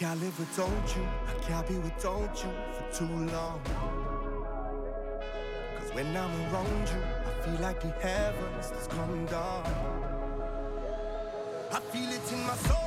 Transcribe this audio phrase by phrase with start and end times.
[0.00, 1.06] can't live without you.
[1.28, 3.60] I can't be without you for too long.
[5.78, 9.66] Cause when I'm around you, I feel like the heavens just come down.
[11.70, 12.79] I feel it in my soul.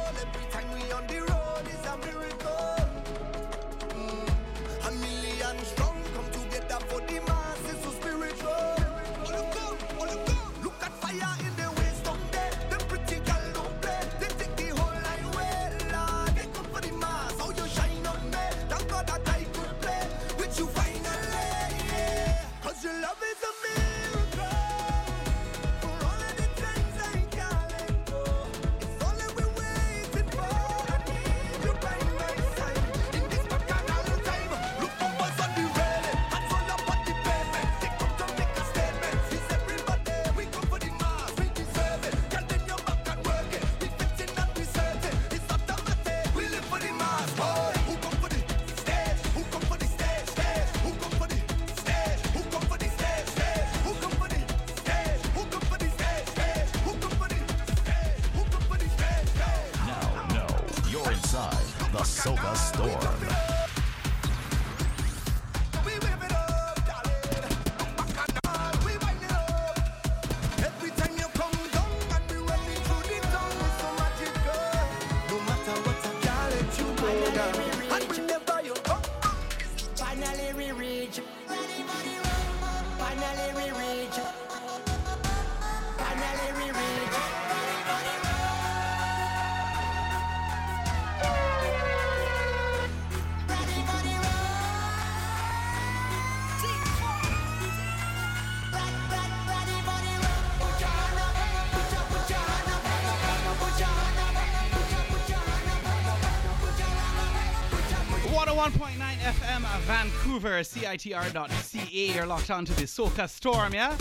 [110.24, 112.16] Vancouver, CITR.ca.
[112.16, 113.94] You're locked onto the Soca Storm, yeah?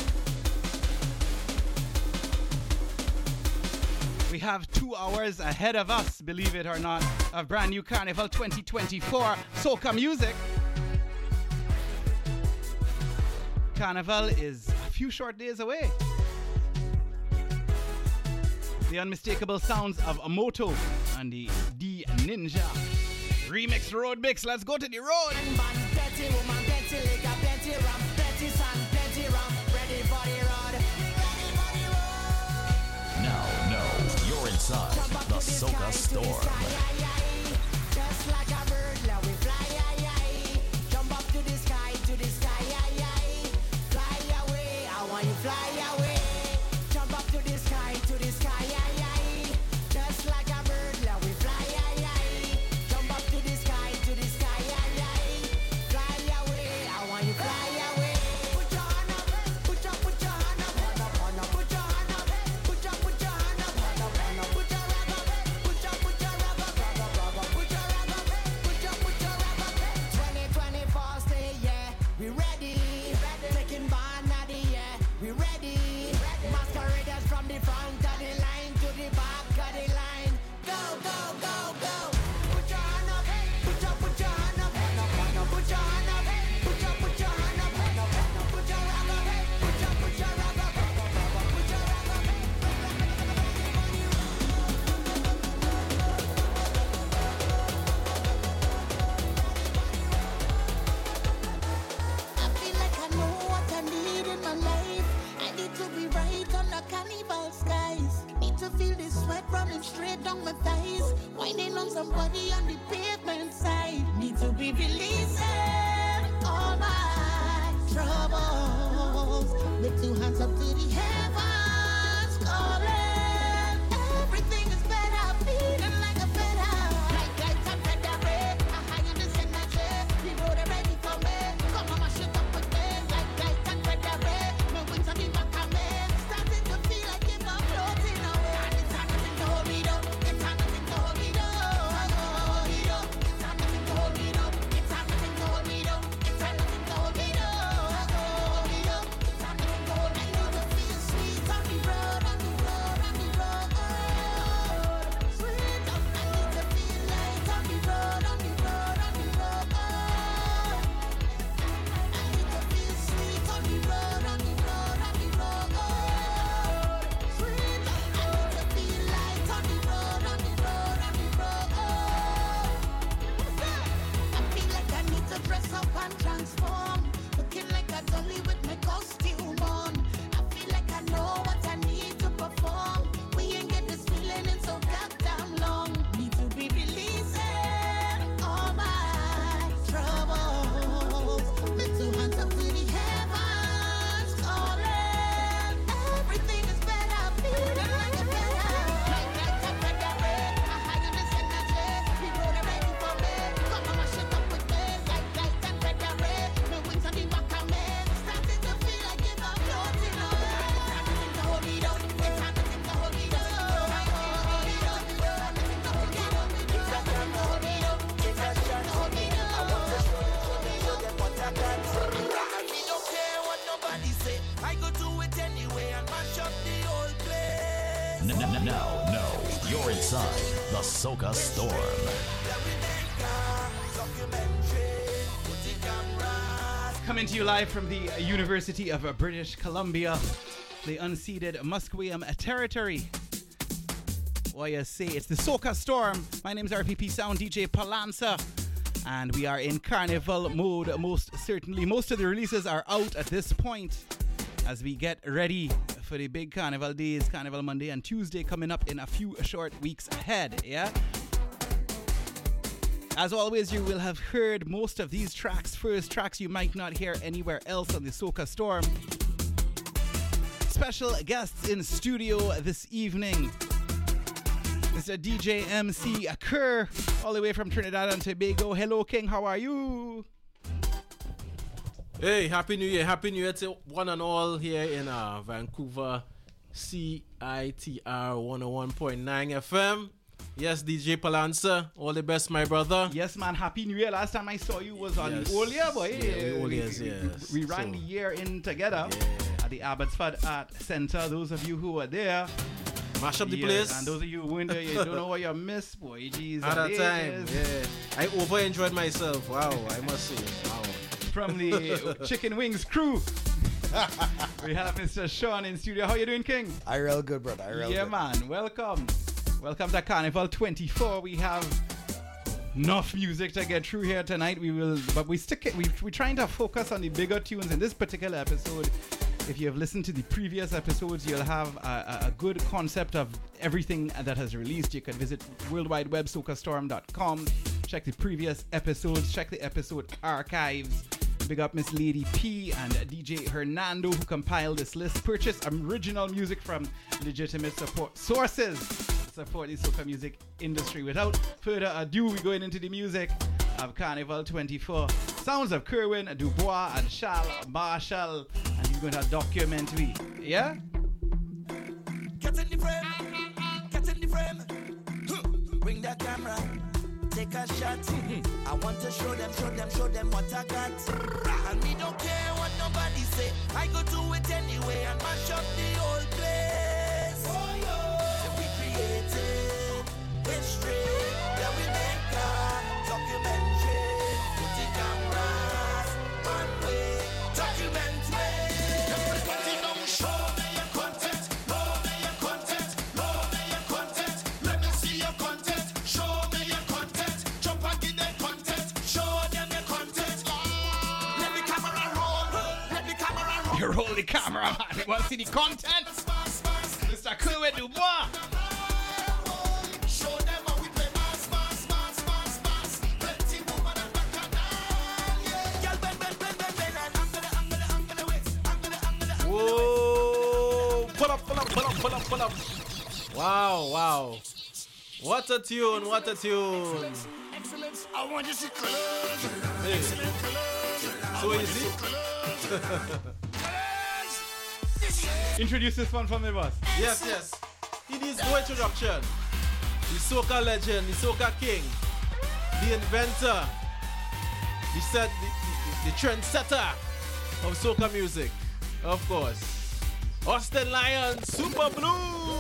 [4.31, 8.29] We have two hours ahead of us, believe it or not, of brand new Carnival
[8.29, 10.35] 2024 Soca music.
[13.75, 15.91] Carnival is a few short days away.
[18.91, 20.73] The unmistakable sounds of Amoto
[21.19, 22.63] and the D Ninja.
[23.49, 25.82] Remix Road Mix, let's go to the road!
[33.23, 33.91] Now, now
[34.27, 34.93] you're inside
[35.29, 37.22] the Soca Storm.
[237.23, 240.19] Coming to you live from the University of British Columbia,
[240.85, 243.09] the unceded Musqueam territory.
[244.53, 246.27] Why you say it's the Soca Storm.
[246.43, 248.45] My name's RPP Sound DJ Palanza,
[249.07, 250.99] and we are in carnival mode.
[250.99, 254.05] Most certainly, most of the releases are out at this point
[254.67, 255.71] as we get ready
[256.03, 259.73] for the big carnival days, Carnival Monday and Tuesday coming up in a few short
[259.81, 260.61] weeks ahead.
[260.65, 260.91] Yeah.
[263.17, 266.97] As always, you will have heard most of these tracks first, tracks you might not
[266.97, 268.83] hear anywhere else on the Soca Storm.
[270.69, 273.51] Special guests in studio this evening.
[274.95, 275.19] Mr.
[275.19, 276.89] DJ MC Kerr,
[277.23, 278.73] all the way from Trinidad and Tobago.
[278.73, 280.25] Hello, King, how are you?
[282.19, 283.05] Hey, Happy New Year.
[283.05, 286.23] Happy New Year to one and all here in uh, Vancouver,
[286.73, 290.11] CITR 101.9 FM.
[290.57, 291.91] Yes, DJ Palanza.
[291.97, 293.09] All the best, my brother.
[293.13, 294.11] Yes, man, Happy New Year.
[294.11, 295.49] Last time I saw you was on Yes.
[295.51, 296.09] the old year, boy.
[296.11, 297.53] Yeah, the old years, we, yes.
[297.53, 299.65] We ran So- the year in together Yeah.
[299.65, 301.27] at the Abbotsford Art Center.
[301.29, 302.47] Those of you who were there,
[303.23, 303.97] Mash up the yeah, place.
[303.97, 306.23] and those of you who weren't there, you don't know what you missed, boy.
[306.29, 307.55] Jeez, At that it time, is.
[307.55, 308.21] yeah.
[308.23, 309.49] I over enjoyed myself.
[309.49, 310.69] Wow, I must say.
[310.69, 310.83] Wow.
[311.33, 313.23] From the Chicken Wings crew,
[314.67, 315.31] we have Mr.
[315.31, 316.07] Sean in studio.
[316.07, 316.71] How you doing, King?
[316.87, 317.63] I real good, brother.
[317.65, 318.11] I real yeah, good.
[318.11, 318.49] man.
[318.49, 319.07] Welcome.
[319.63, 321.21] Welcome to Carnival 24.
[321.21, 321.65] We have
[322.75, 324.61] enough music to get through here tonight.
[324.61, 325.77] We will, but we stick it.
[325.77, 328.91] We we're trying to focus on the bigger tunes in this particular episode.
[329.49, 333.29] If you have listened to the previous episodes, you'll have a, a, good concept of
[333.61, 334.95] everything that has released.
[334.95, 337.47] You can visit worldwidewebsocastorm.com,
[337.87, 341.05] check the previous episodes, check the episode archives.
[341.47, 345.23] Big up Miss Lady P and DJ Hernando who compiled this list.
[345.23, 346.89] Purchase original music from
[347.25, 349.22] legitimate support sources.
[349.33, 351.03] Support the soca music industry.
[351.03, 353.31] Without further ado, we're going into the music
[353.81, 355.09] of Carnival 24.
[355.43, 358.47] Sounds of Kerwin, Du Bois, and Shal Marshall.
[358.77, 360.15] And he's going to document me.
[360.39, 360.75] Yeah?
[362.41, 365.81] Get in the frame, get in the frame.
[365.81, 366.59] Bring that camera,
[367.31, 368.01] take a shot.
[368.01, 368.69] Mm-hmm.
[368.69, 370.93] I want to show them, show them, show them what I got.
[371.71, 373.51] And me don't care what nobody say.
[373.75, 376.42] I go do it anyway and mash up the whole place.
[403.83, 404.77] You roll the camera, man.
[404.97, 406.07] We want to see the content.
[406.07, 407.37] Mr.
[407.37, 408.29] Kerwin Du Bois.
[419.49, 421.09] Whoa!
[421.15, 422.53] Pull up, pull up, pull up, pull up, pull up.
[423.35, 424.39] Wow, wow.
[425.23, 427.13] What a tune, what a tune.
[427.53, 428.07] Excellence.
[428.15, 429.43] I want you to see colors.
[429.83, 430.01] Hey,
[431.41, 431.89] so easy.
[435.53, 435.61] Colors.
[435.61, 436.73] Introduce this one from the boss.
[436.99, 437.53] Yes, yes.
[438.09, 439.21] He needs no introduction.
[439.21, 441.83] The soca legend, the soca king,
[442.83, 443.67] the inventor,
[444.95, 445.49] the set, the,
[446.05, 446.93] the, the trendsetter
[447.65, 448.51] of soca music,
[449.05, 450.01] of course.
[450.47, 452.59] Austin Lion, Superblue.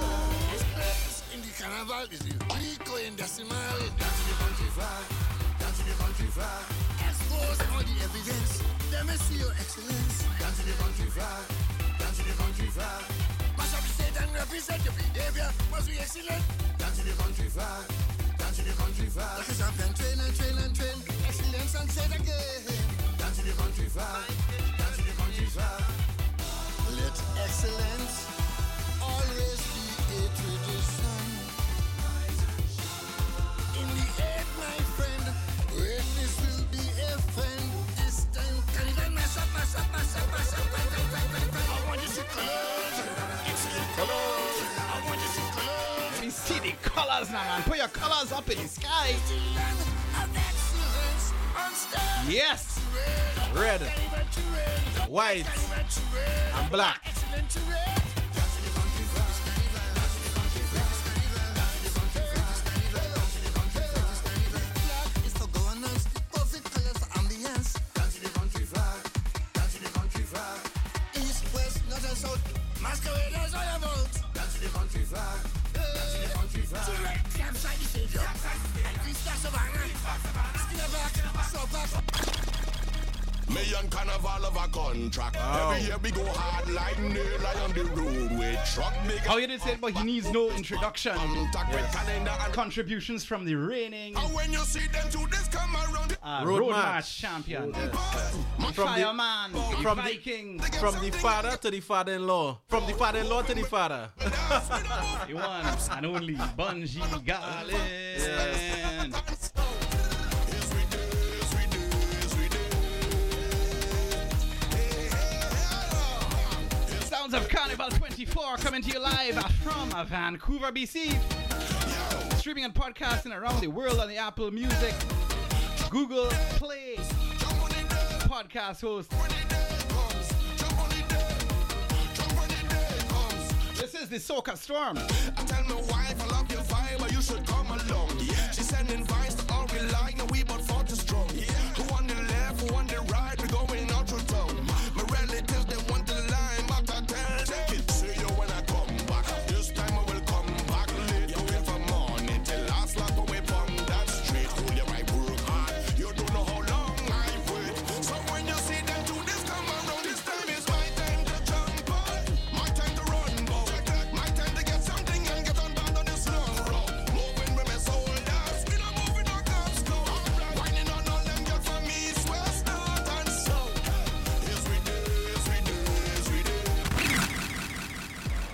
[1.34, 3.50] In the carnival is the Rico in decimal.
[3.50, 5.02] Down to the country far,
[5.58, 6.60] down to the country far.
[7.08, 8.62] Expose all the evidence.
[8.92, 10.24] Let me see your excellence.
[10.38, 11.61] Down to the country far, down
[12.72, 13.00] far.
[13.58, 15.50] Mash up the and represent your behavior.
[15.70, 16.44] Must be excellent.
[16.92, 17.80] To the country far,
[18.36, 19.38] down to the country far.
[19.38, 20.98] Like a champion, train and train and train.
[21.24, 22.62] Excellence and again.
[23.32, 25.46] To the country to the country.
[26.92, 28.28] Let excellence
[29.00, 31.16] always be a tradition.
[33.80, 35.01] In the end, my friend,
[43.96, 44.58] Colors.
[44.78, 47.62] I want to see me the colors now, man.
[47.62, 49.14] Put your colors up in the sky.
[52.28, 52.80] Yes.
[53.54, 53.82] Red,
[55.08, 55.46] white,
[56.54, 57.04] and black.
[75.22, 75.38] flag.
[75.72, 76.62] That's the country.
[76.62, 78.24] To red campsite stadium.
[78.24, 78.62] Back.
[81.72, 82.41] Back.
[83.54, 85.36] Me and Carnival of a contract.
[85.36, 89.18] Every year we go hard like nail on the road with truck big.
[89.18, 91.14] How you did say it, but he needs no introduction.
[91.16, 95.48] Contact with calendar and Contributions from the reigning and when you see them two this
[95.48, 96.16] come around.
[96.22, 96.94] uh, Road road, match.
[96.94, 97.72] match champion.
[97.72, 97.82] From
[98.62, 102.58] the- Fireman, from the- Viking, From the father to the father-in-law.
[102.68, 104.10] From the father-in-law to the father.
[104.18, 105.66] the one
[105.96, 109.12] and only Bunji Garlin.
[117.32, 121.18] Sounds of Carnival 24 coming to you live from Vancouver, BC.
[122.36, 124.94] Streaming and podcasting around the world on the Apple Music,
[125.88, 126.96] Google Play,
[128.28, 129.10] podcast host.
[133.80, 134.98] This is the Soca Storm.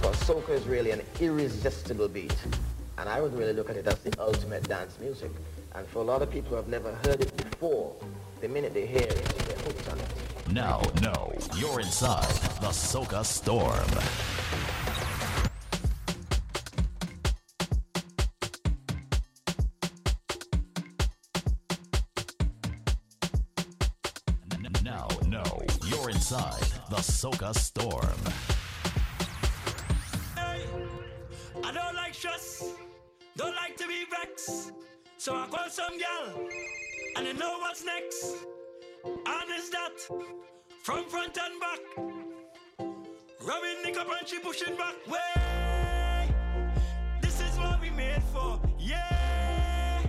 [0.00, 2.34] Because soca is really an irresistible beat.
[2.96, 5.30] And I would really look at it as the ultimate dance music.
[5.74, 7.94] And for a lot of people who have never heard it before,
[8.40, 10.52] the minute they hear it, they're hooked on it.
[10.52, 13.90] Now, no, you're inside the Soca Storm.
[24.82, 25.44] Now, no,
[25.84, 28.49] you're inside the Soca Storm.
[33.40, 34.72] Don't like to be vexed.
[35.16, 36.46] So I call some gal,
[37.16, 38.36] and I know what's next.
[39.04, 39.96] And is that
[40.82, 41.80] from front and back?
[43.48, 44.94] Rubbing Nick up and she pushing back.
[45.08, 46.28] Way,
[47.22, 48.60] this is what we made for.
[48.78, 50.02] Yeah,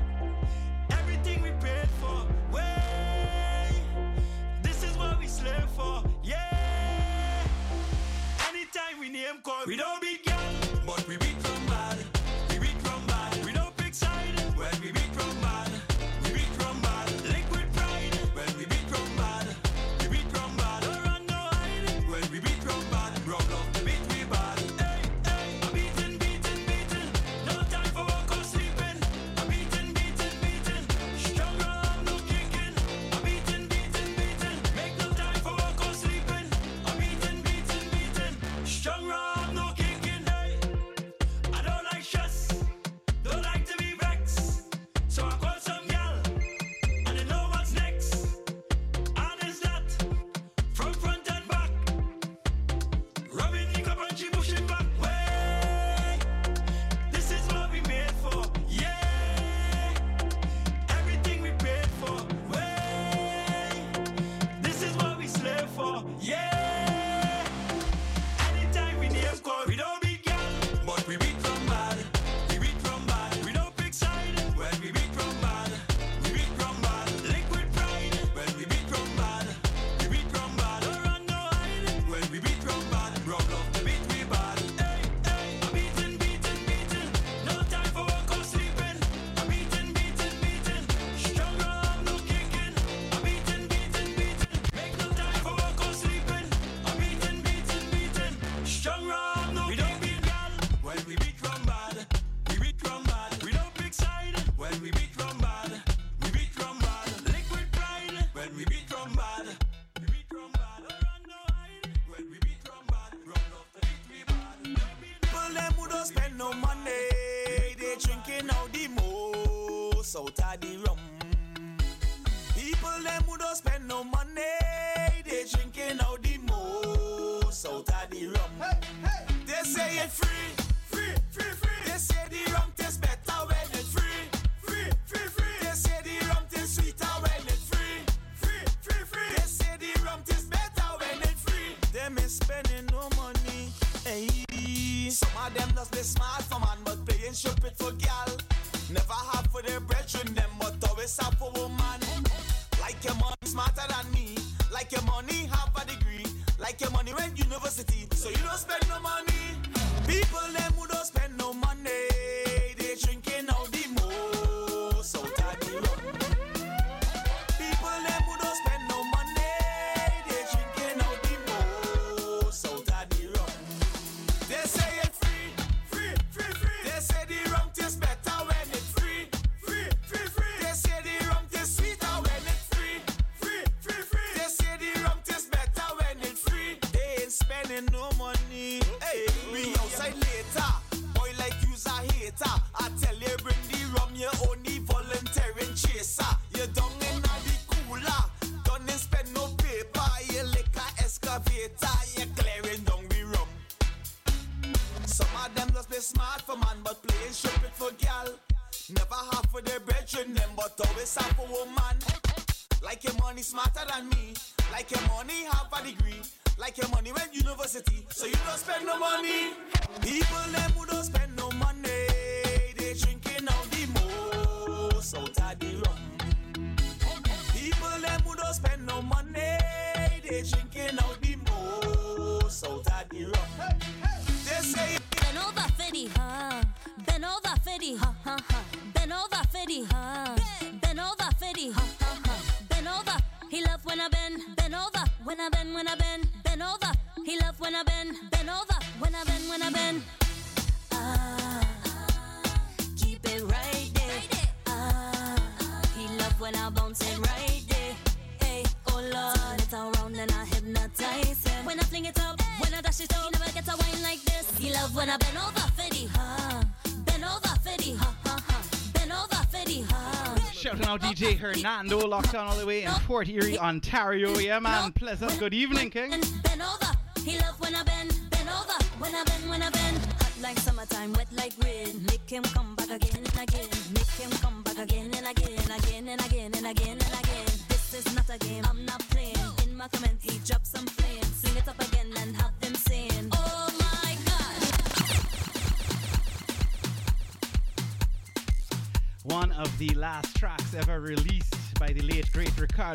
[0.91, 2.27] everything we paid for.
[2.53, 3.69] Way,
[4.61, 6.03] this is what we slave for.
[6.21, 7.47] Yeah,
[8.49, 10.30] anytime we name call, we don't beat
[271.61, 274.37] Nando, locked on all the way in Fort Erie, Ontario.
[274.39, 274.91] Yeah, man.
[274.93, 276.23] Pleasant good evening, King.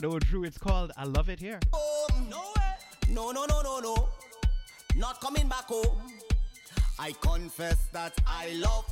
[0.06, 0.44] Shadow Drew.
[0.44, 1.58] It's called I Love It Here.
[2.30, 2.52] No,
[3.08, 4.08] no, no, no, no, no.
[4.94, 6.12] Not coming back home.
[6.98, 8.84] I confess that I love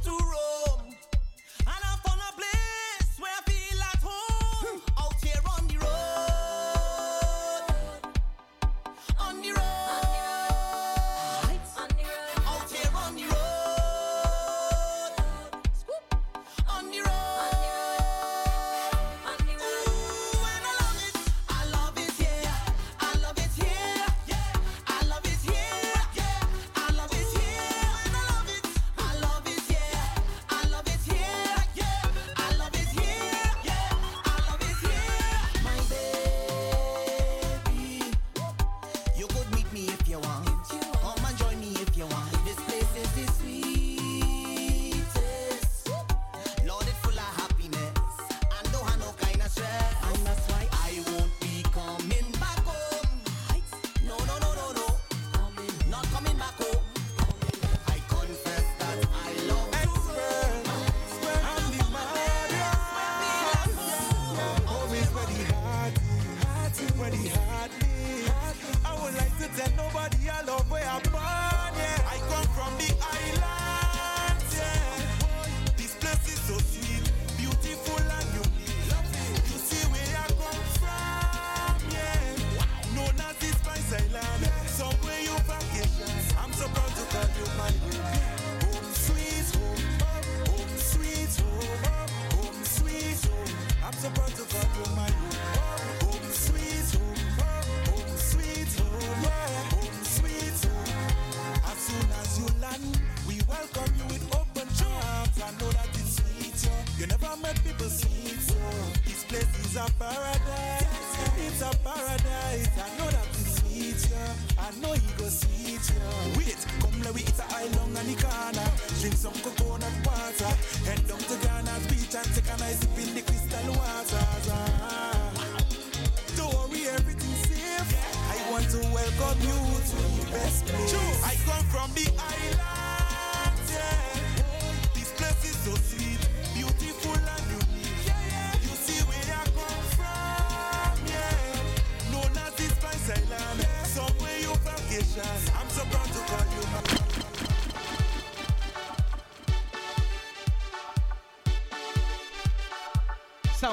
[119.05, 119.84] drink some coconut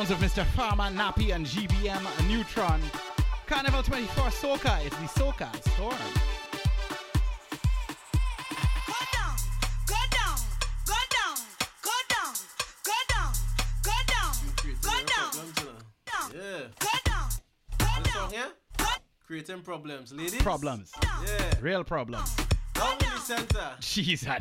[0.06, 0.46] sounds of Mr.
[0.56, 2.82] Farmer Nappy, and GBM Nutron.
[3.46, 5.96] Carnival 24 Soca is the Soca Storm.
[19.28, 20.42] creating problems, ladies.
[20.42, 20.92] Problems.
[21.04, 21.54] Yeah.
[21.62, 22.36] Real problems.
[22.74, 23.76] Down center.
[23.80, 24.40] Jeez, I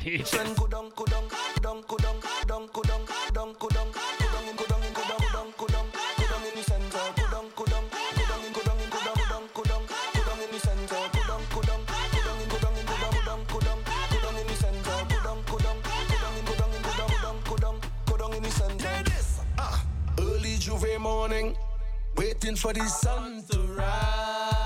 [19.59, 19.85] ah,
[20.19, 21.55] Early J'ouvert morning,
[22.17, 24.60] waiting for the sun to rise.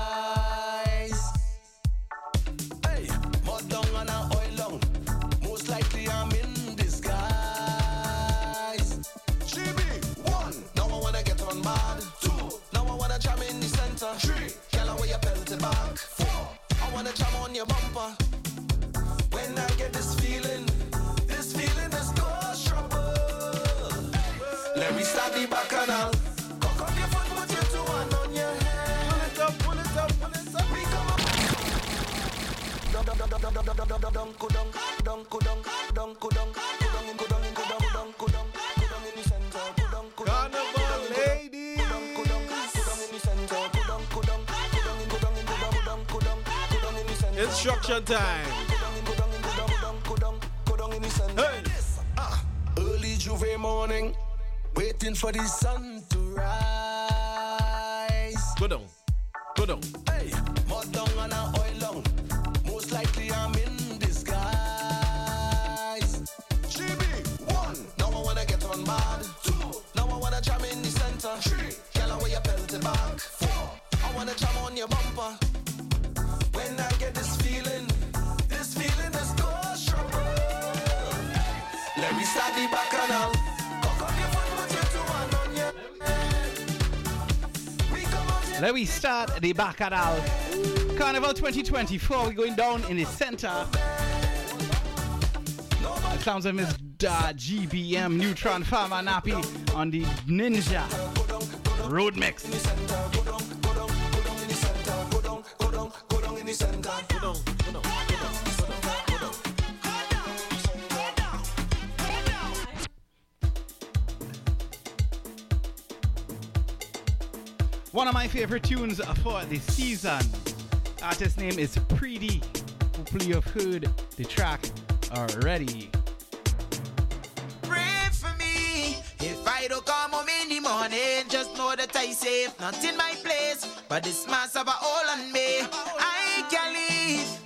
[47.37, 48.45] Instruction time.
[52.77, 54.15] Early J'ouvert morning,
[54.75, 56.45] waiting for the sun to rise.
[58.59, 58.94] Go down.
[88.61, 90.15] Let me start the Bacchanal
[90.97, 92.23] Carnival 2024.
[92.23, 93.67] We're going down in the center.
[95.81, 99.35] The sounds of Miss GBM Nutron Farmer Nappy
[99.75, 100.85] on the Ninja
[101.91, 102.45] Road Mix.
[117.95, 120.19] One of my favorite tunes for the season.
[121.01, 122.43] Artist name is Preedy.
[122.97, 124.59] Hopefully you've heard the track
[125.13, 125.89] already.
[127.61, 128.97] Pray for me.
[129.21, 132.97] If I don't come home in the morning, just know that I safe, not in
[132.97, 133.65] my place.
[133.87, 135.61] But this mass of all on me,
[135.97, 137.44] I can leave.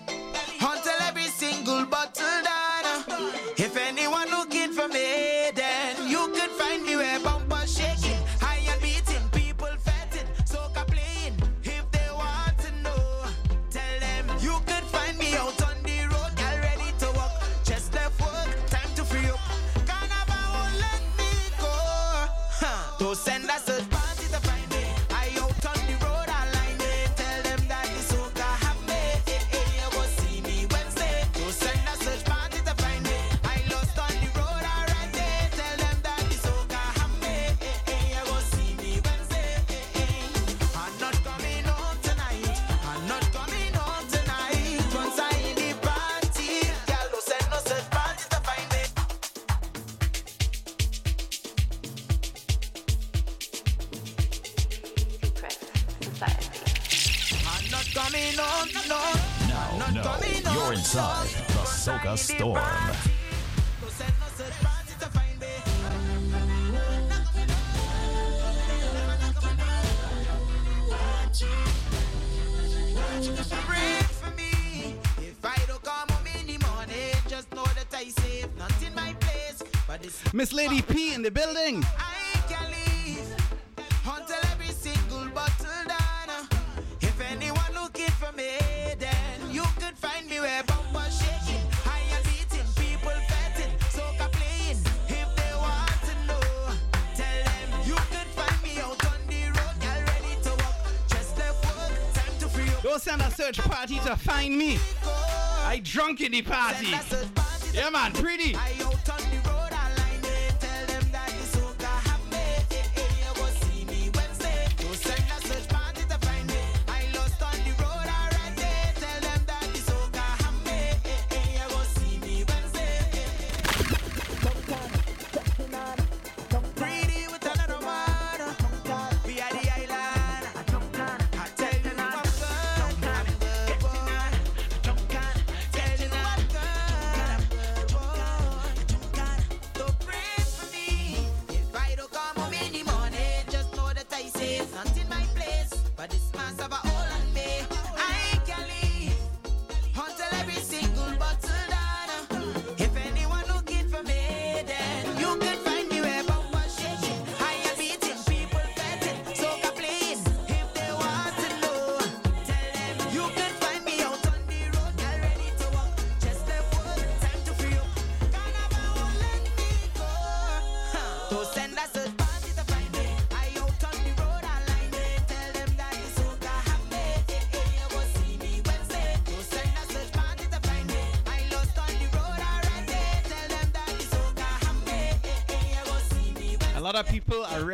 [60.90, 63.19] inside the Soca Storm.
[106.20, 106.88] Kitty Party.
[107.74, 108.54] Yeah, man, pretty.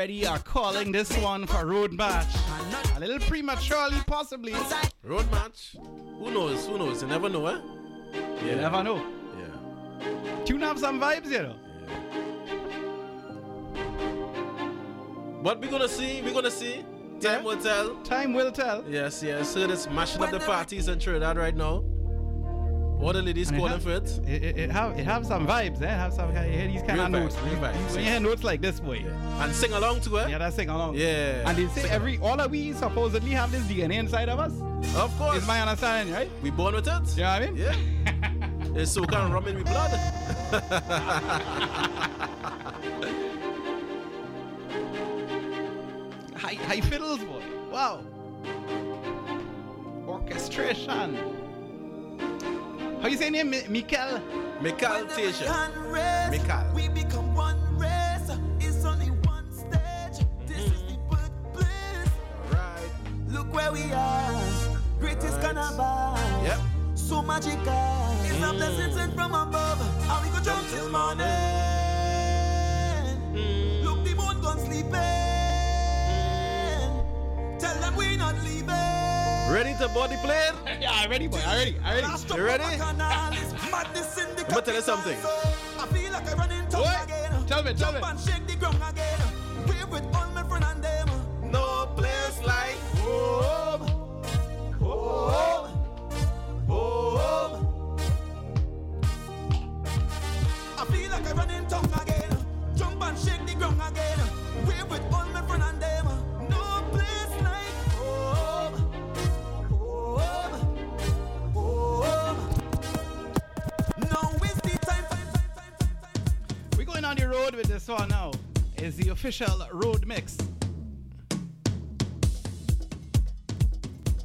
[0.06, 2.28] Already are calling this one for road march.
[2.96, 4.54] A little prematurely, possibly.
[5.04, 5.76] Road march?
[6.20, 6.68] Who knows?
[6.68, 7.02] Who knows?
[7.02, 7.60] You never know, eh?
[8.46, 9.04] You never know.
[9.40, 10.44] Yeah.
[10.46, 11.56] Tune up some vibes, you know.
[15.42, 16.22] What we gonna see?
[16.22, 16.86] We gonna see.
[17.20, 17.96] Time will tell.
[18.04, 18.84] Time will tell.
[18.88, 19.50] Yes, yes.
[19.50, 21.84] So it's mashing up the parties in Trinidad right now.
[23.06, 24.20] What the ladies And it calling for it?
[24.28, 25.88] It, it, it have it have some vibes, eh?
[25.88, 27.38] Have some you hear these kind Real of vibes, notes.
[27.44, 28.12] real vibes, When you yeah.
[28.14, 29.06] hear notes like this, boy.
[29.42, 30.30] And sing along to it.
[30.32, 30.96] Yeah, that's sing along.
[30.96, 31.48] Yeah.
[31.48, 34.54] And they say Sing every all of we supposedly have this DNA inside of us.
[34.96, 35.38] Of course.
[35.38, 36.32] Is my understanding, right?
[36.42, 37.16] We born with it.
[37.16, 37.58] You know what I mean?
[37.58, 37.76] Yeah.
[38.82, 39.92] it's soca and rum in my blood.
[46.36, 47.44] High, high fiddles, boy.
[47.72, 48.02] Wow.
[50.08, 51.35] Orchestration.
[53.06, 53.52] How you say name?
[53.52, 54.20] Mi- Mikel?
[54.64, 55.46] Mical Teja.
[56.32, 56.74] Mikal.
[56.74, 58.32] We become one race.
[58.60, 60.26] It's only one stage.
[60.48, 61.10] This is the mm.
[61.12, 62.10] birthplace.
[62.50, 62.90] Right.
[63.28, 64.42] Look where we are.
[65.00, 65.54] Greatest Right.
[65.54, 66.18] carnival.
[66.46, 66.60] Yep.
[66.96, 68.18] So magical.
[68.24, 69.82] It's a blessing sent from above.
[70.10, 71.28] And we go jump till morning.
[73.36, 73.84] Mm.
[73.84, 74.90] Look, the moon gone sleeping.
[76.10, 77.60] Mm.
[77.60, 78.95] Tell them we not leaving.
[79.56, 80.52] Ready to body plane?
[80.82, 81.40] yeah, I'm ready, boy.
[81.48, 81.78] I'm ready.
[81.82, 82.08] I'm ready.
[82.36, 82.64] You ready?
[82.66, 85.18] of Bacchanal is madness in the I'ma tell you something.
[85.80, 87.06] I feel like I run in town What?
[87.06, 87.46] again.
[87.48, 88.00] Tell me, tell me.
[88.04, 89.18] and shake the ground again.
[89.66, 91.08] Wave with all my friend and them.
[91.50, 93.88] No place like home.
[94.82, 95.32] Home.
[95.32, 95.55] Home.
[117.36, 118.32] Road with this one now.
[118.78, 120.38] It's the official road mix.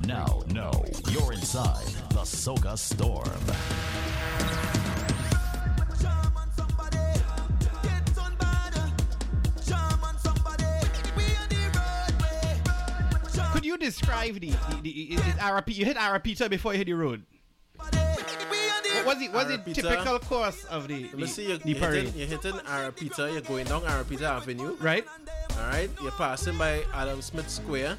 [0.02, 3.24] Now, no, you're inside the Soca Storm.
[6.00, 6.96] Jam on somebody.
[7.82, 8.74] Get on bad.
[9.66, 10.64] Jam on somebody.
[11.16, 12.60] We on the roadway.
[13.34, 15.76] Jam Could you describe the, the, the is, is RP?
[15.76, 17.24] You hit RP before you hit the road.
[19.04, 19.32] What was it?
[19.32, 19.74] Was it Ariapita.
[19.74, 22.04] typical course of the Let the, me see you, the you're parade?
[22.06, 24.76] hitting, you're hitting Ariapita, you're going down Ariapita Avenue.
[24.80, 25.04] Right.
[25.58, 27.98] Alright, you're passing by Adam Smith Square.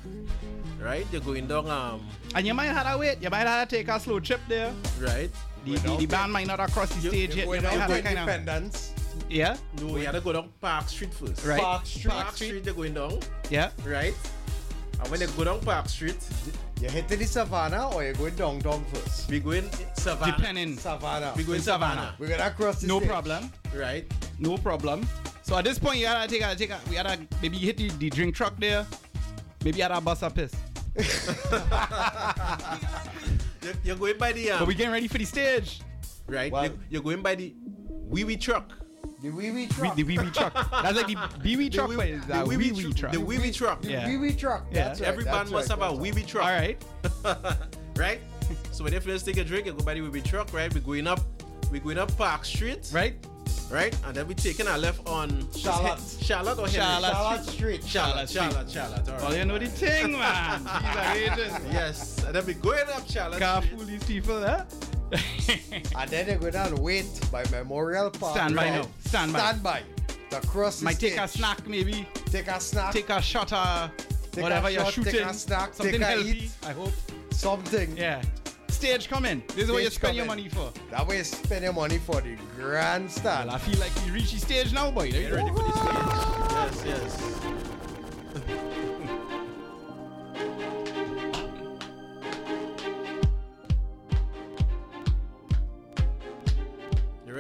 [0.82, 3.22] Right, you're going down um And you might have to wait.
[3.22, 4.74] You might have to take a slow trip there.
[5.00, 5.30] right.
[5.64, 7.46] The, the, the band might not have crossed the stage yet.
[7.46, 8.94] You might have to kind of Independence.
[9.30, 11.46] yeah, No, you gotta go down Park Street first.
[11.46, 11.62] Right.
[11.62, 12.12] Park Street.
[12.12, 13.20] Park Street, you're going down,
[13.52, 13.70] yeah.
[13.86, 14.16] right?
[15.02, 16.18] And when you go down Park Street,
[16.80, 19.30] You hitting the savannah or you going down down first?
[19.30, 20.36] we going Savannah.
[20.38, 20.78] Depending.
[20.78, 21.34] Savannah.
[21.36, 22.16] We going Savannah.
[22.20, 23.10] We're gonna cross the No stage.
[23.10, 23.52] problem.
[23.76, 24.06] Right.
[24.40, 25.08] No problem.
[25.44, 26.80] So at this point, you gotta take a take a.
[26.90, 28.86] We gotta maybe hit the, the drink truck there.
[29.64, 30.54] Maybe you gotta bust a piss.
[33.64, 35.82] You're, you're going by the um, But we getting ready for the stage.
[36.28, 36.52] right.
[36.52, 37.54] Well- you're, you're going by the
[37.88, 38.72] wee wee truck.
[39.22, 39.96] The wee wee We, truck.
[39.96, 40.54] the wee wee truck.
[40.72, 43.12] That's like the wee wee truck, but it's the wee wee wee wee tr- truck.
[43.12, 43.80] the wee wee truck.
[43.86, 44.08] Yeah.
[44.08, 44.66] Wee wee truck.
[44.72, 44.86] Yeah.
[44.88, 46.44] That's right, Every that's band must right, have a that's wee wee truck.
[46.46, 46.84] All right.
[47.98, 48.20] right?
[48.72, 50.74] So when they finish take a drink, you go by the wee wee truck, right?
[50.74, 51.20] We're going up,
[51.72, 53.14] we're going up Park Street, Right.
[53.70, 53.96] right?
[54.08, 56.00] And then we taking a left on Charlotte.
[56.20, 56.80] Charlotte or Henry?
[56.82, 57.12] Charlotte.
[57.14, 57.84] Charlotte Street.
[57.86, 59.10] Charlotte, Charlotte Charlotte, Charlotte.
[59.22, 60.64] All Well, you know the thing, man.
[60.64, 61.66] These are agents.
[61.72, 63.40] Yes, and then we going up Charlotte.
[63.40, 63.78] Can't Street.
[63.78, 64.66] fool these people, huh?
[65.97, 68.36] And then they go down wait by Memorial Park.
[68.36, 68.82] Stand by Right.
[68.82, 68.88] now.
[69.06, 69.39] Stand by.
[69.39, 69.82] Stand by.
[70.32, 72.08] To cross the Might take a snack, maybe.
[72.28, 72.93] Take a snack.
[72.93, 73.91] Take a shot of
[74.32, 75.12] Take whatever a you're shooting.
[75.13, 75.74] Take a snack.
[75.74, 76.30] Something take a healthy.
[76.45, 76.52] eat.
[76.65, 76.93] I hope.
[77.32, 77.97] Something.
[77.97, 78.21] Yeah.
[78.69, 79.43] Stage coming.
[79.50, 80.71] This is what you Stage spend your money for.
[80.89, 83.47] That way you spend your money for the grandstand.
[83.47, 85.02] Well, I feel like we reach the stage now, boy.
[85.02, 86.86] Are you ready for the stage.
[86.86, 87.61] Yes, yes.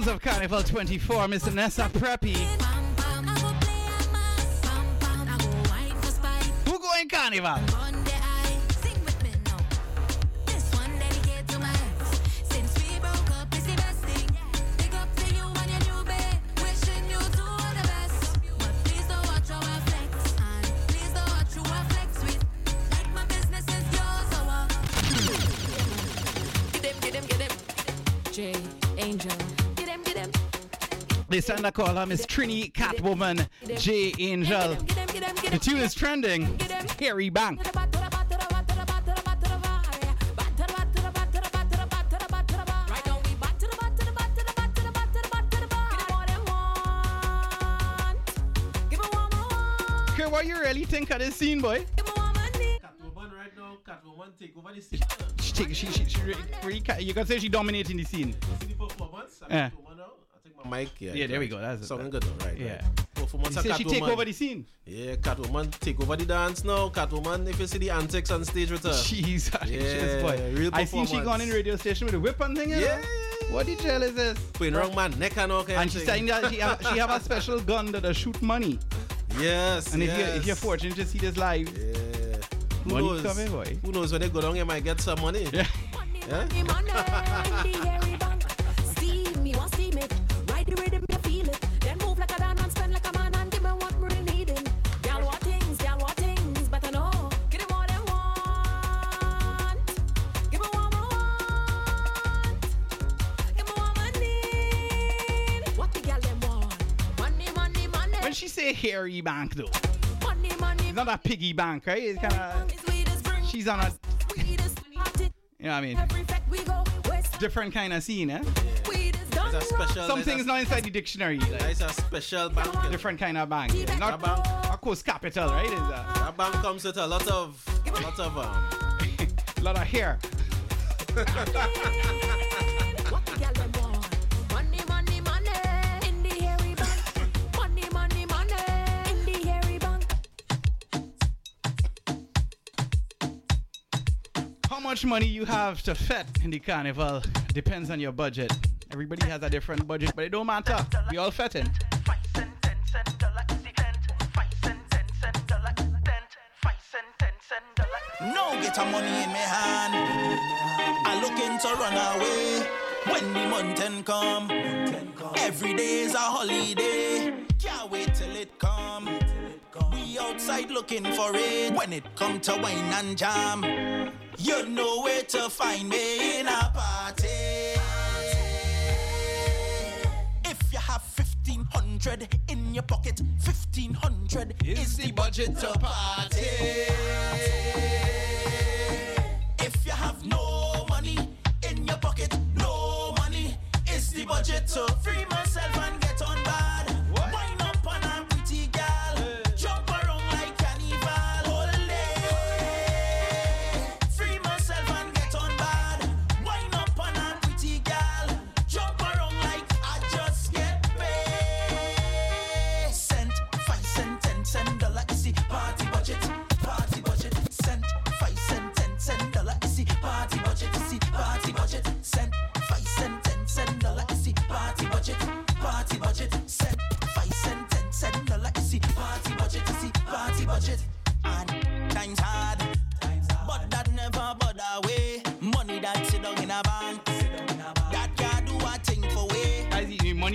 [0.00, 2.34] Sounds of Carnival 24, Miss Nessa Preppy.
[6.64, 7.89] Who going Carnival?
[31.40, 34.74] They stand to call her Miss Trini Catwoman J Angel.
[34.74, 36.60] The tune is trending.
[36.98, 37.62] Harry Bank.
[50.10, 51.86] Okay, what you really think of this scene, boy?
[51.96, 55.00] Catwoman right now, Catwoman take over the scene.
[55.40, 56.34] She, she, she, she, re-
[56.64, 58.34] really ca- you can say she dominating the scene.
[58.60, 59.40] See the performance?
[59.50, 59.68] Yeah.
[59.70, 59.70] Catwoman now.
[59.70, 59.89] I think my
[60.68, 60.88] mic.
[60.98, 61.58] Yeah, Yeah, there we go.
[61.58, 62.58] That's something Sounding good though, right?
[62.58, 62.72] Yeah.
[62.74, 62.82] Right.
[63.14, 64.66] Performance You of she take over the scene?
[64.86, 66.88] Yeah, Catwoman take over the dance now.
[66.88, 68.92] Catwoman, if you see the antics on stage with her.
[69.04, 70.52] Jesus, yeah, boy.
[70.54, 72.70] real I seen she gone in the radio station with a whip and thing.
[72.70, 72.82] you know?
[72.82, 73.02] Yeah,
[73.50, 74.38] What the hell is this?
[74.54, 76.98] Putting wrong man neck and all kind And of she's saying that she have, she
[76.98, 78.78] have a special gun that will shoot money.
[79.38, 80.36] Yes, And if you yes.
[80.38, 83.22] if you're fortunate to see this live, Who money knows?
[83.22, 83.76] coming, boy.
[83.84, 85.46] Who knows when they go down, you might get some money.
[85.52, 85.66] Yeah.
[86.28, 86.46] Yeah?
[108.40, 109.68] She say hairy bank though,
[110.22, 112.02] Money, money, it's not a piggy bank, right?
[112.02, 113.92] It's kind of she's on a.
[115.58, 115.98] You know what I mean?
[115.98, 116.82] Every fact we go
[117.38, 118.42] different kind of scene, eh?
[118.42, 120.06] It's a special.
[120.06, 121.38] Some it's a- not inside the dictionary.
[121.38, 122.72] Like, It's a special bank.
[122.84, 123.72] you different kind of bank.
[123.74, 123.98] yeah.
[123.98, 124.46] Not, bank.
[124.72, 125.66] of course, capital, right?
[125.66, 128.70] Is a That bank comes with a lot of, a lot of um.
[129.62, 130.18] lot of hair.
[144.90, 147.22] Much money you have to fete in the carnival
[147.54, 148.52] depends on your budget.
[148.90, 150.84] Everybody has a different budget, but it don't matter.
[151.12, 151.70] We all feting.
[158.20, 159.94] No get a money in me hand.
[161.06, 162.66] I looking to run away
[163.12, 164.50] when the mountain come.
[165.38, 167.32] Every day is a holiday.
[167.60, 169.08] Can't wait till it come.
[169.92, 173.99] We outside looking for it when it come to wine and jam.
[174.42, 177.28] You know where to find me in a party.
[180.44, 186.46] If you have 1500 in your pocket, 1500 is the budget to party.
[189.58, 191.18] If you have no money
[191.68, 193.58] in your pocket, no money
[193.92, 196.09] is the budget to free myself and get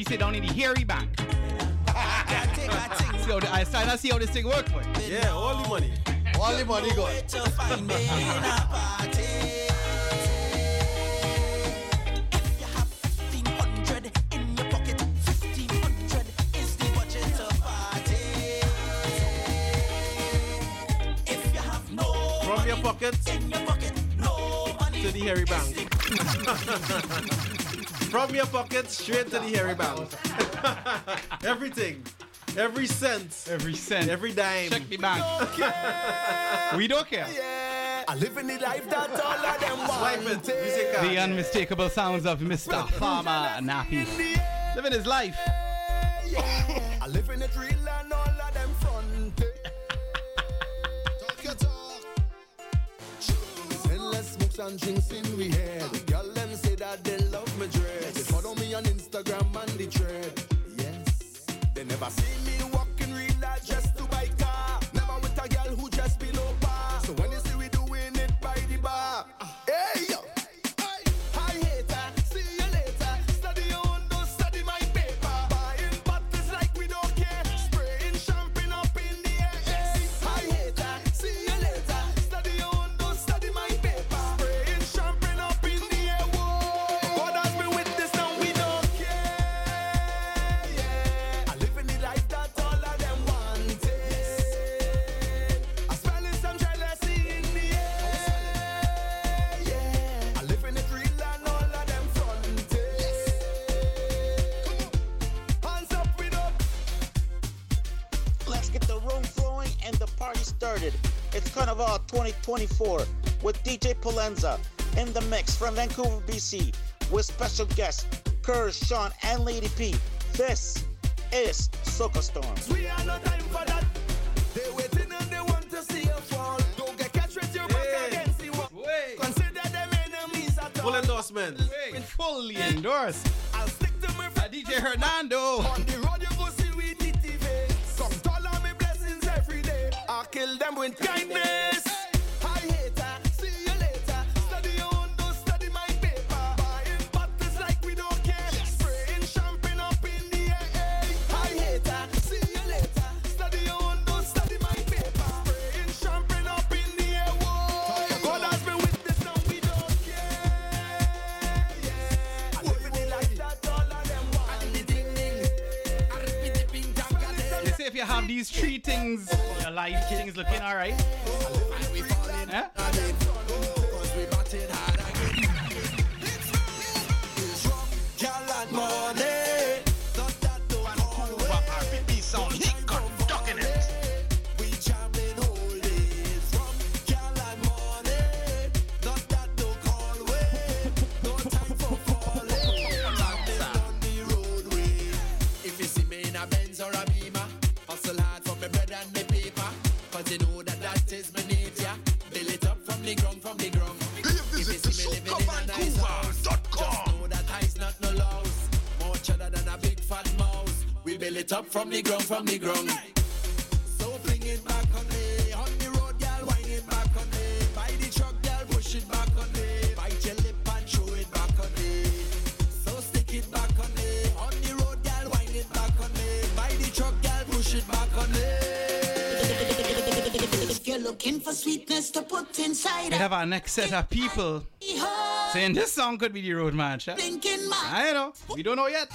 [0.07, 1.09] sit down in the hairy bank.
[1.19, 1.25] see
[3.31, 5.15] how the, I start to see how this thing work for you.
[5.15, 5.93] Yeah, all the money.
[6.39, 7.07] All the money go.
[7.27, 9.23] to find me in a party.
[12.31, 12.89] If you have
[13.33, 18.61] 1500 in your pocket, 1500 is the budget to party.
[21.25, 22.05] If you have no
[22.43, 25.87] From your pocket in your pocket, no money to the hairy bank.
[28.09, 30.09] From your pocket straight to the hairy bank.
[31.43, 32.03] Everything.
[32.57, 33.47] Every cent.
[33.49, 34.09] Every cent.
[34.09, 34.69] Every dime.
[34.69, 35.23] Check the bank.
[36.77, 37.27] we don't care.
[37.33, 38.03] Yeah.
[38.07, 40.25] I live in the life that all of them Swipe it.
[40.25, 40.47] want.
[40.47, 40.91] Music.
[41.01, 42.87] The unmistakable sounds of Mr.
[42.91, 44.05] Farmer Nappy.
[44.75, 45.35] Living his life.
[46.27, 46.97] Yeah.
[47.01, 49.37] I live in it real and all of them front.
[51.19, 52.03] Talk your talk.
[53.91, 55.94] Endless smokes and drinks in we head.
[61.95, 62.34] Never
[111.75, 112.99] Carnival 2024
[113.43, 114.57] with DJ Balancer
[114.97, 116.73] in the mix from Vancouver, BC,
[117.11, 118.05] with special guests
[118.41, 119.93] Kurz, Sean, and Lady P.
[120.33, 120.85] This
[121.33, 122.45] is Soca Storm.
[122.71, 123.83] We have no time for that.
[124.53, 126.59] They waiting and they want to see you fall.
[126.77, 128.69] Don't get catch with your back against the wall.
[129.19, 130.91] Consider them enemies at all.
[130.91, 131.59] Full endorsement.
[131.59, 133.27] Hey, fully endorsed.
[133.53, 135.63] I'll stick to my Uh, DJ Hernando.
[140.45, 141.74] Kill them with kindness.
[168.27, 169.97] These three things, your life.
[170.09, 170.93] Things looking alright.
[211.45, 212.89] It up from the ground, from the ground.
[213.99, 217.45] So fling it back on me, on the road, girl, wind it back on me.
[217.75, 219.93] By the truck, girl, push it back on me.
[219.95, 222.03] Bite your lip and throw it back on me.
[222.83, 224.09] So stick it back on me,
[224.45, 226.29] on the road, girl, wind it back on me.
[226.55, 228.41] By the truck, girl, push it back on me.
[230.73, 234.65] If you're looking for sweetness to put inside We have our next set of people
[235.53, 237.05] saying this song could be the road march.
[237.05, 237.15] Huh?
[237.15, 238.33] Blinking my I know.
[238.55, 239.11] We don't know yet.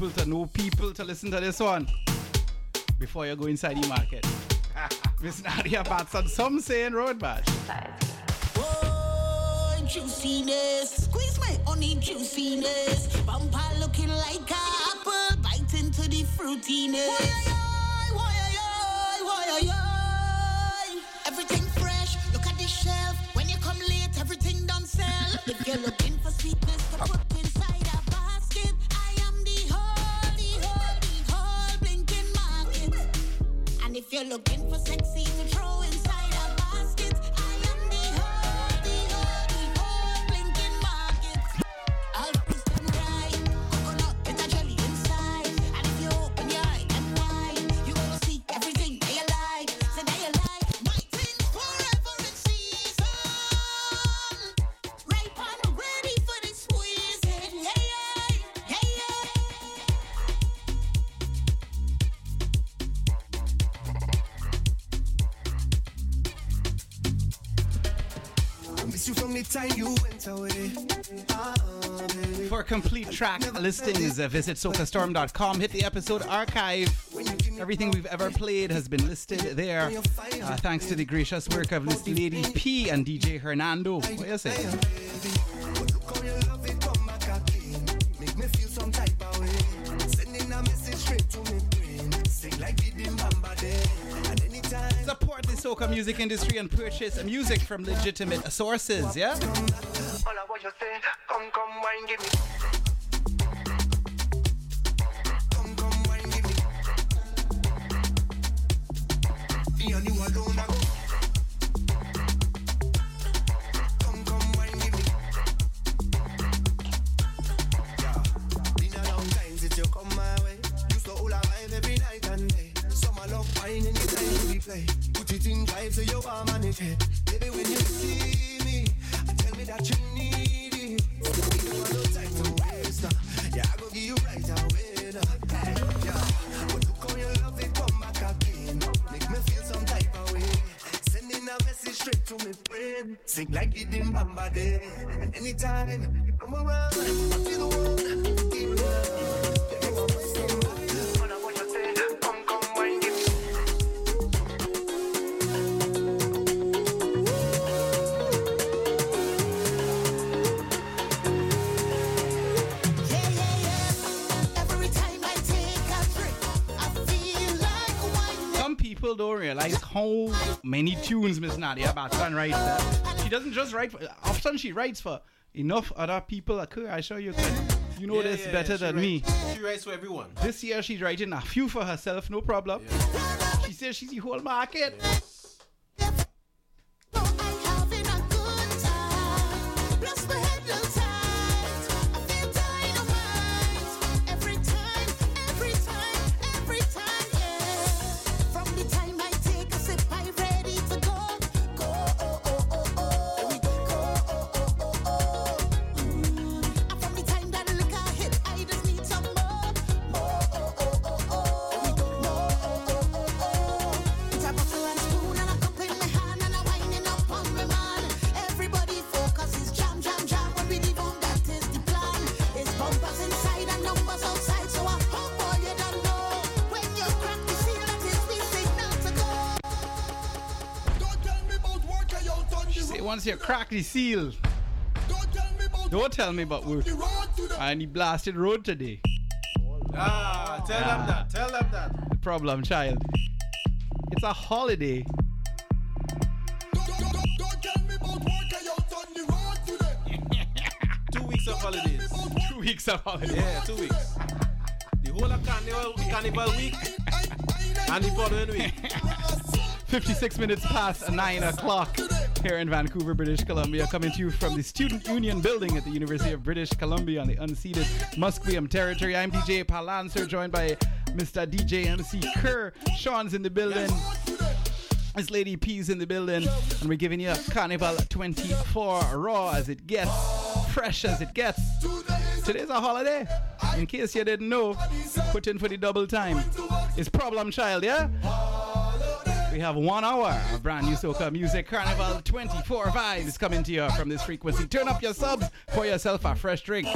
[0.00, 1.86] People to know people to listen to this one
[2.98, 4.26] before you go inside the market.
[5.22, 7.44] Miss Nadia Batson, some saying road march.
[8.56, 11.04] Oh, juiciness.
[11.04, 13.14] Squeeze my honey juiciness.
[13.26, 17.06] Bumper looking like a apple, bite into the fruitiness.
[17.06, 18.34] Why, why,
[19.22, 23.16] why, why, Everything fresh, look at the shelf.
[23.34, 25.34] When you come late, everything done sell.
[25.46, 26.19] If you're looking
[34.20, 35.56] you're looking for sexy to
[72.70, 75.58] complete track listings, uh, visit socastorm.com.
[75.58, 76.88] Hit the episode archive.
[77.58, 79.90] Everything we've ever played has been listed there.
[79.90, 83.96] Uh, thanks to the gracious work of Lady P and DJ Hernando.
[83.96, 85.49] What do you say?
[95.60, 99.34] Soca music industry and purchase music from legitimate sources, yeah?
[145.60, 145.88] Some
[168.76, 170.32] people don't realize how
[170.64, 172.56] many tunes Miss Nadia Batson writes.
[173.22, 175.20] She doesn't just write for, often she writes for
[175.60, 176.60] enough other people.
[176.60, 177.32] I show you,
[177.98, 179.54] you know Yeah, this yeah, better she than writes- me.
[179.54, 180.28] She writes for everyone.
[180.42, 182.82] This year she's writing a few for herself, no problem.
[183.66, 184.98] She says she's the whole market.
[184.98, 185.29] Plus
[233.30, 234.32] you crack the seal.
[235.88, 236.84] Don't tell me about work.
[237.60, 239.00] And he blasted road today.
[239.94, 241.30] Ah, tell them that.
[241.30, 242.10] Tell them that.
[242.10, 242.98] The problem, child.
[244.10, 245.04] It's a holiday.
[251.12, 252.12] Two weeks of holidays.
[252.48, 253.36] Two weeks of holidays.
[253.36, 254.14] Yeah, two weeks.
[255.04, 256.74] The whole of carnival, carnival week
[257.90, 258.72] and the following week.
[259.86, 261.96] 56 minutes past 9 o'clock
[262.42, 265.90] here in Vancouver, British Columbia, coming to you from the Student Union building at the
[265.90, 267.84] University of British Columbia on the unceded
[268.14, 269.16] Musqueam territory.
[269.16, 270.76] I'm DJ Balancer, joined by
[271.08, 271.46] Mr.
[271.46, 272.72] DJ MC Kerr.
[272.96, 273.90] Sean's in the building.
[275.16, 276.48] This Lady P's in the building,
[276.80, 280.10] and we're giving you Carnival 24 raw as it gets,
[280.72, 281.60] fresh as it gets.
[282.44, 283.26] Today's a holiday.
[283.76, 284.76] In case you didn't know,
[285.30, 286.42] put in for the double time.
[286.96, 288.08] It's Problem Child, yeah?
[289.52, 291.66] We have one hour of brand new soca music.
[291.66, 294.66] Carnival 24 vibes coming to you from this frequency.
[294.66, 296.86] Turn up your subs for yourself a fresh drink.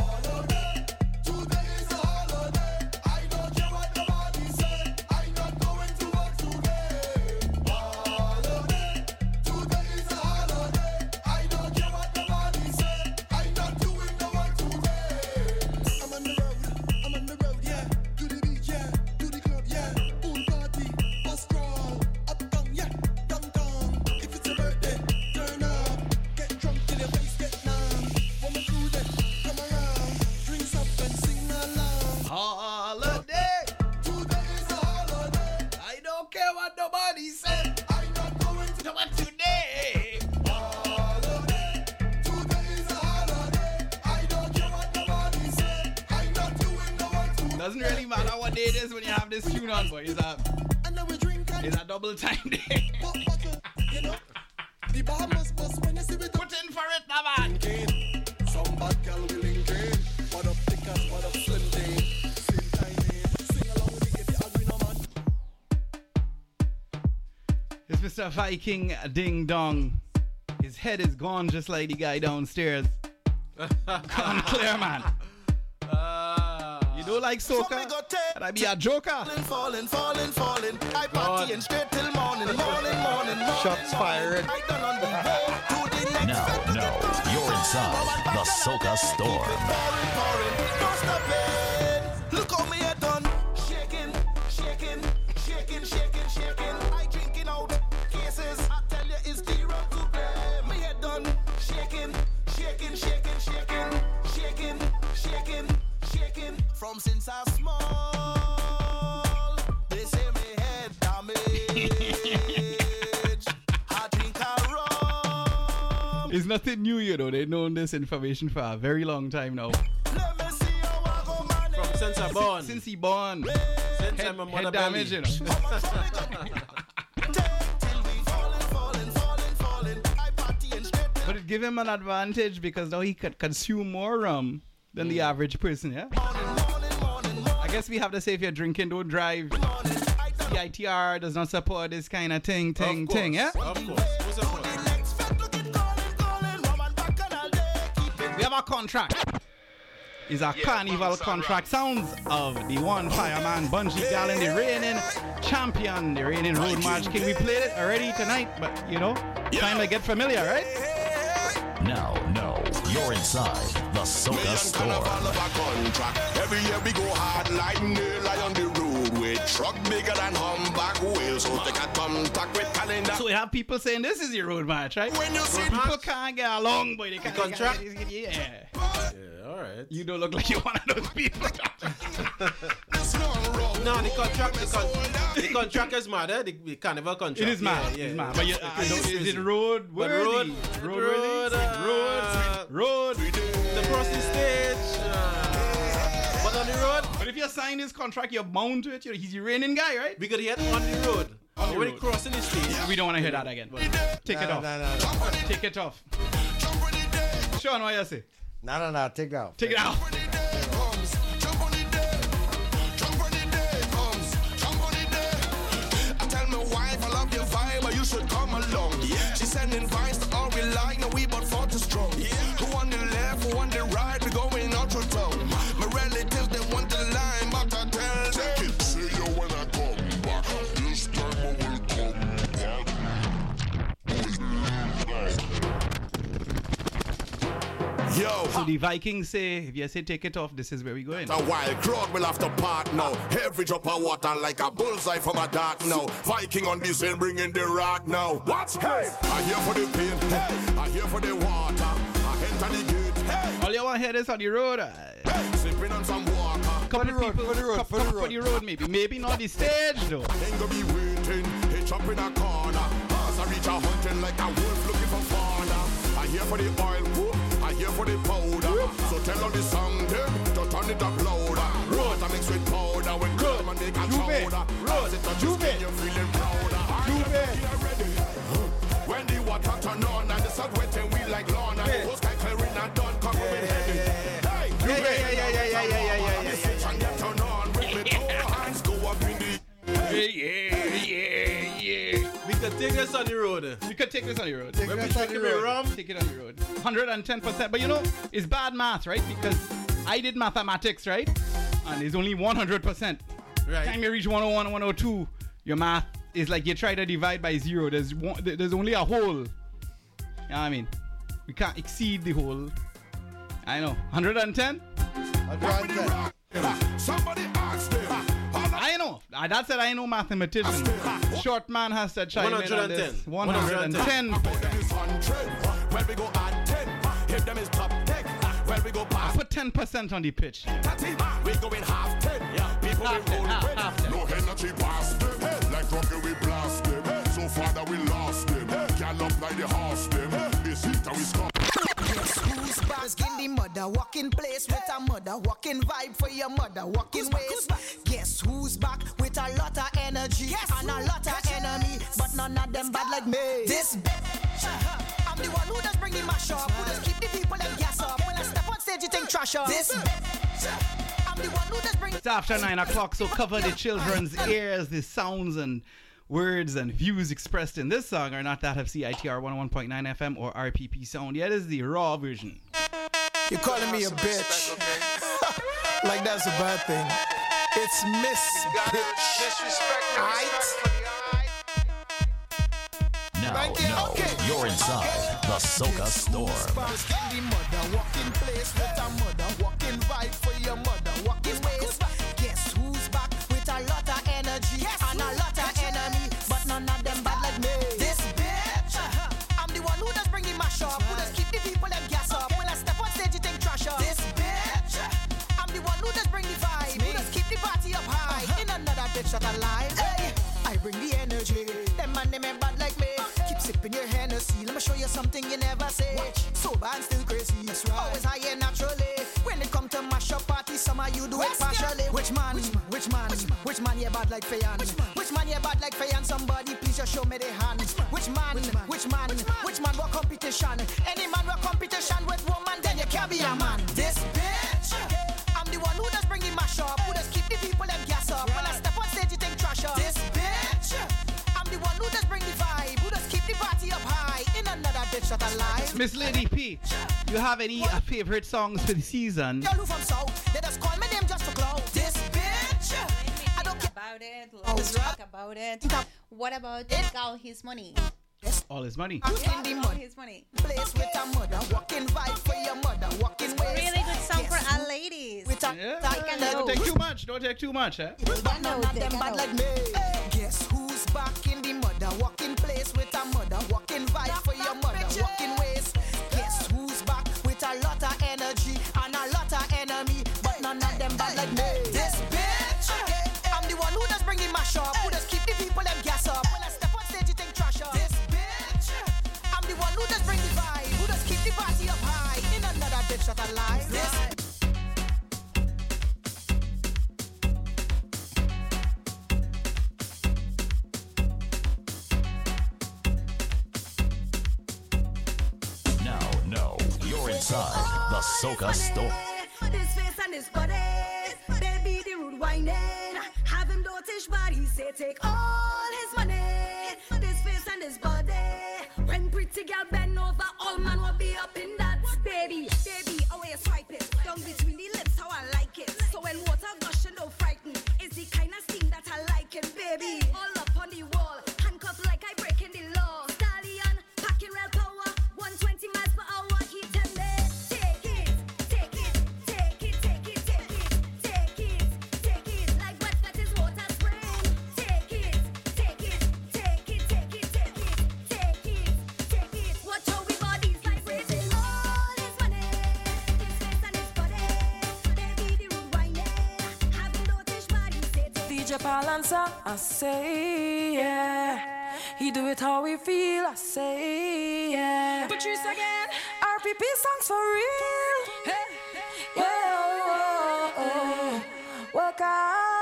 [67.87, 68.31] It's Mr.
[68.31, 70.01] Viking Ding Dong.
[70.63, 72.87] His head is gone just like the guy downstairs.
[73.87, 75.05] Gone clear, man.
[75.93, 76.81] Ah.
[76.97, 77.87] you don't like soca?
[78.35, 79.11] And I be a joker.
[79.43, 80.79] Falling, falling, falling.
[80.95, 83.39] I party and straight till morning, morning, morning, morning.
[83.63, 84.47] Shots fired.
[84.49, 85.07] I done on the
[85.77, 89.85] road to the next Now, now, you're inside the Soca Storm.
[116.35, 117.31] It's nothing new, you know.
[117.31, 119.71] They've known this information for a very long time now.
[119.71, 119.85] From
[121.95, 122.65] since I born.
[122.65, 123.45] Since he born.
[124.01, 125.29] Since Head, I'm a head damage, you know.
[131.25, 134.63] But it give him an advantage because now he could consume more rum
[134.93, 135.23] than the mm.
[135.23, 136.09] average person, yeah?
[136.17, 139.51] I guess we have to say if you're drinking, don't drive.
[139.51, 143.53] CITR does not support this kind of thing, thing, thing, yeah?
[143.55, 144.24] Of course.
[148.65, 149.43] We have a contract.
[150.31, 151.67] It's a carnival contract.
[151.69, 154.99] Sounds of the one fireman Bunji Garlin, the reigning
[155.43, 157.27] champion, the reigning road march king.
[157.27, 159.15] We played it already tonight, but you know,
[159.53, 160.65] time to get familiar, right?
[161.83, 165.05] Now, no, you're inside the Soca Storm.
[169.47, 171.39] Truck bigger than humpback wheel.
[171.41, 173.13] So take a contact with calendar.
[173.15, 175.17] So we have people saying this is your road march, right?
[175.19, 177.11] When you see people can't get along, boy.
[177.11, 177.81] They can't contract?
[178.09, 178.31] Yeah.
[178.31, 179.87] Yeah, alright.
[179.89, 181.49] You don't look like you're one of those people.
[183.85, 186.43] No, the contract, the, con- the contract is mad, eh?
[186.43, 187.41] The, the carnival contract.
[187.41, 187.95] It is mad.
[187.97, 188.23] Yeah, It's yeah.
[188.25, 188.35] mad.
[188.35, 190.25] But you, I don't, is it road But worthy?
[190.25, 190.49] road,
[190.83, 191.57] road, road, worthy?
[191.57, 193.17] uh, road, road.
[193.17, 194.77] The crossing stage.
[195.01, 195.44] Uh, but on the road,
[197.19, 199.05] But if you sign this contract, you're bound to it.
[199.05, 200.19] You're, he's the reigning guy, right?
[200.19, 201.29] Because he had on the road.
[201.57, 202.01] On the when road.
[202.01, 202.89] crossing the stage.
[202.89, 203.71] We don't want to hear that again.
[204.25, 204.63] Take it Nah, off.
[204.63, 205.31] nah, nah, nah.
[205.49, 206.03] Take it off.
[207.61, 208.25] Sean, what you say?
[208.63, 209.09] Nah, nah, nah.
[209.09, 209.57] Take that out.
[209.59, 209.97] Take it out.
[216.21, 216.47] I tell
[238.17, 238.47] Yo.
[238.53, 241.29] So the Vikings say, if you say take it off, this is where we going.
[241.31, 243.13] A wild crowd will have to part now.
[243.45, 246.07] Every drop of water like a bullseye from a dark now.
[246.23, 248.35] Viking on this end bringing the rock now.
[248.45, 249.11] What's hey?
[249.23, 250.31] I here for the pain.
[250.31, 250.81] Hey.
[250.81, 251.85] I here for the water.
[251.85, 253.25] I enter the gate.
[253.27, 253.67] Hey.
[253.67, 254.79] All you want to hear this on the road.
[254.79, 254.91] Uh,
[255.57, 256.63] Sipping on some water.
[256.89, 258.87] couple of people, for the road, couple, for the couple for the road maybe.
[258.87, 260.21] Maybe not the stage though.
[260.21, 261.45] Ain't gonna be waiting.
[261.71, 262.87] Hitch up in a corner.
[263.27, 266.21] As I reach a hunting like a wolf looking for fauna.
[266.21, 267.03] I here for the oil.
[267.19, 267.44] Whoop.
[267.75, 268.75] I here for the powder.
[269.11, 271.71] So tell all the song them to turn it up louder.
[271.91, 273.17] Water mixed with powder.
[273.19, 274.65] When come and make a chowder.
[274.87, 276.83] Road, it touch your skin, you're feeling prouder.
[279.07, 282.37] When the water turn on and the sun wetting we like lawn and the can
[282.39, 283.15] clearing and done.
[283.21, 283.99] Come with heavy.
[284.49, 287.73] Hey, Yeah, yeah, yeah, yeah, yeah, yeah, yeah, yeah, yeah, switch and get turn on
[287.73, 290.74] with me two hands go up in the Yeah, yeah, yeah.
[292.71, 293.65] Can take this on the road.
[293.89, 294.77] You can take this on the road.
[294.77, 296.57] When we take it with rum, Take it on the road.
[296.57, 297.71] 110%.
[297.71, 298.03] But you know,
[298.33, 299.23] it's bad math, right?
[299.29, 299.57] Because
[300.07, 301.29] I did mathematics, right?
[301.87, 303.19] And it's only 100%.
[303.69, 303.85] Right.
[303.87, 305.29] Time you reach 101 102,
[305.65, 307.91] your math is like you try to divide by zero.
[307.91, 309.21] There's one, there's only a hole.
[309.21, 309.47] You know
[310.49, 310.89] what I mean?
[311.47, 312.71] We can't exceed the hole.
[313.67, 313.97] I know.
[314.11, 314.81] 110?
[316.99, 317.94] Somebody ask them.
[319.37, 319.57] I know.
[319.57, 319.79] That's it.
[319.79, 320.85] I know mathematician.
[321.41, 323.27] Short man has to chime in on this.
[323.27, 324.31] 110.
[325.91, 326.89] When we go at 10,
[327.37, 328.25] if them is top 10,
[328.67, 330.65] when we go past Put 10% on the pitch.
[330.65, 331.07] 30,
[331.45, 332.41] we going half 10.
[332.81, 333.79] People Half will 10, hold half- with.
[333.79, 334.11] half 10.
[334.11, 335.73] No energy past them.
[335.73, 337.05] Like drunken we blast them.
[337.33, 338.67] So far that we lost them.
[338.99, 340.31] Gallop like the horse them.
[340.65, 341.54] This heat and we stop.
[342.57, 346.87] Who's back in the mother walking place with a mother walking vibe for your mother
[346.87, 347.69] walking ways?
[348.05, 352.57] Guess who's back with a lot of energy and a lot of enemy, but none
[352.57, 353.67] of them bad like me.
[353.67, 355.31] This bitch, uh-huh.
[355.33, 357.77] I'm the one who does bring the mash up, who does keep the people them
[357.77, 358.25] gas up.
[358.27, 359.67] When I step on stage, you think trash up.
[359.67, 361.31] This bitch, uh-huh.
[361.37, 362.15] I'm the one who does bring.
[362.15, 364.89] It's after 9 o'clock, so cover the children's ears.
[364.89, 365.83] The sounds and
[366.29, 370.53] words and views expressed in this song are not that of CITR 101.9 FM or
[370.53, 371.37] RPP Sound.
[371.37, 372.59] Yet is the raw version.
[373.51, 374.71] You're calling me a bitch.
[376.05, 377.07] like that's a bad thing.
[377.77, 378.41] It's Miss
[378.89, 379.35] Bitch.
[380.17, 380.91] Aight?
[383.43, 384.15] Now, now,
[384.47, 386.49] you're inside the Soca Storm.
[409.35, 409.99] Another bitch that alive.
[409.99, 410.33] Hey,
[410.65, 411.67] I bring the energy.
[411.97, 413.07] Them man them ain't bad like me.
[413.49, 414.65] Keep sipping your Hennessy.
[414.65, 416.17] Let me show you something you never say.
[416.53, 417.55] Sober and still crazy.
[417.65, 417.99] That's right.
[417.99, 419.15] Always high and naturally.
[419.43, 422.05] When it come to mash up party, some of you do it partially.
[422.11, 422.55] Which man?
[422.55, 422.83] Which man?
[422.91, 423.31] Which man?
[423.65, 423.99] Which man?
[423.99, 424.79] you bad like Fay-Ann?
[424.79, 425.09] Which man?
[425.15, 426.25] Which man you bad like Fay-Ann?
[426.25, 427.81] Somebody please just show me the hand.
[428.11, 428.57] Which man?
[428.87, 429.29] Which man?
[429.65, 429.95] Which man?
[429.97, 430.79] What competition?
[431.07, 433.81] Any man what competition with woman, then you can't be a man.
[433.95, 434.95] This bitch.
[435.57, 438.01] I'm the one who does bring the mash up, who does keep the people them
[438.07, 438.49] gas up.
[438.55, 438.84] When I
[439.97, 440.95] This bitch.
[441.57, 444.43] I'm the one who does bring the vibe, who does keep the party up high.
[444.59, 445.99] In another bitch that alive.
[445.99, 446.79] Miss Lady P,
[447.31, 449.61] you have any uh, favorite songs for the season?
[449.61, 451.85] Girl who from South, they just call my name just for clout.
[451.93, 452.95] This bitch.
[453.59, 454.51] I don't care about it.
[454.67, 455.85] Let's talk about it.
[456.31, 457.95] What about take all his money?
[458.71, 459.17] All his money.
[459.27, 460.45] in the All his money.
[460.57, 463.79] Place with a mother, walking vibe for your mother, walking ways.
[463.79, 465.47] Really good song for our ladies.
[465.47, 467.27] With a Yeah, don't take too much.
[467.27, 468.13] Don't take too much, eh?
[468.25, 469.65] But none of them bad like me.
[470.31, 474.75] Guess who's back in the mother, walking place with a mother, walking vibe for your
[474.77, 475.93] mother, walking ways.
[476.33, 478.24] Guess who's back with a lot of
[493.25, 493.39] shot
[506.05, 507.73] Now, you're inside
[508.11, 509.11] the Soca Storm.
[509.73, 511.14] This face and this body
[512.45, 513.17] whining.
[513.45, 516.41] Have him dotish body, say take all his money.
[517.25, 518.45] This face and this body,
[519.07, 521.99] when pretty girl bend over, all man will be up in that.
[522.23, 525.91] Baby, baby, oh, away you swipe it, down between the lips, how I like it.
[526.11, 527.73] So when water gush, you don't frighten.
[528.01, 530.15] It's the kind of thing that I like it, baby.
[530.35, 530.54] All
[558.75, 561.95] DJ Balancer, I say, yeah.
[562.19, 565.27] He do it how we feel, I say, yeah.
[565.29, 566.09] But Patrice again.
[566.43, 568.19] RPP songs for real.
[568.45, 568.67] Hey.
[569.37, 571.43] Yeah, oh, oh, oh.
[571.95, 572.74] Work hard,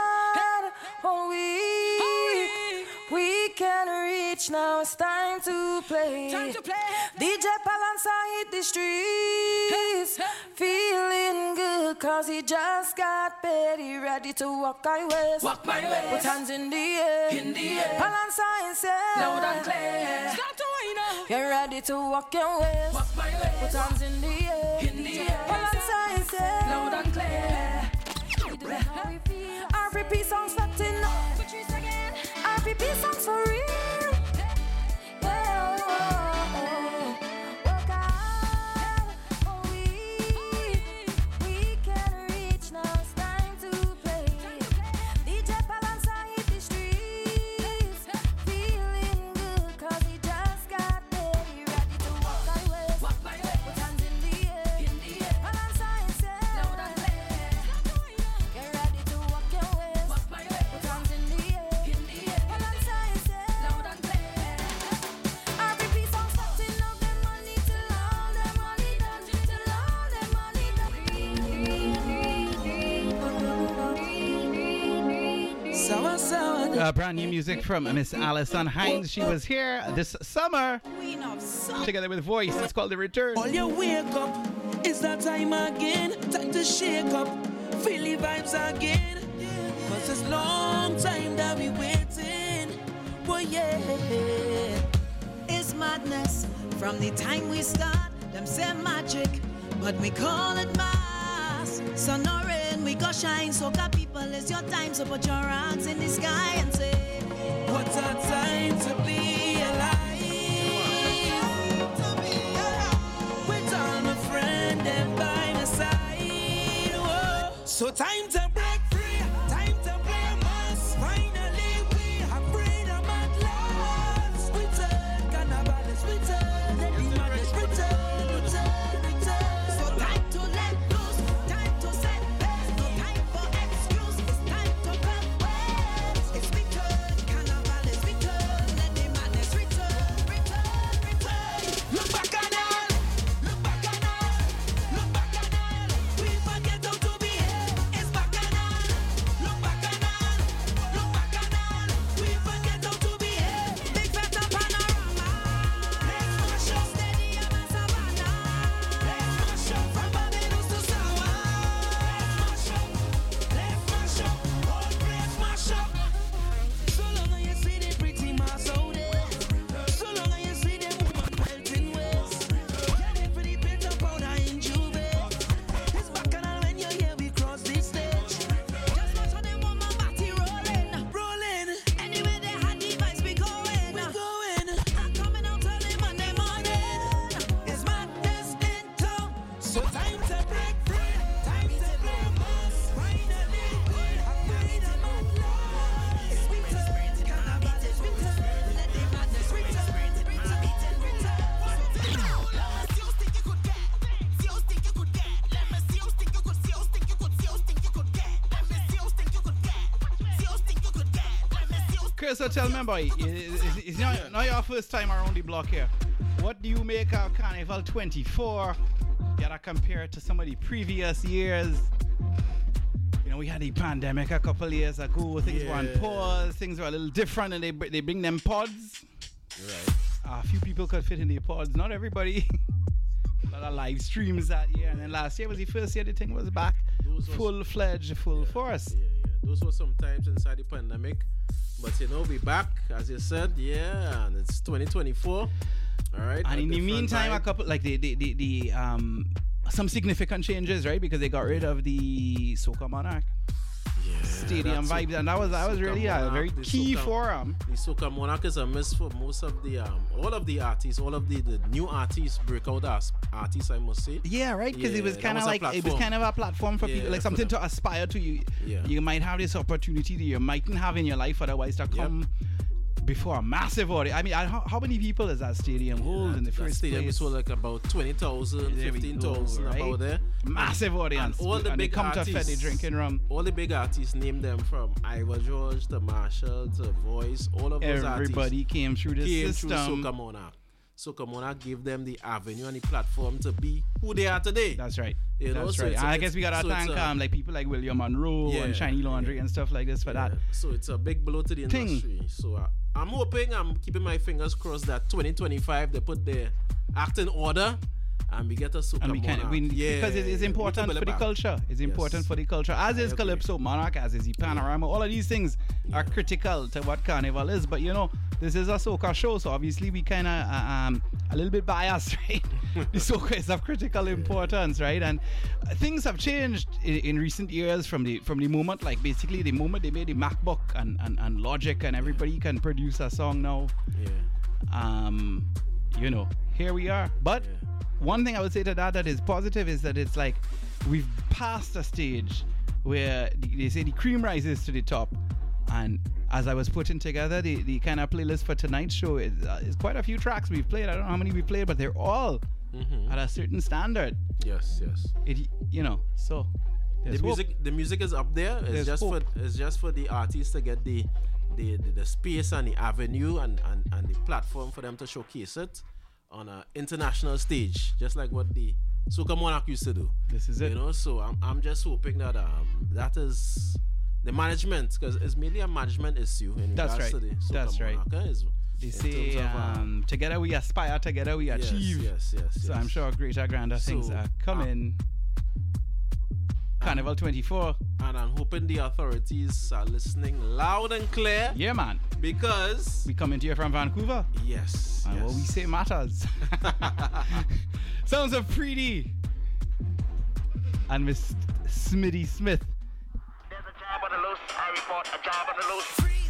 [4.51, 4.81] now.
[4.81, 6.31] It's time to play.
[6.31, 6.75] Time to play.
[7.19, 10.19] DJ Balancer hit the streets,
[10.55, 13.79] feeling good cause he just got paid.
[13.79, 15.43] He ready to walk my ways.
[15.43, 16.11] Walk my ways.
[16.11, 17.29] Put hands in the air.
[17.31, 17.97] In the air.
[17.99, 19.17] Balancer himself.
[19.17, 20.31] Loud and clear.
[20.35, 21.29] Start to wind up.
[21.29, 22.95] Get ready to walk your ways.
[22.95, 23.59] Walk my ways.
[23.61, 24.79] Put hands in the air.
[24.81, 25.45] In the air.
[25.49, 26.67] Balancer himself.
[26.69, 27.91] Loud and clear.
[28.51, 29.13] We do it how.
[29.93, 31.37] RPP songs starting up.
[31.37, 32.15] Patrice again.
[32.43, 33.82] RPP songs for real.
[77.13, 79.11] Brand new music from Miss Alison Hinds.
[79.11, 80.81] She was here this summer
[81.85, 82.57] together with Voice.
[82.57, 83.37] It's called The Return.
[83.37, 84.35] All you wake up,
[84.83, 86.19] it's that time again.
[86.31, 87.29] Time to shake up,
[87.85, 89.19] feel the vibes again.
[89.91, 92.81] Cause it's long time that we waiting.
[93.27, 93.79] Boy, yeah.
[95.51, 96.47] It's madness
[96.79, 98.11] from the time we start.
[98.33, 99.29] Them say magic,
[99.83, 101.83] but we call it mass.
[101.95, 102.52] Sun or
[102.83, 103.53] rain, we go shine.
[103.53, 104.95] So, got people, it's your time.
[104.95, 106.93] So, put your hands in the sky and say,
[107.69, 110.19] What a time to be alive.
[113.49, 116.95] With all my friend them by my side.
[116.95, 117.53] Whoa.
[117.65, 118.42] So time to
[212.43, 215.89] so tell me, boy, it's, it's not, not your first time around the block here.
[216.41, 218.75] What do you make of Carnival 24?
[219.21, 221.79] You gotta compare it to some of the previous years.
[223.25, 225.39] You know, we had the pandemic a couple years ago.
[225.39, 226.01] Things were on Yeah.
[226.01, 226.57] pause.
[226.57, 229.05] Things were a little different, and they they bring them pods.
[229.65, 229.95] Right.
[230.25, 231.77] A few people could fit in the pods.
[231.77, 232.45] Not everybody.
[233.47, 236.03] a lot of live streams that year, and then last year was the first year
[236.03, 236.75] the thing was back,
[237.37, 238.93] full fledged, full force.
[238.93, 239.33] Yeah, yeah.
[239.45, 241.19] Those were some times inside the pandemic.
[241.83, 245.35] But you know, we back, as you said, yeah, and it's 2024.
[245.35, 245.49] All
[246.21, 246.43] right.
[246.47, 249.27] And in the meantime, a couple like the the, the, the um
[249.71, 251.01] some significant changes, right?
[251.01, 253.25] Because they got rid of the Soca Monarch
[254.23, 257.57] stadium vibes, and that was that was really a very key Soca- for them.
[257.69, 261.01] The Soca Monarch is a miss for most of the um all of the artists,
[261.01, 264.21] all of the, the new artists, breakout as artists, I must say.
[264.25, 264.75] Yeah, right.
[264.75, 267.11] Because it was kind of like it was kind of a platform for Yeah, people,
[267.11, 268.19] like something to aspire to.
[268.21, 268.85] You Yeah.
[268.87, 272.29] you might have this opportunity that you mightn't have in your life otherwise to come
[273.05, 274.17] before a massive audience.
[274.19, 277.03] I mean, I, how, how many people does that stadium hold in the first stadium
[277.03, 277.17] place?
[277.17, 279.81] is like about 20,000, There we go, 15,000 right?
[279.81, 280.19] about there.
[280.45, 281.39] Massive audience.
[281.39, 282.51] And all the And they big come to artists.
[282.51, 283.21] Fetty drinking rum.
[283.29, 287.81] All the big artists, name them from Iwer George to Marshall to Voice, all of
[287.81, 289.69] those Everybody artists came through the came system.
[289.71, 290.55] through Soca Monarch.
[290.97, 294.75] Soca Monarch gave them the avenue and the platform to be who they are today.
[294.75, 295.17] That's right.
[295.41, 295.99] You know, That's so right.
[296.01, 299.03] I guess we gotta so it's thank um, like people like William Monroe and Shiny
[299.03, 300.33] Laundry and stuff like this for that.
[300.53, 301.89] So it's a big blow to the Thing.
[301.89, 302.21] industry.
[302.29, 306.51] So I, I'm hoping, I'm keeping my fingers crossed that 2025 they put their
[306.97, 307.79] act in order
[308.33, 310.89] and we get a Soca And we can, we, yeah, because it is we important
[310.89, 311.19] for the back.
[311.19, 311.57] culture.
[311.69, 312.73] It's important for the culture.
[312.73, 314.89] As is Calypso, Monarch, as is the Panorama.
[314.89, 315.57] All of these things
[315.93, 317.67] are critical to what Carnival is.
[317.67, 318.11] But you know,
[318.41, 321.65] this is a soca show, so obviously we kind of uh, um a little bit
[321.67, 322.45] biased, right?
[322.75, 325.03] the soca is of critical importance, right?
[325.03, 325.21] And
[325.71, 329.43] uh, things have changed in, in recent years from the from the moment, like basically
[329.43, 333.11] the moment they made the MacBook and and, and Logic, and everybody can produce a
[333.11, 333.67] song now.
[334.01, 334.09] Yeah.
[334.73, 335.45] Um,
[335.99, 336.27] you know,
[336.63, 337.11] here we are.
[337.23, 337.43] But
[337.99, 340.37] one thing I would say to that that is positive is that it's like
[340.89, 342.45] we've passed a stage
[342.85, 345.09] where they say the cream rises to the top.
[345.73, 345.99] And
[346.31, 349.61] as I was putting together the, the kind of playlist for tonight's show, is uh,
[349.63, 350.89] is quite a few tracks we've played.
[350.89, 352.41] I don't know how many we played, but they're all
[352.75, 353.11] Mhm.
[353.13, 354.17] at a certain standard.
[354.47, 355.09] Yes, yes.
[355.27, 356.47] It, you know, so
[357.05, 357.27] The there's hope.
[357.27, 358.57] music, the music is up there.
[358.63, 359.25] It's There's just hope.
[359.35, 361.05] for it's just for the artists to get the
[361.57, 365.07] the, the, the space and the avenue and, and, and the platform for them to
[365.07, 365.83] showcase it
[366.33, 368.75] on an international stage, just like what the
[369.11, 370.11] Soca Monarch used to do.
[370.29, 370.71] This is it.
[370.73, 373.77] You know, so I'm, I'm just hoping that um that is
[374.25, 377.11] the management because it's mainly a management issue in That's right.
[377.11, 377.97] to the That's right.
[377.97, 378.45] Monarch, eh, is
[378.81, 382.03] They say, of, uh, um, together we aspire, together we Yes, achieve.
[382.03, 382.65] yes, yes, yes.
[382.67, 384.97] So I'm sure greater, grander things are coming.
[386.83, 387.77] Carnival 24.
[388.01, 391.53] and I'm hoping the authorities are listening loud and clear.
[391.55, 392.01] Yeah, man.
[392.21, 394.27] Because we coming to you from Vancouver.
[394.45, 395.05] Yes.
[395.09, 396.27] And what we say matters.
[398.05, 399.11] Sounds of Preety
[400.91, 401.35] and Miss
[401.67, 402.65] Smitty Smith.
[405.83, 406.22] Freeze, don't move.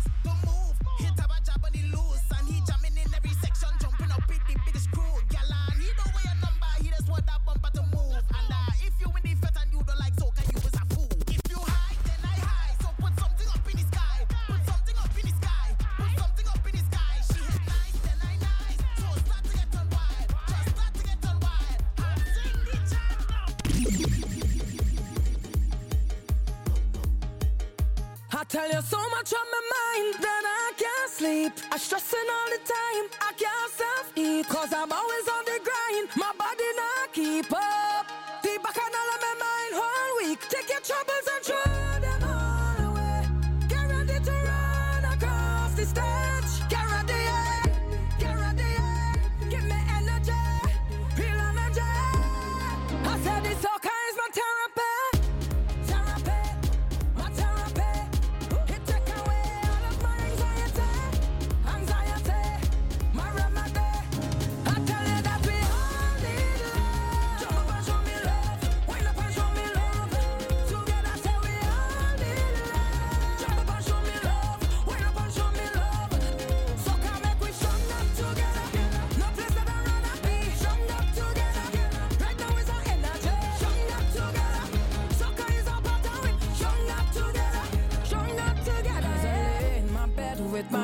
[28.52, 31.52] Tell you so much on my mind that I can't sleep.
[31.72, 34.46] I'm stressing all the time, I can't self eat.
[34.46, 38.04] Cause I'm always on the grind, my body not keep up.
[38.42, 40.40] The back and all of my mind whole week.
[40.50, 41.91] Take your troubles and throw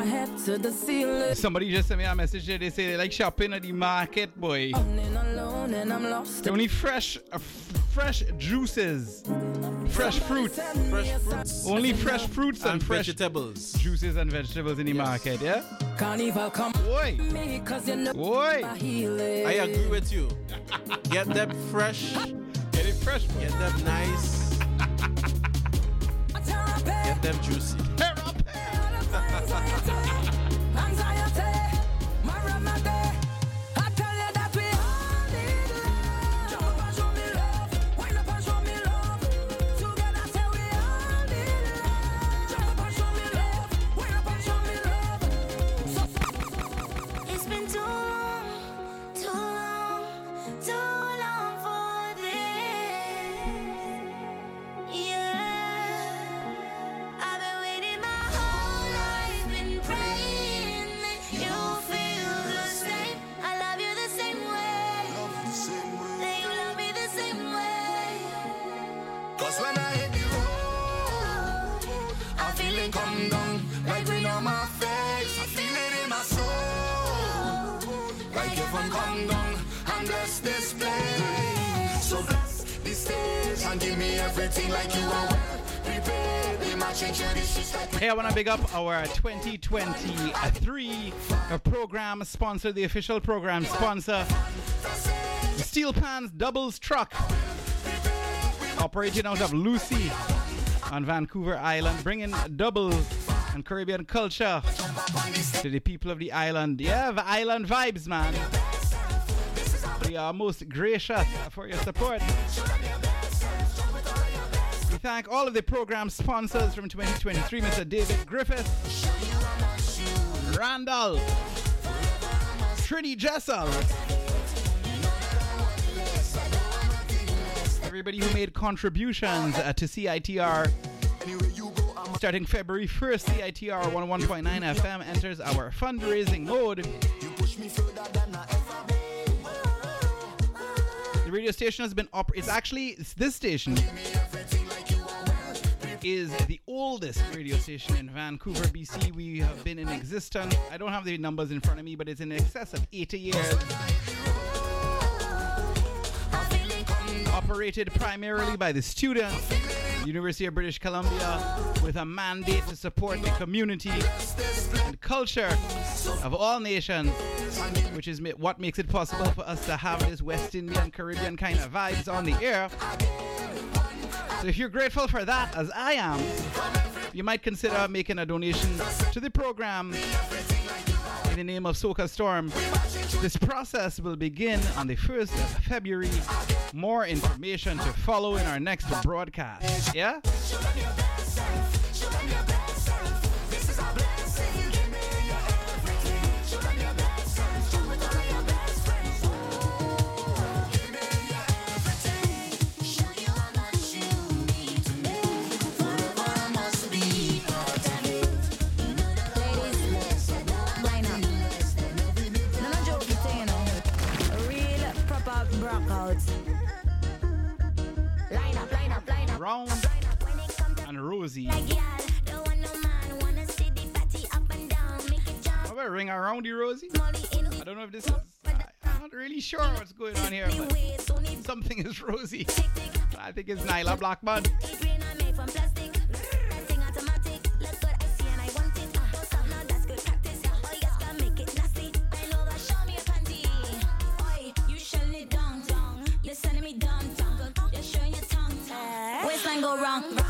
[0.09, 1.34] head to the ceiling.
[1.34, 2.59] Somebody just sent me a message there.
[2.59, 4.72] They say they like shopping at the market, boy.
[4.74, 6.44] Alone and I'm lost.
[6.44, 7.42] They only fresh, uh, f-
[7.90, 9.22] fresh juices,
[9.90, 10.59] fresh fruits,
[10.90, 13.72] fresh fruits, only fresh fruits and, And fresh vegetables.
[13.74, 15.40] juices and vegetables in the market.
[15.40, 15.62] Yeah.
[15.98, 17.18] Carnival come Oi.
[17.32, 18.61] me cause you know Oi.
[18.62, 19.46] my healing.
[19.46, 20.28] I agree with you.
[21.11, 22.14] Get them fresh.
[22.72, 23.26] Get it fresh.
[23.40, 24.48] Get them nice.
[27.04, 27.76] Get them juicy.
[29.11, 30.38] 哈哈哈哈。
[88.19, 94.27] Want to big up our 2023 uh, program sponsor, the official program sponsor,
[95.55, 97.15] Steel Pans Doubles Truck,
[98.81, 100.11] operating out of Lucy
[100.90, 102.93] on Vancouver Island, bringing double
[103.55, 104.61] and Caribbean culture
[105.61, 106.81] to the people of the island.
[106.81, 108.35] Yeah, the island vibes, man.
[110.09, 112.20] We are most gracious for your support.
[115.01, 117.89] Thank all of the program sponsors from 2023, Mr.
[117.89, 118.66] David Griffith,
[120.59, 121.20] Randall,
[122.79, 123.69] Trinity Jessel,
[127.85, 130.70] everybody who made contributions uh, to CITR.
[132.16, 136.85] Starting February 1st, CITR 101.9 FM enters our fundraising mode.
[141.25, 143.77] The radio station has been op- it's actually it's this station
[146.03, 149.15] is the oldest radio station in Vancouver, BC.
[149.15, 150.55] We have been in existence.
[150.70, 153.19] I don't have the numbers in front of me, but it's in excess of 80
[153.19, 153.55] years.
[157.33, 159.51] Operated primarily by the students,
[160.05, 161.43] University of British Columbia,
[161.83, 163.93] with a mandate to support the community
[164.85, 165.57] and culture
[166.23, 167.11] of all nations,
[167.95, 171.59] which is what makes it possible for us to have this West Indian Caribbean kind
[171.59, 172.69] of vibes on the air.
[174.40, 176.20] So if you're grateful for that, as I am,
[177.12, 178.70] you might consider making a donation
[179.12, 179.93] to the program
[181.31, 182.52] in the name of Soca Storm.
[183.20, 186.10] This process will begin on the 1st of February.
[186.73, 189.94] More information to follow in our next broadcast.
[189.94, 190.20] Yeah?
[225.09, 225.57] Make it jump.
[225.66, 226.91] How about ring around you, Rosie?
[226.95, 228.12] I don't know if this is.
[228.45, 230.77] I'm not really sure what's going on here, but
[231.47, 232.47] something is Rosie.
[233.19, 234.45] I think it's Nailah Blackman.
[249.69, 250.27] Go wrong.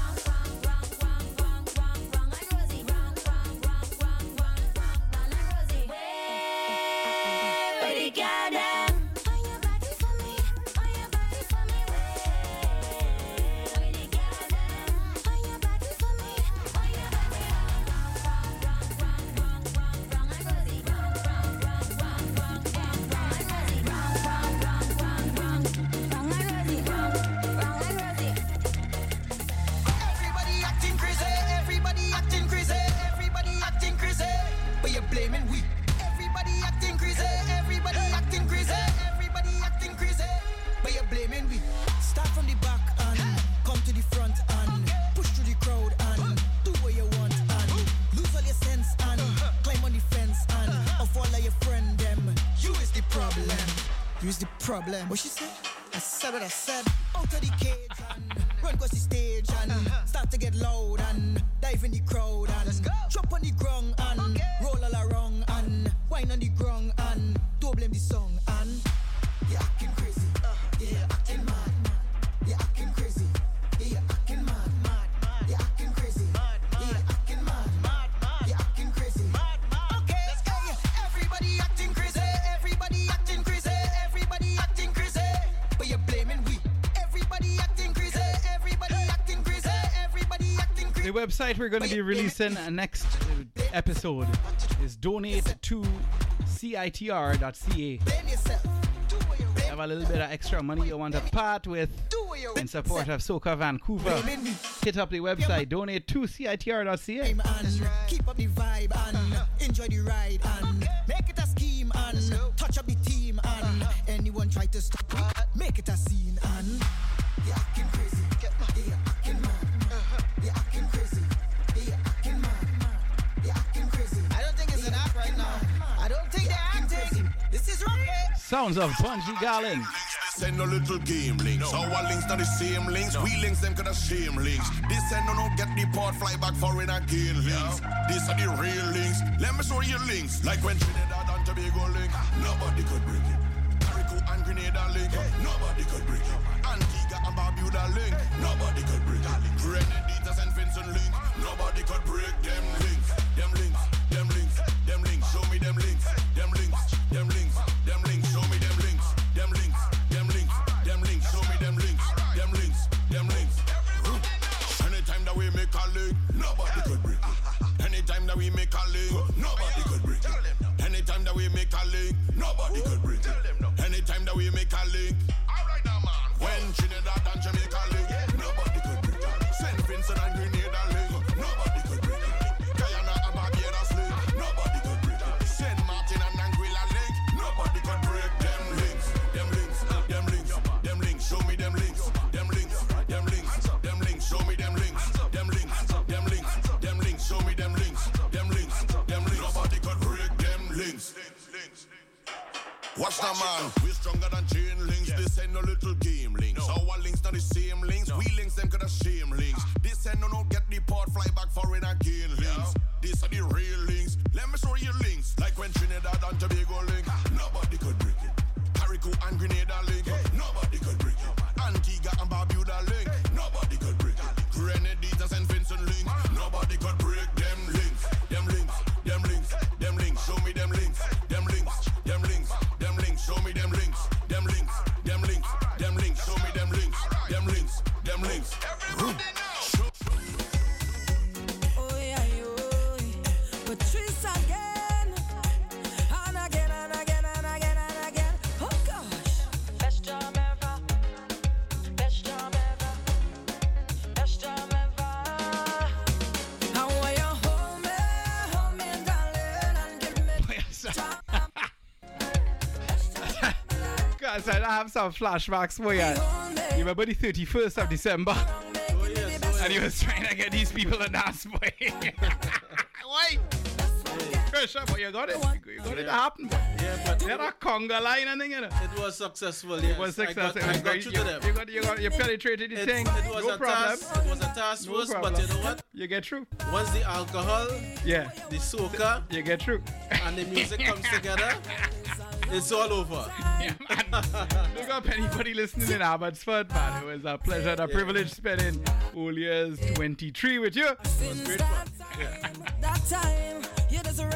[54.80, 55.08] Problem.
[55.08, 55.50] What she said?
[55.94, 56.84] I said what I said.
[57.16, 59.72] Out of the cage and run across the stage and
[60.06, 64.40] start to get loud and dive in the crowd and drop on the ground and
[64.62, 68.38] roll all around and whine on the ground and don't blame the song
[91.18, 94.28] website we're going to be releasing next uh, episode
[94.84, 95.82] is donate to
[96.44, 98.00] citr.ca.
[99.68, 101.90] Have a little bit of extra money you want to part with
[102.56, 104.14] in support of Soca Vancouver.
[104.84, 107.34] Hit up the website, donate to citr.ca.
[108.06, 109.44] keep up the vibe and uh-huh.
[109.58, 110.92] enjoy the ride and uh-huh.
[111.08, 113.92] make it a scheme and touch up the team and uh-huh.
[114.06, 116.68] anyone try to stop it, make it a scene and
[117.44, 118.07] you're acting crazy.
[118.07, 118.07] Yeah,
[128.48, 129.84] Sounds of Bunji Garlin.
[130.32, 131.70] Send no little game links.
[131.70, 133.14] Our links not the same links.
[133.20, 134.64] We links them could shame links.
[134.88, 137.84] This send no no get the port fly back foreign again links.
[138.08, 139.20] These are the real links.
[139.38, 140.42] Let me show you links.
[140.48, 142.08] Like when Trinidad and Tobago link.
[142.40, 143.40] Nobody could break it.
[143.84, 145.12] Carriacou and Grenada link.
[145.44, 146.40] Nobody could break it.
[146.64, 148.16] Antigua and Barbuda link.
[148.40, 149.52] Nobody could break it.
[149.60, 151.12] Grenadines and Vincent link.
[151.12, 151.36] Ah.
[151.44, 153.12] Nobody could break them links.
[153.36, 153.76] Them links.
[153.76, 153.97] Them links.
[172.38, 173.17] Nobody could break
[202.98, 205.12] Watch that man, we stronger than chain links.
[205.12, 206.68] This ain't no little game links.
[206.68, 208.12] Our links not the same links.
[208.12, 209.60] We links them could shame links.
[209.62, 209.72] Ah.
[209.82, 212.74] This ain't no no get the port fly back foreign again links.
[213.00, 213.77] This are the real
[264.48, 266.74] I have some flashbacks for you.
[266.76, 268.34] You remember the 31st of December?
[268.36, 271.90] Oh, and he was trying to get these people to dance for you.
[273.04, 273.38] Why?
[274.50, 275.36] Pressure, but you got it.
[275.66, 276.48] You got it to happen.
[276.50, 278.68] Yeah, but They're a conga line and thing, you know.
[278.68, 279.80] it was successful.
[279.80, 279.92] Yes.
[279.92, 280.62] It was I successful.
[280.62, 281.24] got, I got was through great.
[281.24, 281.42] to them.
[281.46, 283.06] You got, you got, you penetrated the It, thing.
[283.06, 283.98] it was no a problem.
[283.98, 284.16] task.
[284.24, 285.82] It was a task No force, but you know what?
[285.92, 286.46] You get through.
[286.72, 287.68] Once the alcohol,
[288.04, 288.30] Yeah.
[288.48, 289.82] the soca, You get through.
[290.10, 291.54] and the music comes together,
[292.50, 293.30] it's all over.
[293.60, 294.24] yeah, man.
[294.76, 297.02] Look up anybody listening in Abbotsford, man.
[297.02, 298.82] It was a pleasure and a privilege spending
[299.14, 300.88] all years 23 with you.
[302.80, 303.62] that time.
[303.90, 304.26] Yeah, there's a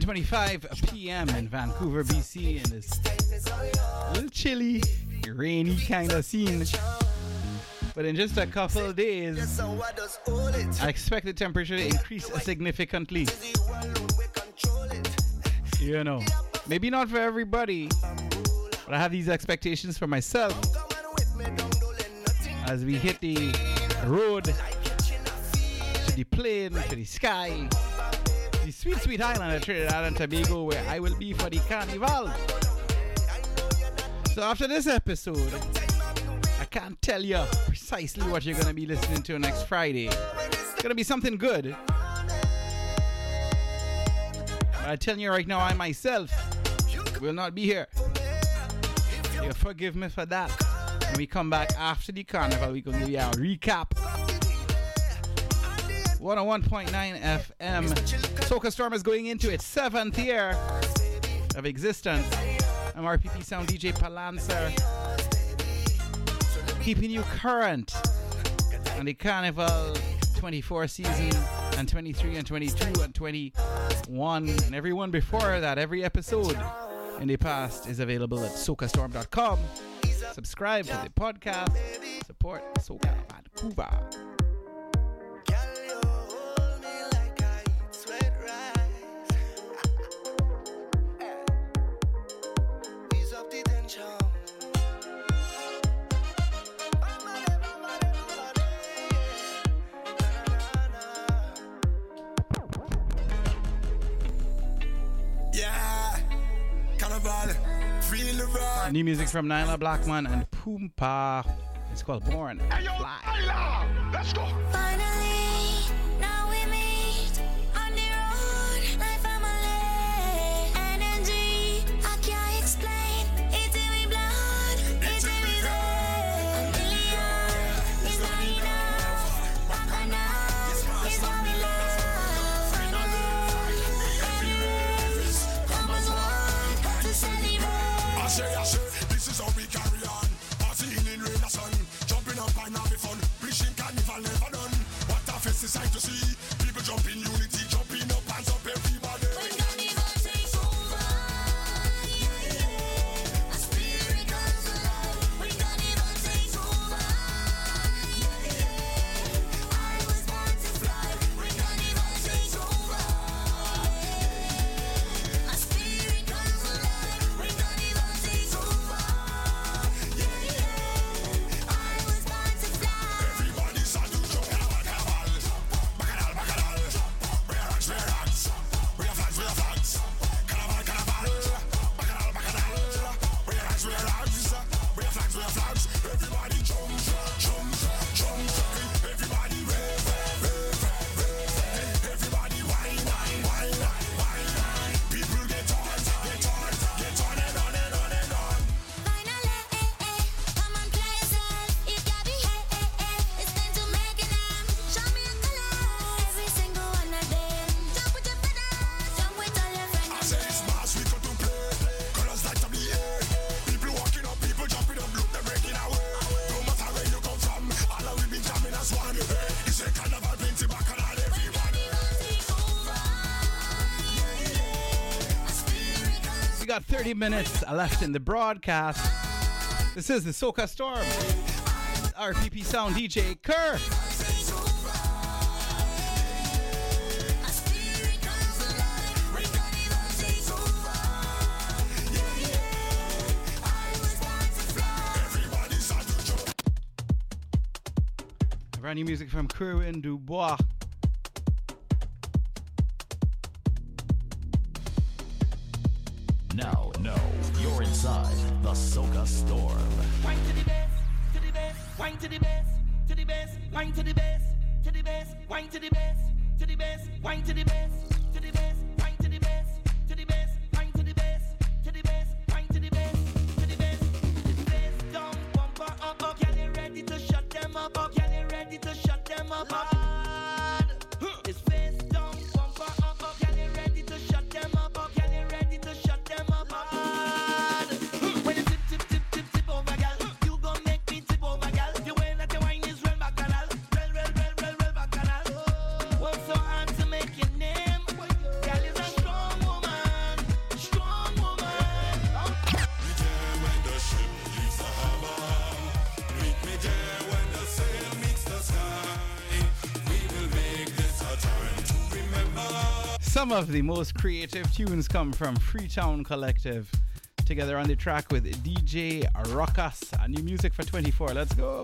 [0.00, 1.28] 10:25 p.m.
[1.30, 2.98] in Vancouver, BC, and it's
[3.50, 4.82] a little chilly.
[5.28, 6.64] rainy kind of scene.
[7.94, 13.28] But in just a couple of days, I expect the temperature to increase significantly.
[15.78, 16.22] You know,
[16.66, 17.88] maybe not for everybody,
[18.86, 20.58] but I have these expectations for myself
[22.66, 23.54] as we hit the
[24.06, 27.68] road to the plane, to the sky,
[28.70, 32.30] the sweet, sweet island of Trinidad and Tobago, where I will be for the carnival.
[34.32, 35.52] So after this episode,
[36.60, 40.06] I can't tell you precisely what you're gonna be listening to next Friday.
[40.06, 41.74] It's gonna be something good.
[44.72, 46.30] But I'm telling you right now, I myself
[47.20, 47.88] will not be here.
[49.42, 50.50] You forgive me for that.
[51.08, 54.29] When we come back after the carnival, we can give you a recap.
[56.20, 56.90] 101.9
[57.22, 57.88] FM.
[58.44, 60.54] Soca Storm is going into its seventh year
[61.56, 62.26] of existence.
[62.94, 64.70] I'm RPP Sound DJ Balancer,
[66.82, 67.94] keeping you current
[68.98, 69.96] on the Carnival
[70.36, 71.30] 24 season
[71.78, 75.78] and 23 and 22 and 21 and everyone before that.
[75.78, 76.58] Every episode
[77.18, 79.58] in the past is available at socastorm.com.
[80.32, 81.74] Subscribe to the podcast.
[82.26, 84.29] Support Soca Vancouver.
[107.22, 107.54] Carnival,
[108.02, 108.92] feel the vibe.
[108.92, 111.44] New music from Nailah Blackman and Poompa.
[111.92, 112.58] It's called Born.
[112.58, 114.10] Fly.
[114.12, 114.46] Let's go.
[114.70, 115.59] Finally,
[227.10, 229.04] 20 minutes left in the broadcast.
[229.96, 230.98] This is the Soca Storm.
[232.16, 233.78] RPP Sound DJ Kerr.
[248.80, 250.56] Brand new music from Kerwin Du Bois.
[313.50, 316.88] Some of the most creative tunes come from Freetown Collective,
[317.46, 320.12] together on the track with DJ Rockas.
[320.24, 321.30] A new music for 24.
[321.30, 321.82] Let's go.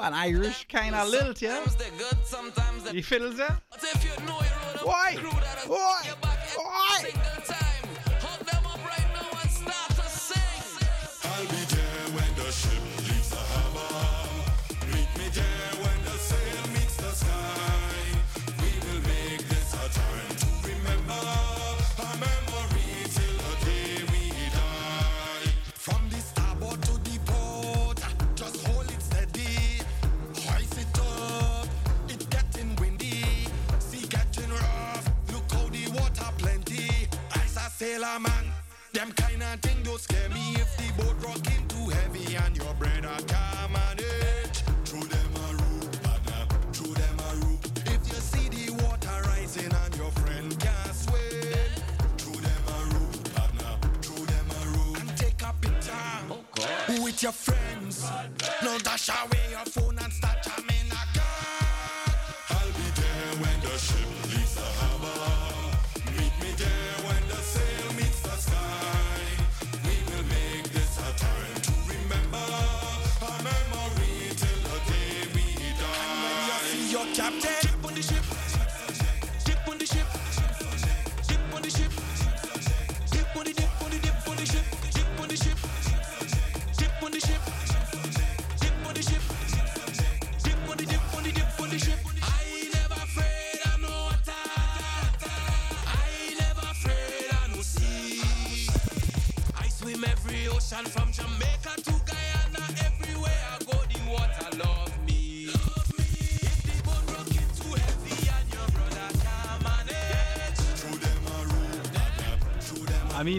[0.00, 1.62] an Irish kind of lilt, yeah?
[1.62, 2.92] Sometimes they're good, sometimes they're...
[2.92, 3.54] He fiddles, yeah?
[4.82, 5.16] Why?
[37.92, 38.44] sailor man.
[38.92, 42.56] Them kind of thing don't scare me if the boat rock him too heavy and
[42.56, 44.31] your brother come and hey.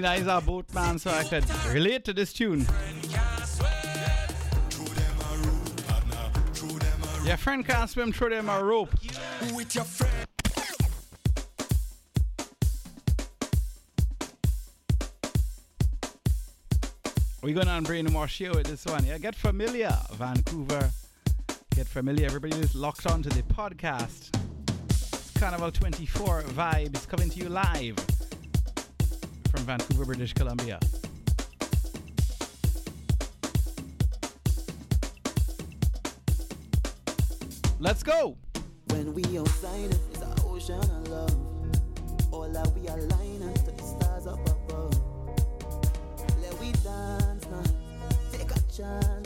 [0.04, 2.68] Ebenezer Boatman so I could relate to this tune.
[7.24, 8.94] Your friend can't swim through them a rope.
[9.56, 10.28] With your friend.
[17.42, 19.06] We're going on brainwash here with this one.
[19.06, 20.92] Yeah, get familiar, Vancouver.
[21.76, 22.26] Get familiar.
[22.26, 24.38] Everybody is locked on to the podcast.
[24.90, 27.96] It's Carnival 24 vibes coming to you live
[29.54, 30.80] from Vancouver, British Columbia.
[37.80, 38.36] Let's go!
[38.88, 41.36] When we outside it is an ocean of love.
[42.32, 45.00] All that we align the stars up above.
[46.42, 47.64] Let we dance now,
[48.32, 49.23] take a chance.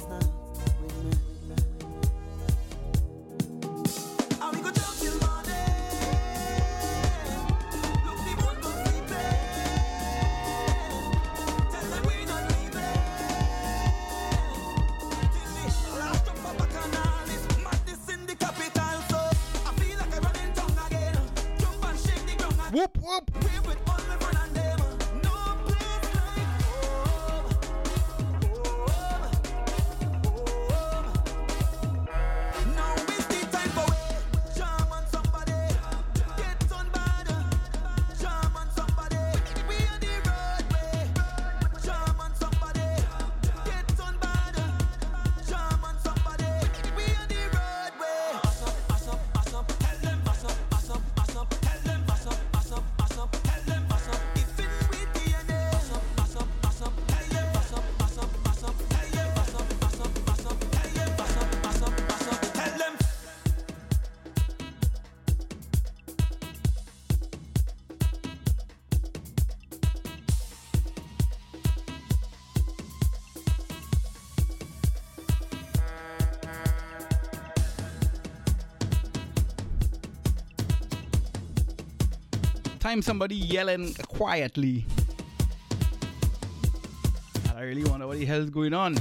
[82.88, 84.86] time somebody yelling quietly.
[87.54, 88.96] I really wonder what the hell's going on.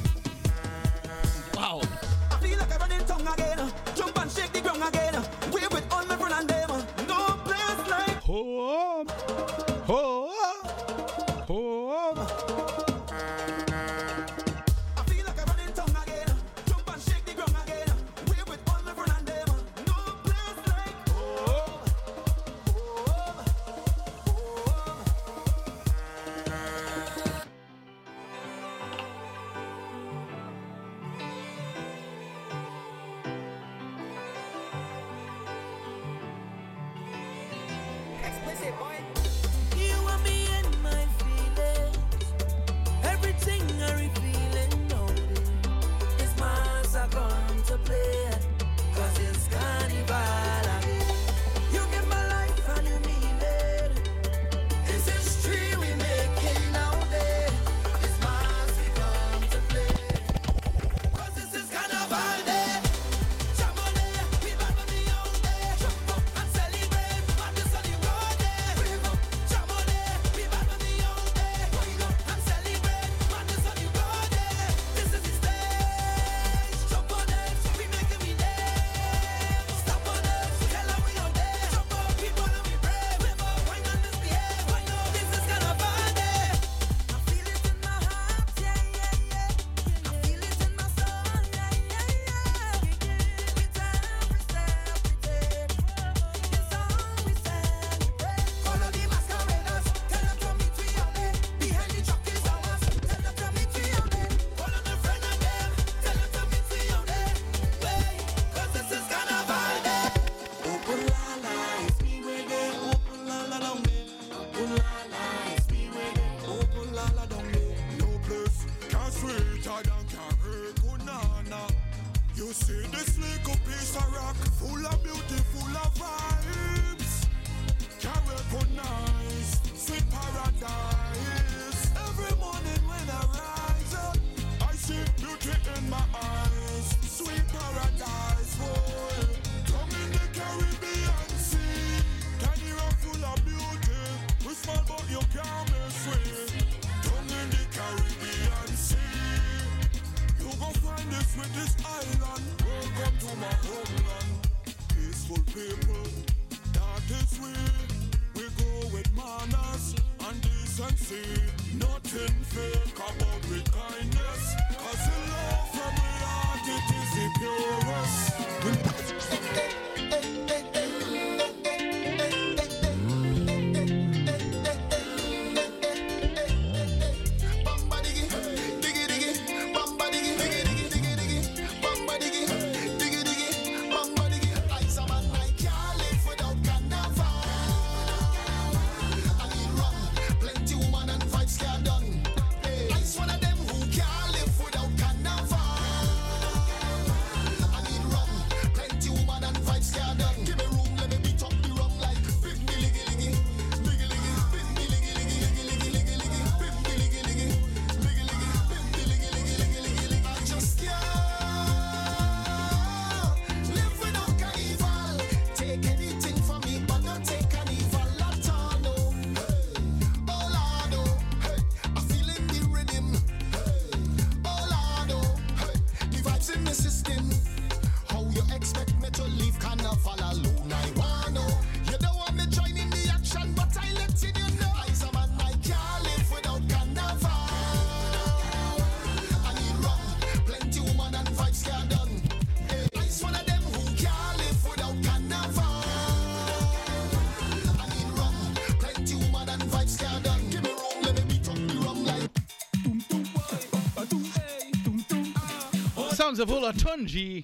[256.36, 257.35] Jones of Olatunji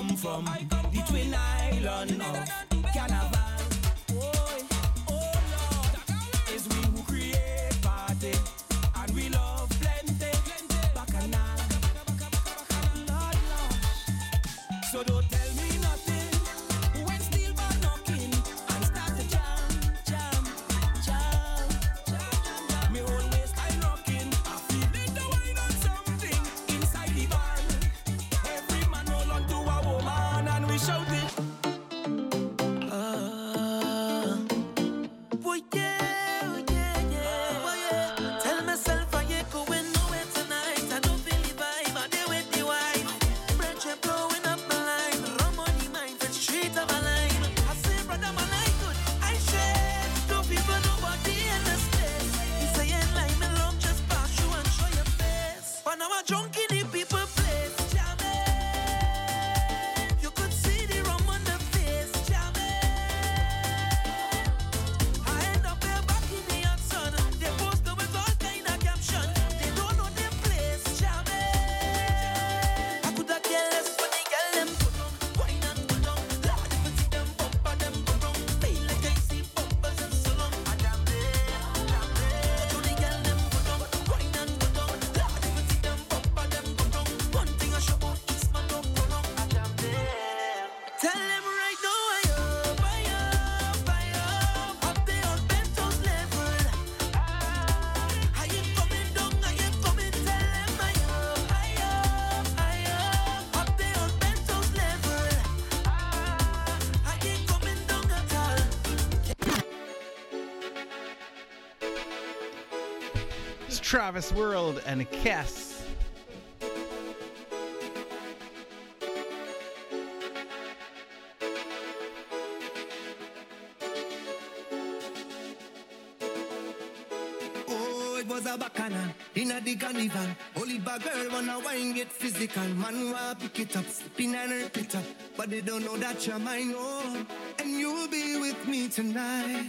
[0.00, 0.44] come from.
[0.92, 2.59] The Twin Island of
[113.90, 115.82] Travis World and Kiss.
[127.66, 128.56] Oh, a
[129.60, 130.20] the carnival.
[130.54, 132.62] Oliver girl wanna wine get physical.
[132.62, 135.02] Man wanna pick it up, spin and repeat up.
[135.36, 137.26] But they don't know that you're mine, oh.
[137.58, 139.68] And you'll be with me tonight.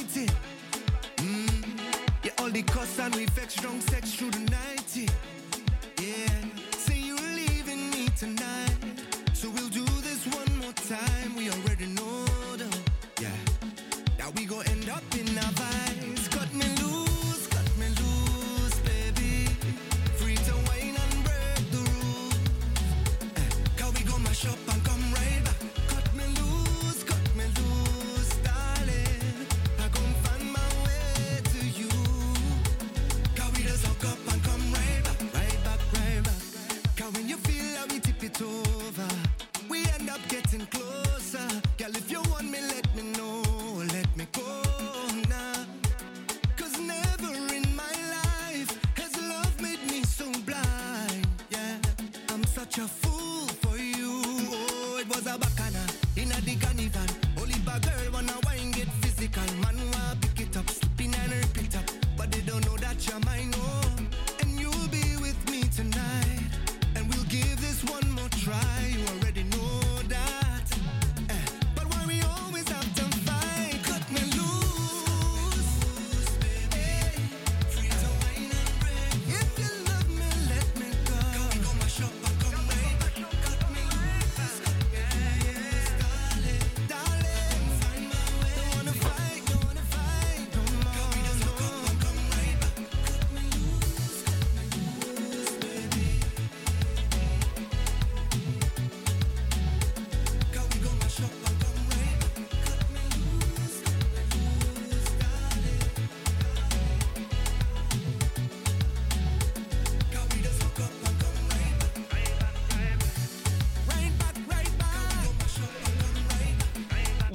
[2.51, 5.09] the cuss and we vex strong sex through the night.
[6.01, 8.70] Yeah, say you're leaving me tonight.
[38.21, 38.70] happy too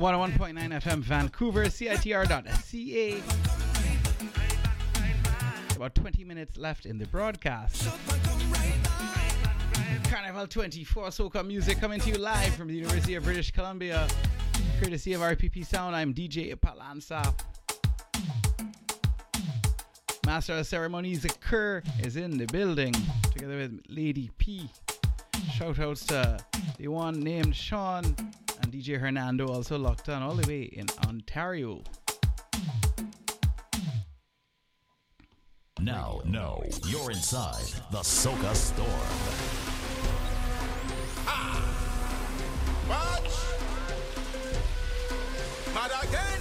[0.06, 3.22] 101.9 FM Vancouver, CITR.ca.
[5.74, 7.88] About 20 minutes left in the broadcast.
[10.04, 14.06] Carnival 24 Soca Music coming to you live from the University of British Columbia.
[14.80, 17.34] Courtesy of RPP Sound, I'm DJ Palanza.
[20.24, 22.94] Master of Ceremonies Kerr is in the building
[23.32, 24.70] together with Lady P.
[25.52, 26.38] Shout outs to
[26.78, 28.14] the one named Sean
[28.66, 31.82] and DJ Hernando also locked on all the way in Ontario.
[35.80, 38.88] Now, no, you're inside the Soca Storm.
[42.88, 43.30] Watch.
[45.72, 46.40] Mad again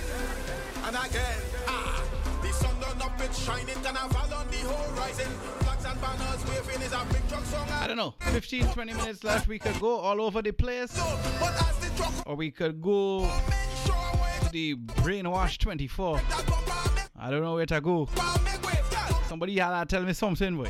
[0.86, 1.42] and again.
[1.68, 2.04] Ah,
[2.42, 5.32] the sun done up, it's shining, carnival on the horizon.
[5.60, 7.68] Flags and banners waving is a big truck song.
[7.70, 9.48] I don't know, 15 20 minutes left.
[9.48, 10.98] We could go all over the place,
[12.26, 16.22] or we could go to the Brainwash 24.
[17.18, 18.10] I don't know where to go.
[19.28, 20.70] Somebody yalla tell me something, boy.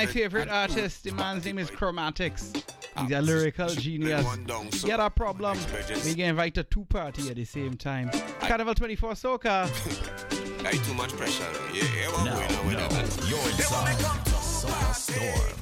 [0.00, 1.04] My favorite artist.
[1.04, 2.64] the man's name is Chromatics.
[2.98, 4.24] He's a lyrical genius.
[4.82, 5.58] Get a problem.
[6.04, 8.10] We get invited to party at the same time.
[8.40, 9.68] Carnival 24 Soca.
[10.64, 11.44] Hey, too much pressure.
[11.72, 15.59] Yeah, yeah, what Now, going on with no, you're inside the Soca Storm.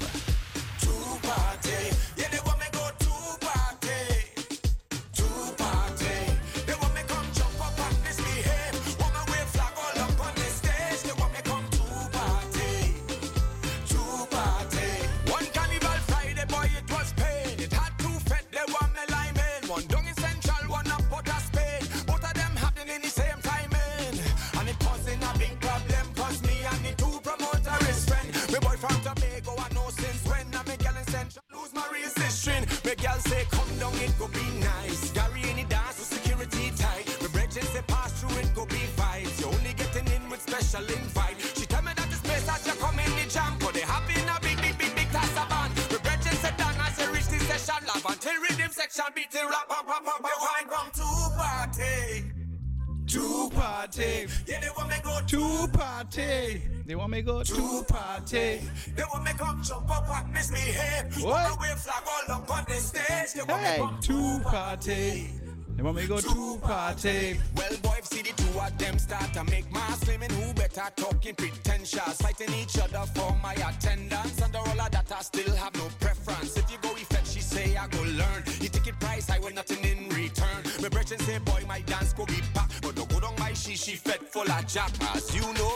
[57.09, 57.17] Party.
[57.17, 58.61] They want me go to party.
[58.95, 61.23] They want me come jump up and misbehave.
[61.23, 61.33] What?
[61.33, 63.33] Wanna wave flag all up on the stage.
[63.35, 65.31] They want me Hey, come to party.
[65.77, 67.39] They want me go to party.
[67.57, 70.83] Well, boy, if see the two of them start to make mass claiming who better
[70.97, 74.43] talking pretentious, fighting each other for my attendance.
[74.43, 76.57] Under all of that, I still have no preference.
[76.57, 78.43] If you go effect, she say I go learn.
[78.45, 80.65] The ticket price, I want nothing in return.
[80.83, 83.77] My brethren say, boy, my dance go be packed, but don't go down my she
[83.77, 84.91] she fed full of jack.
[85.15, 85.71] As you know,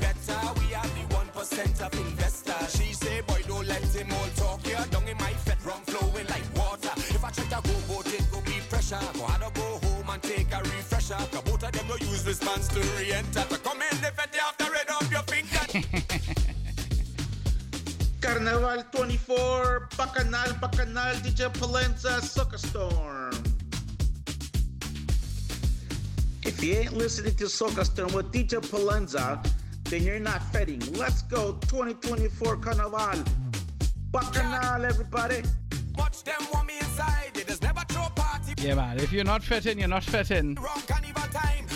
[0.00, 0.40] better.
[0.60, 1.98] We are the one percent of.
[2.68, 4.84] She say, boy, don't let him all talk here.
[4.90, 6.92] Down in my fed rum flowing like water.
[6.96, 9.00] If I try to go boat, it go be pressure.
[9.14, 11.14] Go to go home and take a refresher.
[11.14, 12.24] Of them no use
[12.68, 13.44] to re-enter.
[13.48, 13.98] To come in,
[14.72, 15.64] red your finger.
[18.20, 23.57] Carnaval 24, Bacchanal, Bacchanal, DJ Palenza, Soca Storm.
[26.48, 29.46] If you ain't listening to Soca Storm with DJ Palenza,
[29.84, 30.80] then you're not feting.
[30.94, 33.22] Let's go 2024 Carnaval.
[34.10, 35.42] Bacchanal, everybody.
[35.98, 37.32] Watch them want me inside.
[37.34, 38.54] They just never throw party.
[38.62, 38.98] Yeah, man.
[38.98, 40.54] If you're not fitting, you're not fitting.
[40.54, 41.66] Wrong carnival time.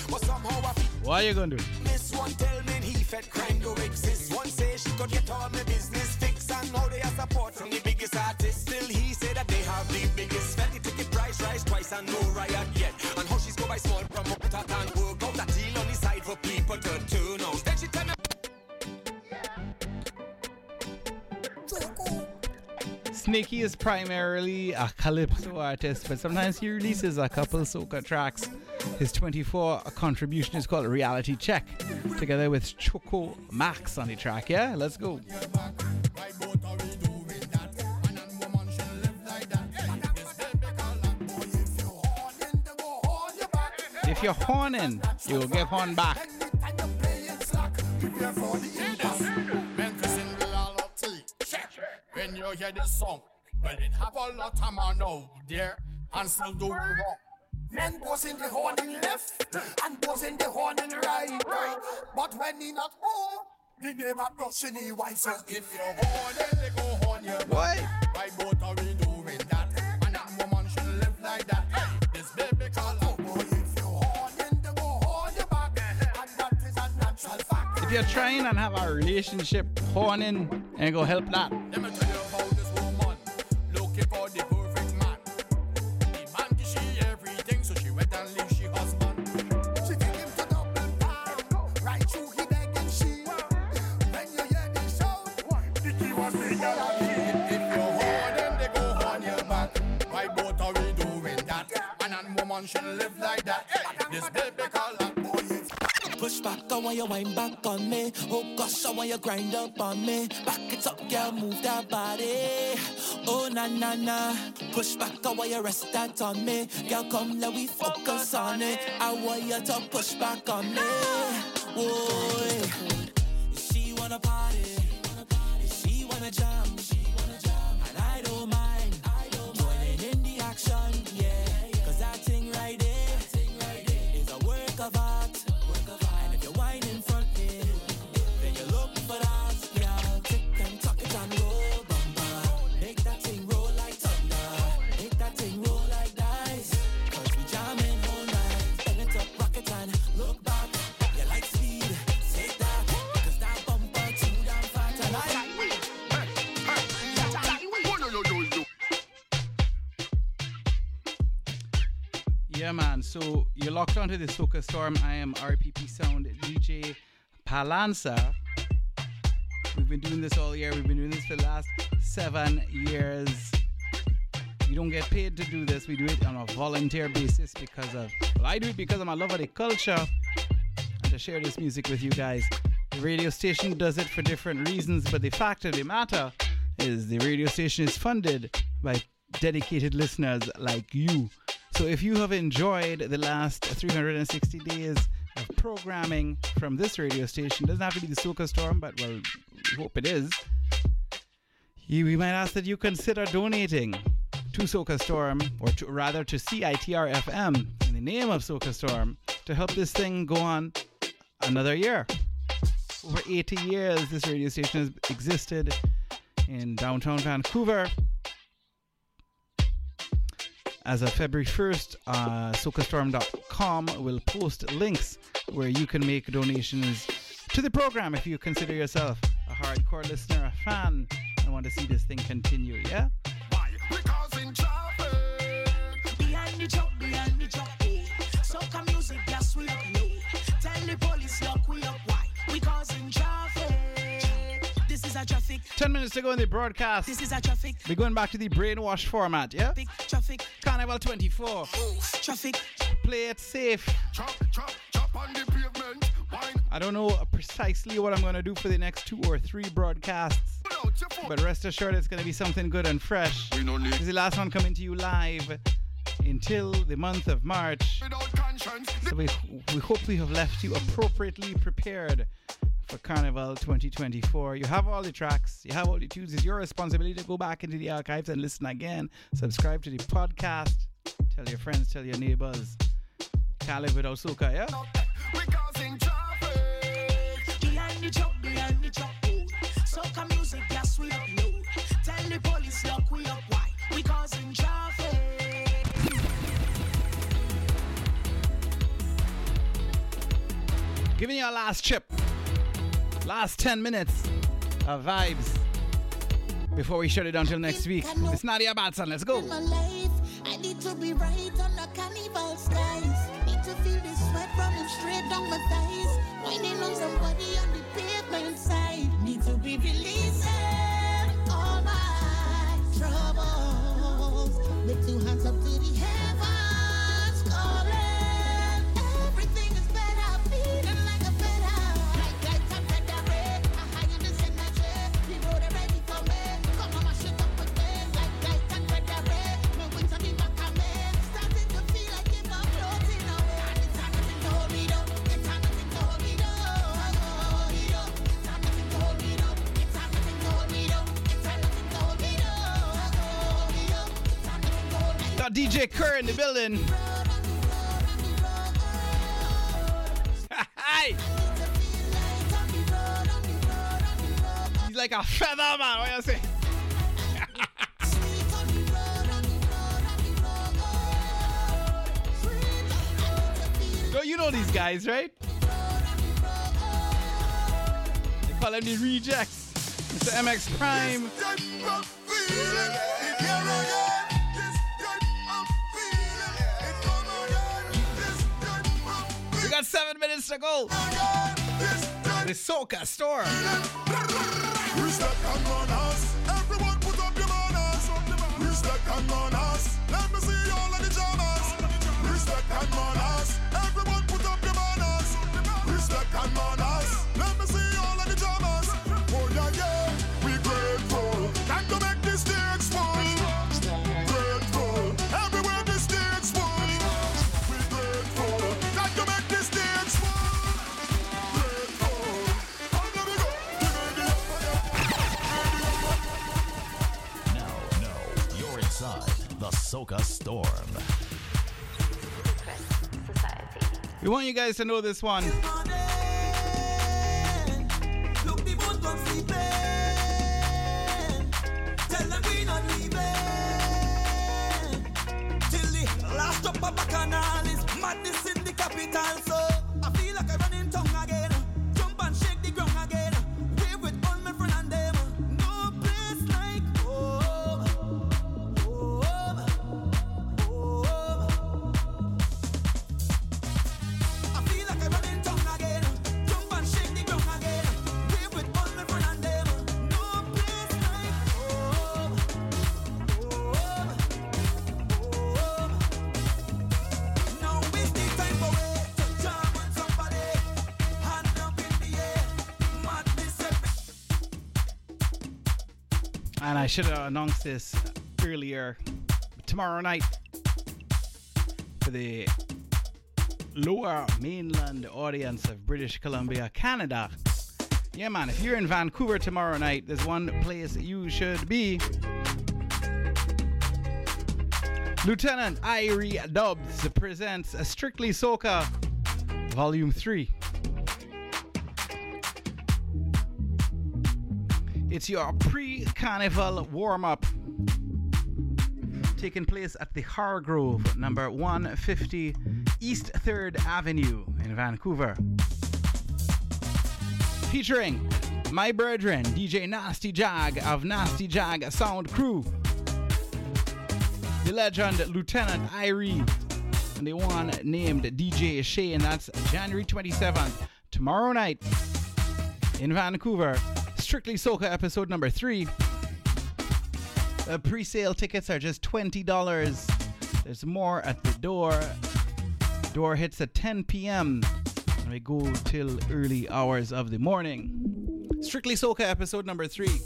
[1.03, 1.65] What are you gonna do?
[1.85, 4.35] This one tell me he fed crime do exist.
[4.35, 7.69] One say she could get all my business fixed and now they are support from
[7.69, 8.69] the biggest artist.
[8.69, 10.57] Still he say that they have the biggest.
[10.57, 12.72] Felt the ticket price rise twice and no riot
[23.23, 28.51] Snakey is primarily a calypso artist, but sometimes he releases a couple soca tracks.
[28.99, 31.65] His 24 contribution is called Reality Check,
[32.19, 34.51] together with Choco Max on the track.
[34.51, 35.21] Yeah, let's go.
[44.03, 46.29] If you're horning, you'll get horn back.
[52.15, 53.23] When you hear this song,
[53.65, 55.79] well, it have a lot of man out there
[56.13, 56.97] and still do wrong.
[57.71, 59.47] Men goes in the horn in left
[59.83, 61.41] and goes in the horn in right.
[62.15, 63.47] But when he not home,
[63.81, 65.17] the neighbor brush in the wife.
[65.17, 67.79] So if you're horning, they go horn your What?
[68.13, 69.02] Why both are we
[77.93, 80.49] you're trying and have a relationship, horning
[80.79, 81.53] ain't gonna help that.
[81.53, 83.17] Let me tell you about this woman
[83.75, 85.17] looking for the perfect man.
[85.99, 86.57] The man
[87.07, 89.29] everything, so she went and leave she husband.
[89.87, 90.47] She him to
[91.85, 92.47] right through he
[92.91, 93.25] she.
[94.09, 94.81] When you hear the
[95.75, 97.45] the key was the and.
[97.51, 99.71] If you horn them, they go horn your.
[100.11, 101.69] Why both are we doing that?
[102.01, 103.67] Man and woman should live like that.
[103.69, 104.63] Hey, this baby
[106.33, 108.11] Push back, I want you wind back on me.
[108.31, 110.29] Oh gosh, I want you grind up on me.
[110.47, 112.75] Back it up, girl, move that body.
[113.27, 114.35] Oh na na na.
[114.73, 116.69] Push back, I want you rest that on me.
[116.89, 118.79] Girl, come let we focus on it.
[118.99, 120.81] I want you to push back on me.
[121.75, 122.63] Boy,
[123.55, 124.77] she wanna party.
[125.67, 126.72] She wanna jam.
[163.13, 164.97] So you're locked onto the Soca Storm.
[165.05, 166.97] I am RPP Sound DJ
[167.47, 168.33] Palanza.
[169.77, 170.73] We've been doing this all year.
[170.73, 171.69] We've been doing this for the last
[172.01, 173.53] seven years.
[174.67, 175.87] We don't get paid to do this.
[175.87, 179.07] We do it on a volunteer basis because of, well, I do it because of
[179.07, 180.07] my love of the culture
[180.79, 182.47] and to share this music with you guys.
[182.93, 186.33] The radio station does it for different reasons, but the fact of the matter
[186.79, 189.03] is the radio station is funded by
[189.39, 191.29] dedicated listeners like you.
[191.83, 194.97] So if you have enjoyed the last 360 days
[195.37, 199.19] of programming from this radio station, doesn't have to be the Soca Storm, but well,
[199.19, 200.31] we hope it is.
[201.89, 203.95] You, we might ask that you consider donating
[204.53, 209.17] to Soca Storm, or to, rather to CITR FM in the name of Soca Storm,
[209.45, 210.73] to help this thing go on
[211.41, 212.07] another year.
[213.05, 215.75] Over 80 years, this radio station has existed
[216.47, 217.89] in downtown Vancouver.
[220.85, 225.19] As of February 1st, uh, socastorm.com will post links
[225.53, 227.07] where you can make donations
[227.51, 231.07] to the program if you consider yourself a hardcore listener, a fan,
[231.45, 232.83] and want to see this thing continue.
[232.89, 233.09] Yeah?
[233.51, 237.32] Behind the joke, behind the joke, eh.
[245.23, 245.61] A traffic.
[245.77, 247.07] 10 minutes to go in the broadcast.
[247.07, 247.77] This is a traffic.
[247.89, 249.73] We're going back to the brainwash format, yeah?
[250.09, 250.45] Traffic.
[250.65, 251.67] Carnival 24.
[252.23, 252.61] Traffic.
[253.05, 253.89] Play it safe.
[256.71, 259.69] I don't know precisely what I'm going to do for the next two or three
[259.75, 260.61] broadcasts,
[261.29, 263.51] but rest assured it's going to be something good and fresh.
[263.51, 265.59] This is the last one coming to you live
[266.25, 268.01] until the month of March.
[269.09, 269.29] So we,
[269.75, 272.27] we hope we have left you appropriately prepared
[272.87, 274.57] for Carnival 2024.
[274.57, 276.33] You have all the tracks, you have all the tunes.
[276.35, 279.11] It's your responsibility to go back into the archives and listen again.
[279.35, 280.87] Subscribe to the podcast.
[281.35, 282.77] Tell your friends, tell your neighbors.
[283.61, 284.67] Can't live without soca, yeah?
[287.61, 289.47] Behind the joke, behind the joke, oh.
[289.87, 291.53] Soca music, yes, we up low.
[292.05, 293.71] Tell the police, lock we up wide.
[293.95, 295.23] We causing traffic.
[301.43, 302.05] our last chip.
[303.27, 304.25] Last 10 minutes
[304.89, 305.57] of vibes
[306.75, 308.05] before we shut it down till next week.
[308.07, 309.09] It's Nadia Batson.
[309.11, 309.39] Let's go.
[310.45, 313.31] I need to be right on the carnival skies.
[313.47, 316.19] Need to feel the sweat running straight down my thighs.
[316.45, 319.09] Winding on somebody on the pavement side.
[319.23, 320.51] Need to be releasing
[321.49, 324.59] all my troubles.
[324.85, 325.62] Lift two hands up
[355.53, 356.77] DJ Kerr in the building.
[364.87, 365.99] He's like a feather, man.
[365.99, 366.39] What you say?
[374.13, 375.31] Yo, you know these guys, right?
[378.49, 379.75] They call them the rejects.
[380.15, 380.33] Mr.
[380.43, 381.31] MX Prime.
[390.43, 390.89] Seven minutes to go.
[392.47, 393.45] The Soca store.
[395.05, 396.35] Respect and manners.
[396.49, 398.11] Everyone put up your manners.
[398.59, 399.99] Respect and manners.
[400.11, 401.67] Let me see all of the jammers.
[402.31, 403.59] Respect and manners.
[403.73, 405.37] Everyone put up your manners.
[405.87, 406.79] Respect and manners.
[406.79, 406.82] Let
[429.93, 430.65] Soca Storm.
[434.23, 435.45] We want you guys to know this one.
[486.93, 487.97] Should have announced this
[488.45, 488.99] earlier.
[489.65, 490.23] Tomorrow night
[492.03, 492.47] for the
[493.75, 497.31] lower mainland audience of British Columbia, Canada.
[498.15, 501.99] Yeah, man, if you're in Vancouver tomorrow night, there's one place you should be.
[505.25, 508.85] Lieutenant Irie Dubs presents a Strictly Soca
[509.71, 510.51] Volume 3.
[515.13, 517.45] It's your pre carnival warm up
[519.37, 522.57] taking place at the Hargrove, number 150
[522.99, 525.37] East 3rd Avenue in Vancouver.
[527.71, 528.27] Featuring
[528.71, 532.65] my brethren, DJ Nasty Jag of Nasty Jag Sound Crew,
[534.65, 536.39] the legend Lieutenant Irie,
[537.19, 539.21] and the one named DJ Shane.
[539.21, 541.83] That's January 27th, tomorrow night
[542.99, 543.77] in Vancouver.
[544.33, 545.87] Strictly Soca episode number three.
[547.69, 550.65] Uh, pre-sale tickets are just $20.
[550.65, 552.01] There's more at the door.
[553.13, 554.63] Door hits at 10 p.m.
[555.19, 558.49] and we go till early hours of the morning.
[558.63, 560.19] Strictly Soca episode number three.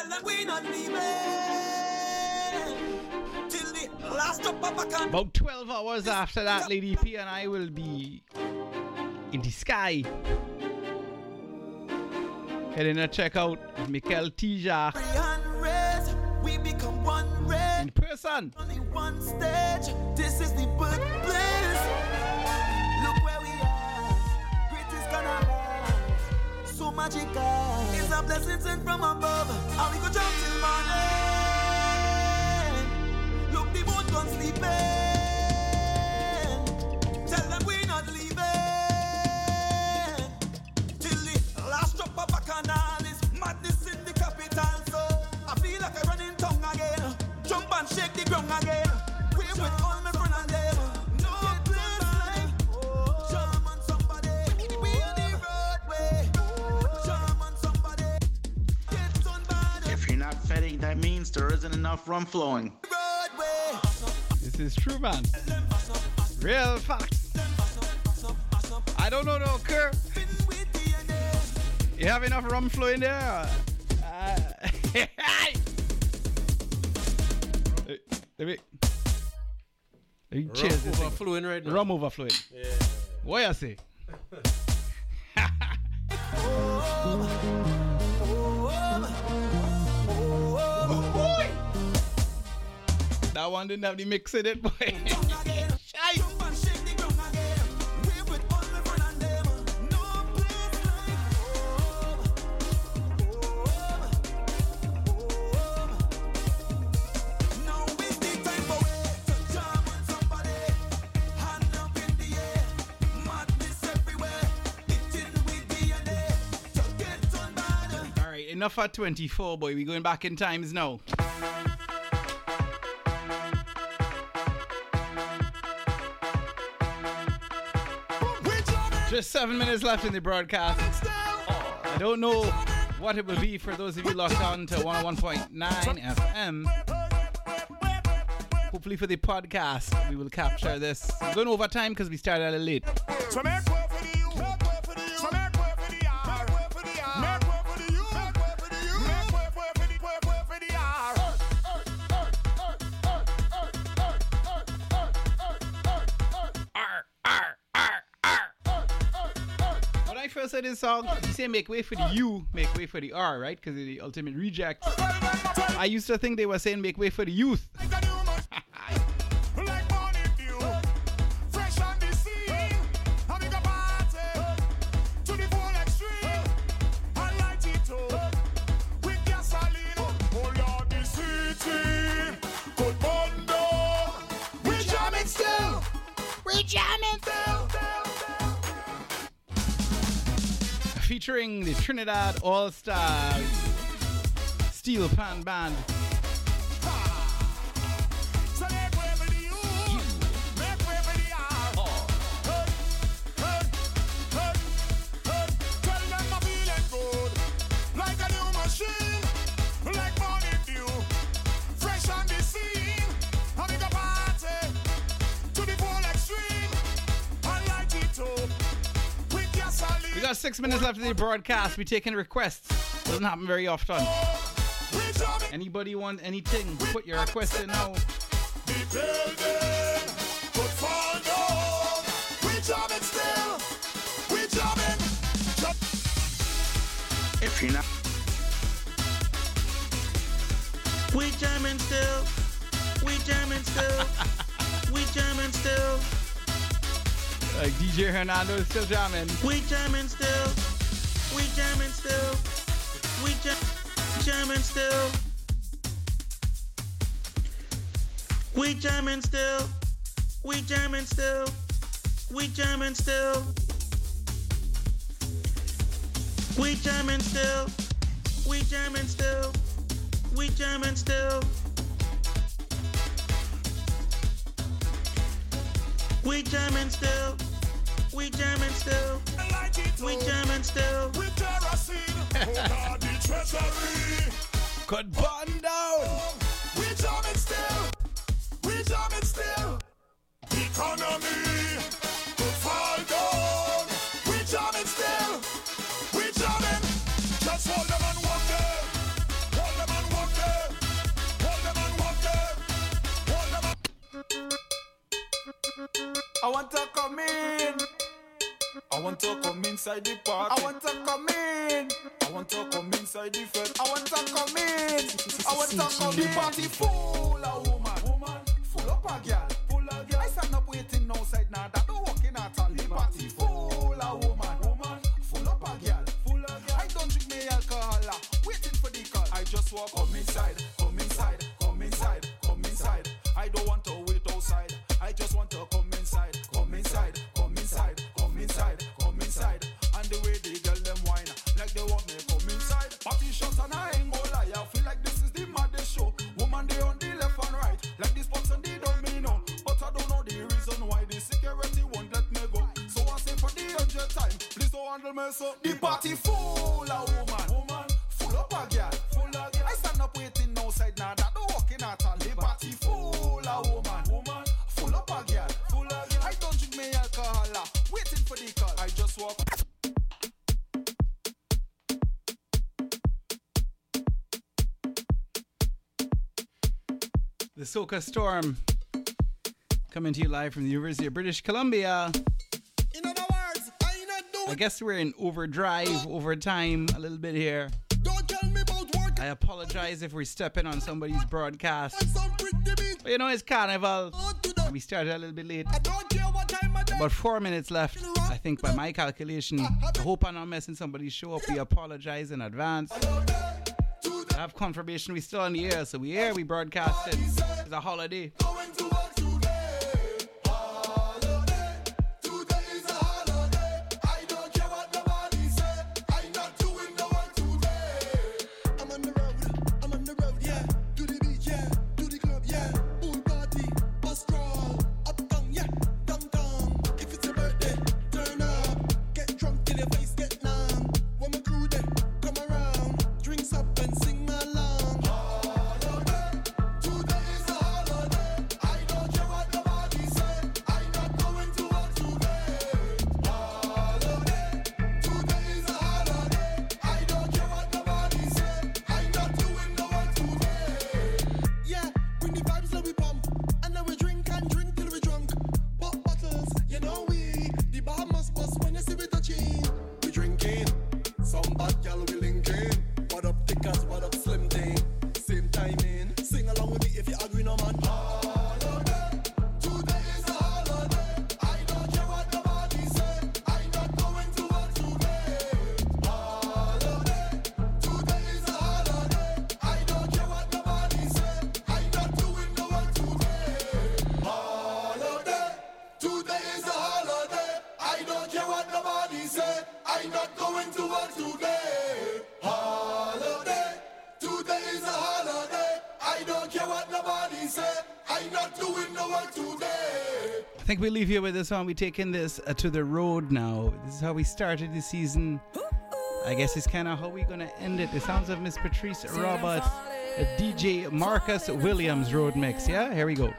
[0.00, 0.94] Tell them we not leaving.
[3.50, 5.08] Till the last drop of a can.
[5.08, 8.22] About 12 hours after that, Lady P and I will be
[9.32, 10.02] in the sky.
[12.74, 13.58] Heading to check out
[13.88, 14.92] Mical Teja.
[14.94, 16.14] Hand raise.
[16.42, 17.82] We become one race.
[17.82, 18.54] In person.
[18.58, 19.94] Only one stage.
[20.16, 21.82] This is the birthplace.
[23.04, 24.16] Look where we are.
[25.10, 25.59] So
[27.00, 27.88] magical.
[27.94, 29.50] It's a blessing sent from above.
[29.80, 31.16] And we go jump till morning.
[33.54, 34.90] Look, the boat gone sleeping.
[37.30, 38.66] Tell them we not leaving.
[41.02, 41.36] Till the
[41.70, 44.76] last drop of bacchanal is madness in the capital.
[44.92, 45.00] So
[45.48, 47.14] I feel like I run in tongue again.
[47.48, 48.89] Jump and shake the ground again.
[61.00, 62.72] Means there isn't enough rum flowing.
[62.84, 63.78] roadway.
[64.42, 65.22] This is true, man.
[66.40, 67.30] Real facts.
[68.98, 69.90] I don't know though, Kerr.
[71.98, 73.48] You have enough rum flow in there?
[74.02, 74.40] Uh,
[74.92, 75.08] hey,
[78.38, 78.56] let me.
[80.30, 81.06] Let me Rum cheers this thing.
[81.06, 81.72] overflowing right now.
[81.72, 82.32] Rum overflowing.
[82.54, 82.64] Yeah.
[83.22, 83.76] What you say?
[93.50, 94.70] That one didn't have the mix in it, boy.
[118.16, 119.74] All right, enough at 24, boy.
[119.74, 121.00] We going back in times now.
[129.20, 131.04] Just seven minutes left in the broadcast.
[131.06, 132.44] I don't know
[132.98, 136.66] what it will be for those of you locked on to 101.9 FM.
[138.70, 141.12] Hopefully, for the podcast, we will capture this.
[141.20, 143.79] We're going over time because we started a little late.
[160.70, 163.60] This song, you say make way for the U, make way for the R, right?
[163.60, 164.84] Because the ultimate reject.
[164.86, 167.68] I used to think they were saying make way for the youth.
[191.90, 193.50] Trinidad All Stars
[194.70, 195.99] Steel Pan Band.
[220.50, 221.78] Six minutes left of the broadcast.
[221.78, 222.66] We're taking requests.
[223.04, 224.04] Doesn't happen very often.
[225.52, 226.76] Anybody want anything?
[226.92, 227.92] Put your request in now.
[228.66, 229.36] building
[230.52, 232.02] could fall down.
[232.42, 233.60] We jamming still.
[234.34, 235.00] We jamming.
[237.40, 237.86] If you're not.
[241.14, 242.24] We jamming still.
[243.06, 244.04] We jamming still.
[244.92, 246.19] we jamming still.
[247.60, 249.28] Like DJ Hernando is still jamming.
[249.44, 250.48] We jamming still.
[251.36, 252.34] We jamming still.
[253.22, 253.56] We jam
[254.24, 255.10] jamming still.
[258.56, 259.68] We jamming still.
[260.42, 261.48] We jamming still.
[262.32, 263.44] We jamming still.
[266.58, 267.66] We jamming still.
[268.48, 269.52] We jamming still.
[270.34, 271.42] We jamming still.
[276.24, 277.49] We jamming still.
[278.12, 279.20] We jamming still.
[280.04, 281.10] We jamming still.
[281.16, 281.96] With kerosene.
[282.34, 284.32] Oh God, the treasury.
[284.86, 286.20] Cut button down.
[286.76, 287.90] We jamming still.
[288.64, 289.78] We jamming still.
[290.50, 291.69] Economy
[306.42, 307.74] I want to come in.
[308.90, 310.52] I want to come inside the park.
[310.56, 311.88] I want to come in.
[312.26, 313.74] I want to come inside the fence.
[313.78, 315.04] I want to come in.
[315.46, 316.20] I want to come in.
[316.20, 318.02] The party full of woman.
[318.04, 318.40] Woman.
[318.62, 319.48] Full up a girl.
[319.68, 320.20] Full of girl.
[320.20, 321.68] I stand up waiting outside now.
[321.74, 322.70] That don't walk in at all.
[322.70, 324.60] The party full of woman.
[324.62, 324.98] Woman.
[325.20, 326.04] Full up a girl.
[326.24, 326.76] Full of girl.
[326.78, 328.00] I don't drink me alcohol.
[328.46, 329.26] Waiting for the call.
[329.34, 330.09] I just walk up.
[355.12, 355.54] Please don't handle me so.
[355.62, 359.62] The party full of woman, woman, full up a girl, full of girl.
[359.66, 362.16] I stand up waiting outside now, that don't walking at all.
[362.16, 366.22] The party full of woman, woman, full up a girl, full of girl.
[366.22, 368.74] I don't drink me alcohol, ah, waiting for the call.
[368.78, 369.36] I just walk.
[377.56, 378.56] The Soca Storm
[379.90, 382.10] coming to you live from the University of British Columbia.
[384.50, 387.34] In other words, I not do I guess we're in overdrive, overtime a little bit
[387.34, 387.70] here.
[388.02, 389.20] Don't tell me about work.
[389.20, 392.02] I apologize if we're stepping on somebody's broadcast.
[392.14, 393.02] Some pretty beat.
[393.02, 394.12] But you know, it's carnival.
[394.64, 395.66] and We started a little bit late.
[395.82, 396.96] Don't care what time of day.
[396.96, 397.98] About four minutes left,
[398.30, 399.60] I think, by my calculation.
[399.60, 401.42] I hope I'm not messing somebody's show up.
[401.48, 402.92] We apologize in advance.
[404.34, 407.16] I have confirmation we're still on the air, so we air, we broadcast it.
[407.18, 408.32] It's a holiday.
[500.80, 501.66] We leave you with this one.
[501.66, 503.72] We're taking this uh, to the road now.
[503.84, 505.38] This is how we started the season.
[506.26, 507.92] I guess it's kind of how we're gonna end it.
[507.92, 509.66] The sounds of Miss Patrice Roberts,
[510.38, 512.66] DJ Marcus Williams road mix.
[512.66, 513.32] Yeah, here we go.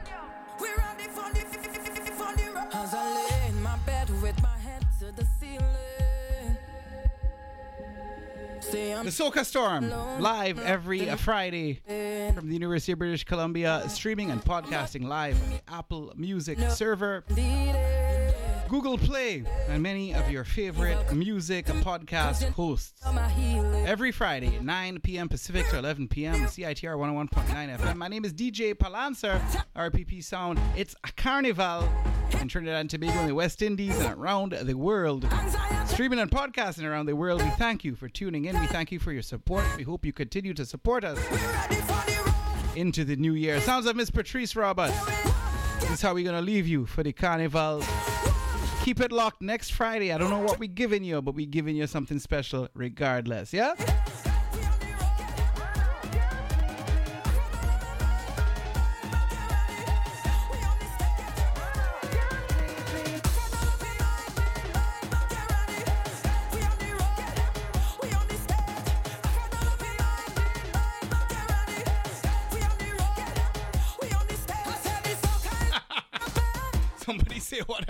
[2.74, 5.66] As I lay in my bed with my head to the ceiling.
[8.60, 9.90] Say I'm The Soca Storm,
[10.20, 11.80] live every uh, Friday
[12.42, 17.22] from the University of British Columbia, streaming and podcasting live on the Apple Music server,
[18.68, 23.00] Google Play, and many of your favorite music and podcast hosts.
[23.86, 25.28] Every Friday, 9 p.m.
[25.28, 26.34] Pacific to 11 p.m.
[26.34, 27.94] CITR 101.9 FM.
[27.94, 29.40] My name is DJ Balancer,
[29.76, 30.58] RPP Sound.
[30.76, 31.88] It's a carnival
[32.40, 35.28] in Trinidad and Tobago in the West Indies and around the world.
[35.86, 37.40] Streaming and podcasting around the world.
[37.40, 38.58] We thank you for tuning in.
[38.60, 39.64] We thank you for your support.
[39.76, 41.91] We hope you continue to support us
[42.76, 43.60] into the new year.
[43.60, 44.98] Sounds like Miss Patrice Roberts.
[45.80, 47.82] This is how we're to leave you for the carnival.
[48.82, 50.12] Keep it locked next Friday.
[50.12, 53.52] I don't know what we're giving you, but we're giving you something special regardless.
[53.52, 53.74] Yeah?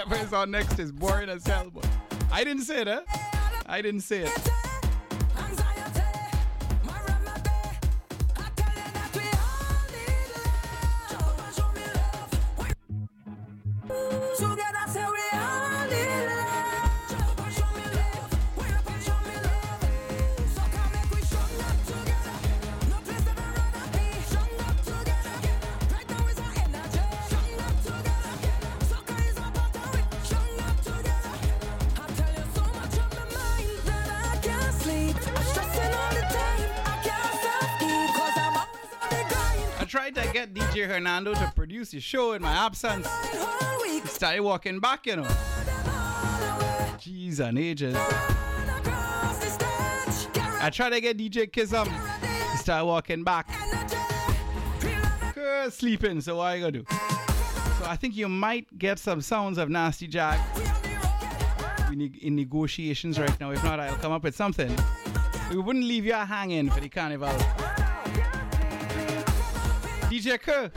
[0.05, 1.71] Whatever is on next is boring as hell.
[1.73, 1.89] But
[2.33, 3.03] I didn't say huh?
[3.67, 4.62] I didn't say it.
[41.05, 43.09] To produce the show in my absence.
[43.83, 45.25] Week Started walking back, you know.
[46.99, 47.97] Jeez and ages.
[50.61, 51.89] I tried to get DJ Kissum.
[52.53, 53.49] He started walking back.
[55.35, 56.85] Good sleeping, so what are you gonna do?
[56.89, 60.39] So I think you might get some sounds of Nasty Jack
[61.91, 63.51] in negotiations right now.
[63.51, 64.73] If not, I'll come up with something.
[65.51, 67.37] We wouldn't leave you hanging for the carnival.
[70.13, 70.71] DJ Kerr,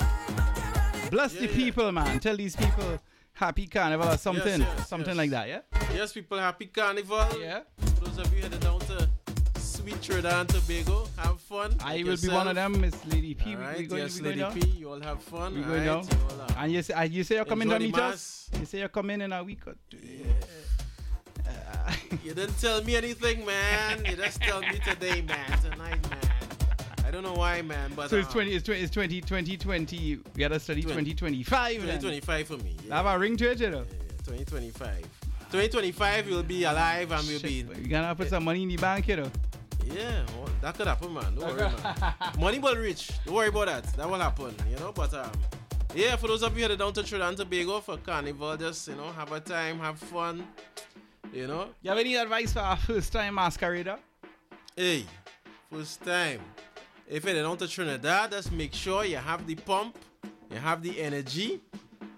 [1.16, 2.20] bless the people, man.
[2.20, 3.00] Tell these people
[3.34, 5.18] happy carnival or something, yes, something yes.
[5.18, 5.60] like that, yeah?
[5.94, 7.26] Yes, people, happy carnival.
[7.40, 7.62] Yeah.
[7.78, 9.10] For those of you headed down to
[9.58, 11.76] sweet Trinidad and Tobago, have fun.
[11.84, 13.52] I will be one of them, Miss Lady P.
[13.52, 14.54] All We- right, we going, yes, we Lady down?
[14.54, 15.56] P, you all have fun.
[15.56, 15.86] We going right?
[15.86, 16.04] down?
[16.04, 18.50] You And you say, uh, you say you're coming to meet us?
[18.60, 19.98] You say you're coming in a week or two?
[22.24, 24.04] You didn't tell me anything, man.
[24.06, 25.60] You just tell me today, man.
[25.62, 26.25] Tonight, man.
[27.16, 30.20] I don't know why, man, but So it's um, 20, it's 20, it's 20, 2020.
[30.36, 31.86] We gotta study 2025.
[31.86, 32.02] then.
[32.02, 32.76] 2025 for me.
[32.86, 32.96] Yeah.
[32.98, 33.86] Have a ring to it, you know.
[34.26, 35.00] 2025.
[35.50, 37.66] 2025, we'll be alive and we'll be.
[37.80, 39.32] You're gonna put some money in the bank, you know.
[39.86, 41.36] Yeah, well, that could happen, man.
[41.36, 42.14] Don't worry, man.
[42.38, 43.12] Money will reach.
[43.24, 43.84] Don't worry about that.
[43.94, 44.92] That will happen, you know.
[44.92, 45.32] But um,
[45.96, 48.96] yeah, for those of you headed down to Trinidad and Tobago for Carnival, just you
[48.96, 50.46] know, have a time, have fun.
[51.32, 51.70] You know.
[51.82, 54.00] You have any advice for a first time masquerader?
[54.76, 55.06] Hey,
[55.72, 56.42] first time.
[57.08, 59.98] If you're down to Trinidad, just make sure you have the pump,
[60.52, 61.62] you have the energy.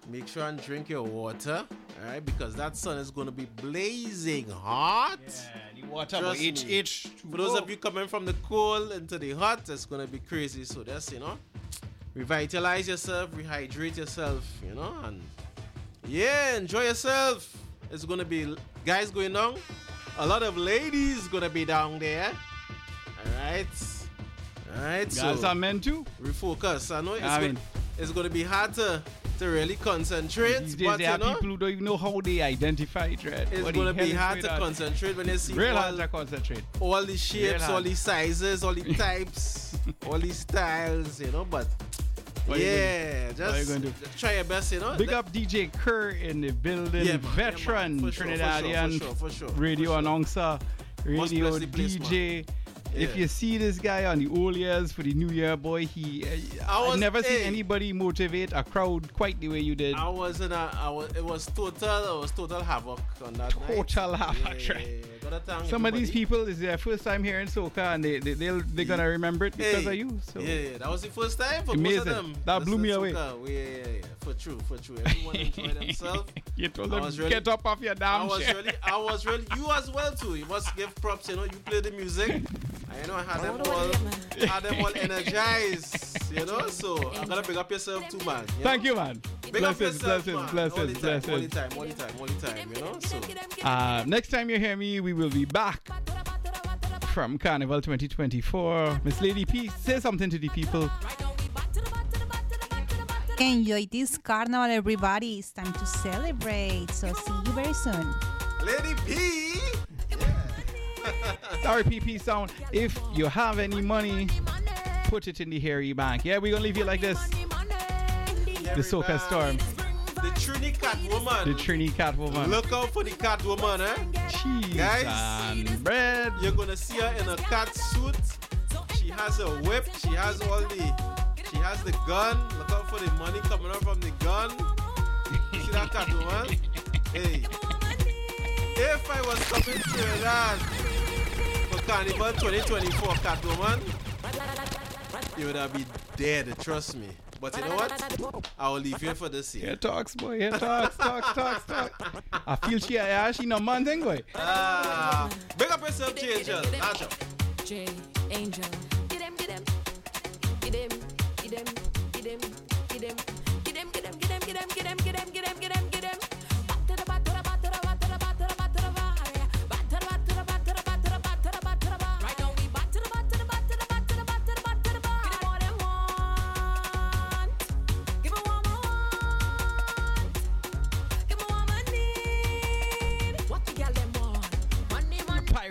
[0.10, 2.26] Make sure and drink your water, all right?
[2.26, 5.20] Because that sun is going to be blazing hot.
[5.28, 6.74] Yeah, the water Trust H me.
[6.76, 7.10] H.
[7.30, 10.20] For those of you coming from the cold into the hot, it's going to be
[10.20, 10.64] crazy.
[10.64, 11.38] So that's, you know,
[12.16, 15.22] revitalize yourself, rehydrate yourself, you know, and
[16.08, 17.54] yeah, enjoy yourself.
[17.92, 18.56] It's going to be
[18.86, 19.58] guys going down.
[20.20, 22.32] A lot of ladies going to be down there.
[23.08, 23.68] All right.
[24.76, 25.04] All right.
[25.14, 26.06] Guys so are men too.
[26.22, 26.96] refocus.
[26.96, 27.58] I know it's, I go- mean-
[28.00, 29.02] it's going to be hard to,
[29.40, 30.60] to really concentrate.
[30.60, 33.16] These days but, there you are know, people who don't even know how they identify
[33.16, 33.48] dread.
[33.52, 36.08] it's What going to be hard to concentrate when you see Real all, hard to
[36.08, 36.62] concentrate.
[36.80, 39.76] all the shapes, all the sizes, all the types,
[40.06, 41.44] all the styles, you know.
[41.50, 41.68] But
[42.46, 42.70] What you're
[43.30, 44.96] you just, just try your best, you know.
[44.96, 47.36] Big up DJ Kerr in the building, Yeah, man, yeah, man.
[47.36, 50.00] veteran sure, Trinidadian for sure, for sure, radio for sure.
[50.00, 50.60] announcer,
[51.04, 51.98] radio bless
[52.96, 56.24] If you see this guy on the old years for the New Year, boy, he
[56.24, 59.96] uh, I I've was- never seen anybody motivate a crowd quite the way you did.
[59.96, 63.56] I was in a, I was, it was total, it was total havoc on that
[63.60, 63.76] night.
[63.76, 65.06] Total havoc, Yeah, right.
[65.32, 65.64] Yeah, yeah.
[65.68, 68.86] Some of these people is their first time hearing soca, and they they they'll, they're
[68.86, 70.20] gonna remember it because Hey, of you.
[70.34, 72.00] So Yeah, yeah, that was the first time for most Amazing.
[72.00, 72.34] of them.
[72.46, 73.12] That blew me away.
[73.14, 73.88] Yeah, yeah, yeah,
[74.22, 74.98] for true, for true.
[75.06, 76.32] Everyone enjoyed themselves.
[76.56, 78.56] you told I them really- get up off your damn I was chair.
[78.56, 80.36] really, I was really, you as well too.
[80.36, 81.30] You must give props.
[81.30, 82.42] You know, you play the music.
[82.90, 86.34] I know I had them all, had them all energized.
[86.34, 88.44] You know, so I'm gonna big up yourself too, man.
[88.58, 88.90] you Thank know?
[88.92, 89.22] you, man.
[89.52, 90.52] Big up Blessings, yourself, blessings, man.
[90.52, 92.70] blessings, all the time, all the time, all the time, all the time.
[92.76, 93.66] You know, so.
[93.66, 95.90] Uh, next time you hear me, we will be back
[97.14, 99.02] from Carnival 2024.
[99.04, 100.90] Miss Lady P, say something to the people.
[103.40, 105.40] Enjoy this carnival, everybody.
[105.40, 106.90] It's time to celebrate.
[106.92, 108.14] So see you very soon.
[108.64, 109.60] Lady P.
[111.64, 112.52] Sorry, PP sound.
[112.72, 114.28] If you have any money,
[115.06, 116.26] put it in the hairy bank.
[116.26, 117.20] Yeah, we're gonna leave you like this.
[118.76, 119.58] The Soca Storm,
[120.16, 121.48] The Trini Cat woman.
[121.48, 122.48] the Trini Catwoman.
[122.50, 123.96] Look out for the cat woman, eh?
[124.62, 126.34] Cheese Guys, and bread.
[126.42, 128.16] You're gonna see her in a cat suit.
[128.96, 129.86] She has a whip.
[130.00, 130.84] She has all the.
[131.50, 132.38] She has the gun.
[132.58, 134.52] Look out for the money coming out from the gun.
[135.54, 136.58] You see that cat woman?
[137.14, 137.46] Hey.
[138.80, 140.60] If I was coming to Trinidad
[141.70, 143.80] for Carnival 2024, Catwoman,
[145.38, 146.56] you would have been dead.
[146.60, 147.08] Trust me.
[147.40, 148.50] But you know what?
[148.58, 149.68] I will leave you for this year.
[149.68, 150.40] Here talks, boy.
[150.40, 152.00] Here talks, talks, talks, talks.
[152.46, 154.22] I feel she, yeah, she no man thing, boy.
[154.36, 156.62] Ah, big up yourself, J Angel.
[156.80, 157.14] Launch up.
[157.64, 157.88] J
[158.32, 158.66] Angel.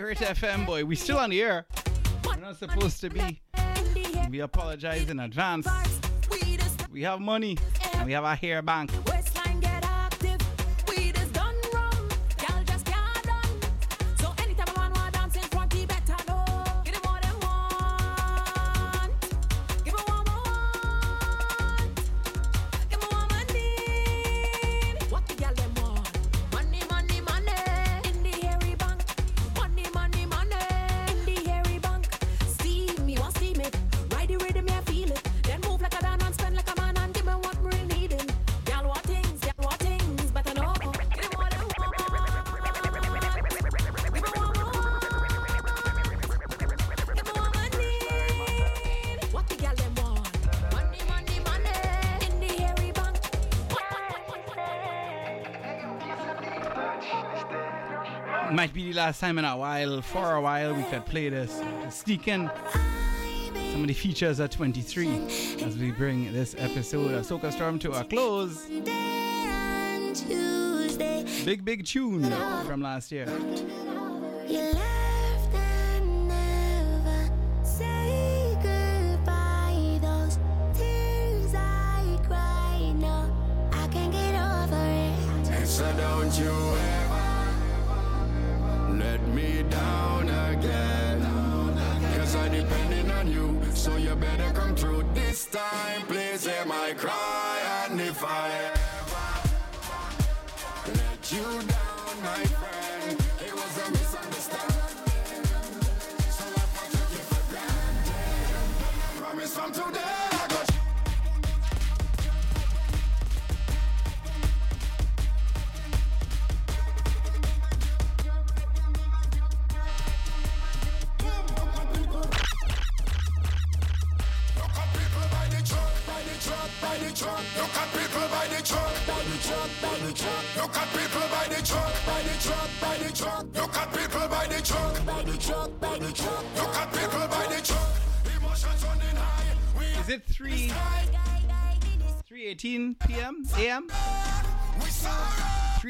[0.07, 0.85] Pirate FM, boy.
[0.85, 1.65] We still on the air.
[2.25, 3.41] We're not supposed to be.
[4.29, 5.67] We apologize in advance.
[6.89, 7.57] We have money
[7.93, 8.89] and we have a hair bank.
[59.07, 61.61] Last time in a while, for a while, we could play this.
[61.89, 62.51] Sneak in
[63.71, 65.07] some of the features at 23
[65.63, 68.65] as we bring this episode of Soca Storm to a close.
[71.45, 72.29] Big, big tune
[72.65, 73.27] from last year.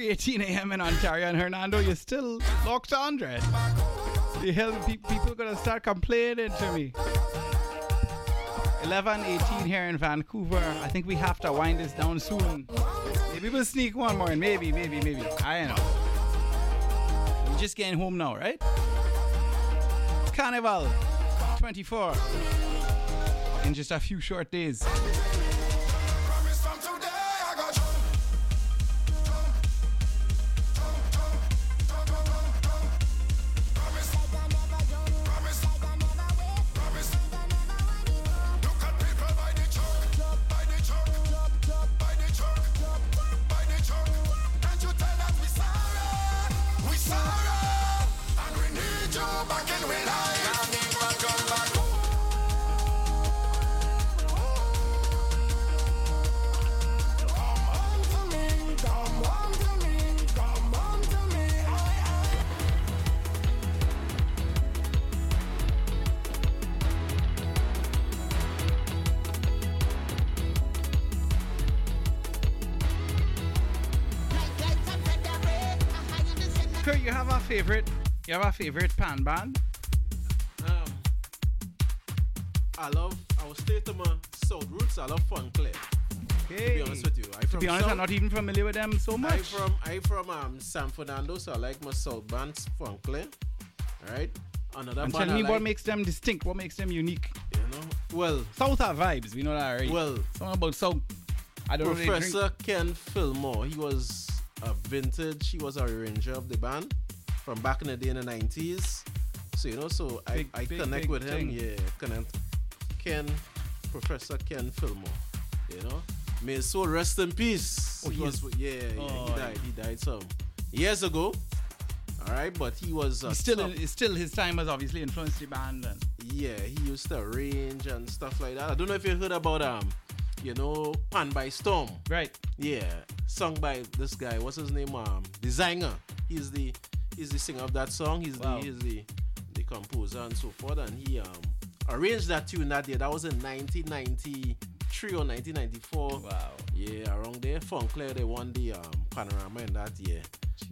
[0.07, 0.71] 3:18 a.m.
[0.71, 3.41] in Ontario and Hernando, you're still locked on, Dread.
[4.41, 6.93] The hell pe- people gonna start complaining to me.
[8.83, 10.63] 11:18 here in Vancouver.
[10.81, 12.69] I think we have to wind this down soon.
[13.33, 15.25] Maybe we'll sneak one more, and maybe, maybe, maybe.
[15.43, 17.51] I don't know.
[17.51, 18.61] We're just getting home now, right?
[20.33, 20.87] Carnival
[21.57, 22.13] 24
[23.65, 24.85] in just a few short days.
[78.37, 79.59] Have a favorite pan band?
[80.63, 80.83] Um,
[82.77, 83.17] I love,
[83.55, 84.05] stay to my
[84.45, 84.99] South roots.
[84.99, 85.75] I love Fun Okay.
[86.45, 87.23] To be honest with you.
[87.35, 89.33] I to be honest, South, I'm not even familiar with them so much.
[89.33, 93.25] I from I from um San Fernando, so I like my South bands Fonclaire.
[94.07, 94.29] Alright?
[94.75, 96.45] Another and tell me I what makes them distinct.
[96.45, 97.31] What makes them unique?
[97.55, 97.87] you know.
[98.13, 99.33] Well, South are vibes.
[99.33, 99.89] We know that, already.
[99.89, 101.01] Well, something about South.
[101.71, 101.95] I don't know.
[101.95, 104.29] Professor Ken Philmore, he was
[104.61, 106.93] a vintage, he was a arranger of the band
[107.47, 109.05] from back in the day in the 90s.
[109.55, 111.29] So, you know, so Big, I, I big, connect big with him.
[111.29, 111.49] thing.
[111.49, 112.35] Yeah, connect.
[113.01, 113.25] Ken,
[113.89, 115.05] Professor Ken Philmore,
[115.73, 116.03] you know.
[116.41, 118.03] May his soul rest in peace.
[118.05, 119.57] Oh, he he was, is- yeah, yeah, Oh, he died.
[119.65, 120.19] He died some
[120.73, 121.33] years ago.
[122.27, 125.85] All right, but he was uh, still, still his time has obviously influenced the band.
[125.85, 128.69] And yeah, he used to arrange and stuff like that.
[128.71, 129.87] I don't know if you heard about um,
[130.43, 131.87] you know, Pan by Storm.
[132.09, 132.37] Right.
[132.57, 132.83] Yeah,
[133.27, 134.37] sung by this guy.
[134.37, 134.93] What's his name?
[134.93, 135.93] Um, designer.
[136.27, 136.73] He's the
[137.17, 138.21] he's the singer of that song.
[138.21, 138.59] He's Wow.
[138.59, 139.03] the he's the
[139.55, 140.77] the composer and so forth.
[140.77, 141.41] And he um
[141.89, 142.97] arranged that tune that year.
[142.97, 146.19] That was in 1993 or 1994.
[146.19, 146.51] Wow.
[146.75, 147.59] Yeah, around there.
[147.59, 150.21] Fonclaire they won the um panorama in that year.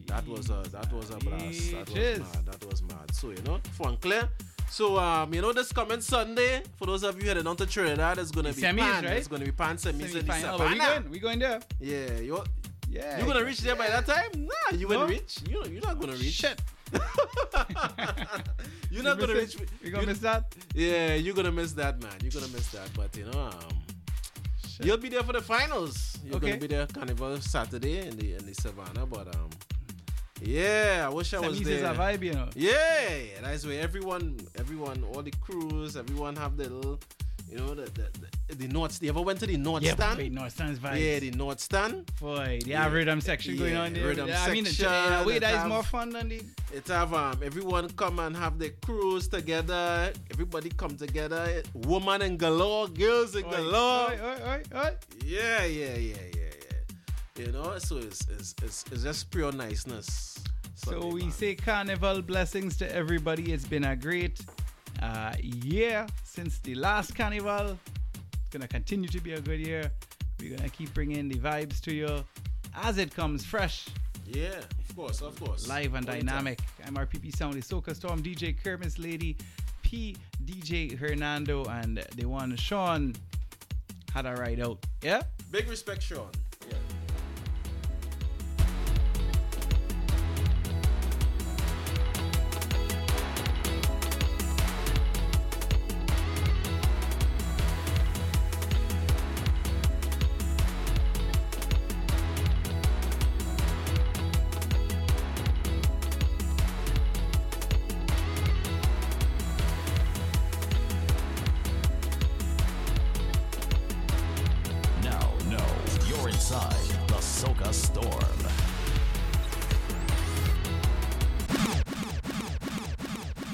[0.07, 1.71] That was a that was a blast.
[1.71, 2.19] That was Jeez.
[2.19, 2.45] mad.
[2.45, 3.13] That was mad.
[3.13, 4.29] So you know, Fonclaire.
[4.69, 8.17] So um, you know, this coming Sunday, for those of you heading on to Trinidad,
[8.17, 9.03] it's gonna be semis, pan.
[9.05, 9.13] right?
[9.17, 10.55] It's gonna be pan semis in the.
[10.57, 11.59] But we going, we going there.
[11.79, 12.43] Yeah, you
[12.89, 13.17] Yeah.
[13.17, 14.29] You're gonna reach there by that time?
[14.37, 14.99] Nah, you No?
[14.99, 15.39] won't reach.
[15.49, 16.33] You know, you're not gonna reach.
[16.33, 16.61] Shit.
[18.91, 19.55] You're not You gonna reach.
[19.55, 19.69] it?
[19.81, 20.55] You gonna you- miss that?
[20.73, 22.13] Yeah, you're gonna miss that, man.
[22.21, 22.89] You're gonna miss that.
[22.95, 23.83] But you know, um,
[24.81, 26.17] you'll be there for the finals.
[26.23, 26.47] You're Okay.
[26.49, 29.05] gonna be there Carnival Saturday in the in the Savannah.
[29.05, 29.49] But um,
[30.41, 31.73] yeah, I wish I was there.
[31.77, 32.49] is a vibe, you know.
[32.55, 32.71] Yeah,
[33.09, 36.99] yeah, that's where everyone, everyone, all the crews, everyone have their little,
[37.49, 39.01] you know, the the, the, the North.
[39.01, 40.17] You ever went to the North Yeah, Stand?
[40.19, 40.99] wait, North Stand's vibes.
[41.01, 42.11] Yeah, the North Stand.
[42.19, 42.83] Boy, they Yeah.
[42.83, 44.07] have rhythm section going Yeah, on there.
[44.07, 46.29] rhythm Yeah, I mean, section, in a way, it that is have- more fun than
[46.29, 46.41] the.
[46.73, 50.13] It have um everyone come and have their crews together.
[50.31, 51.63] Everybody come together.
[51.73, 54.11] Woman and galore, girls and Oi, galore.
[54.11, 54.91] oi, oi, oi, oi.
[55.23, 56.51] Yeah, yeah, yeah, yeah,
[57.37, 57.45] yeah.
[57.45, 60.37] You know, so it's it's it's, it's just pure niceness.
[60.75, 63.53] So we say carnival blessings to everybody.
[63.53, 64.39] It's been a great
[65.01, 67.77] uh, year since the last carnival.
[68.55, 69.91] Gonna continue to be a good year.
[70.39, 72.23] We're gonna keep bringing the vibes to you
[72.73, 73.85] as it comes fresh,
[74.25, 75.67] Yeah, of course, of course.
[75.67, 76.61] live and All dynamic.
[76.87, 79.35] I'm RPP Sound, Soca Storm, DJ Kermis Lady,
[79.81, 80.15] P
[80.45, 83.13] DJ Hernando, and the one Sean
[84.13, 84.77] had a ride out.
[85.01, 85.23] Yeah.
[85.51, 86.29] Big respect, Sean.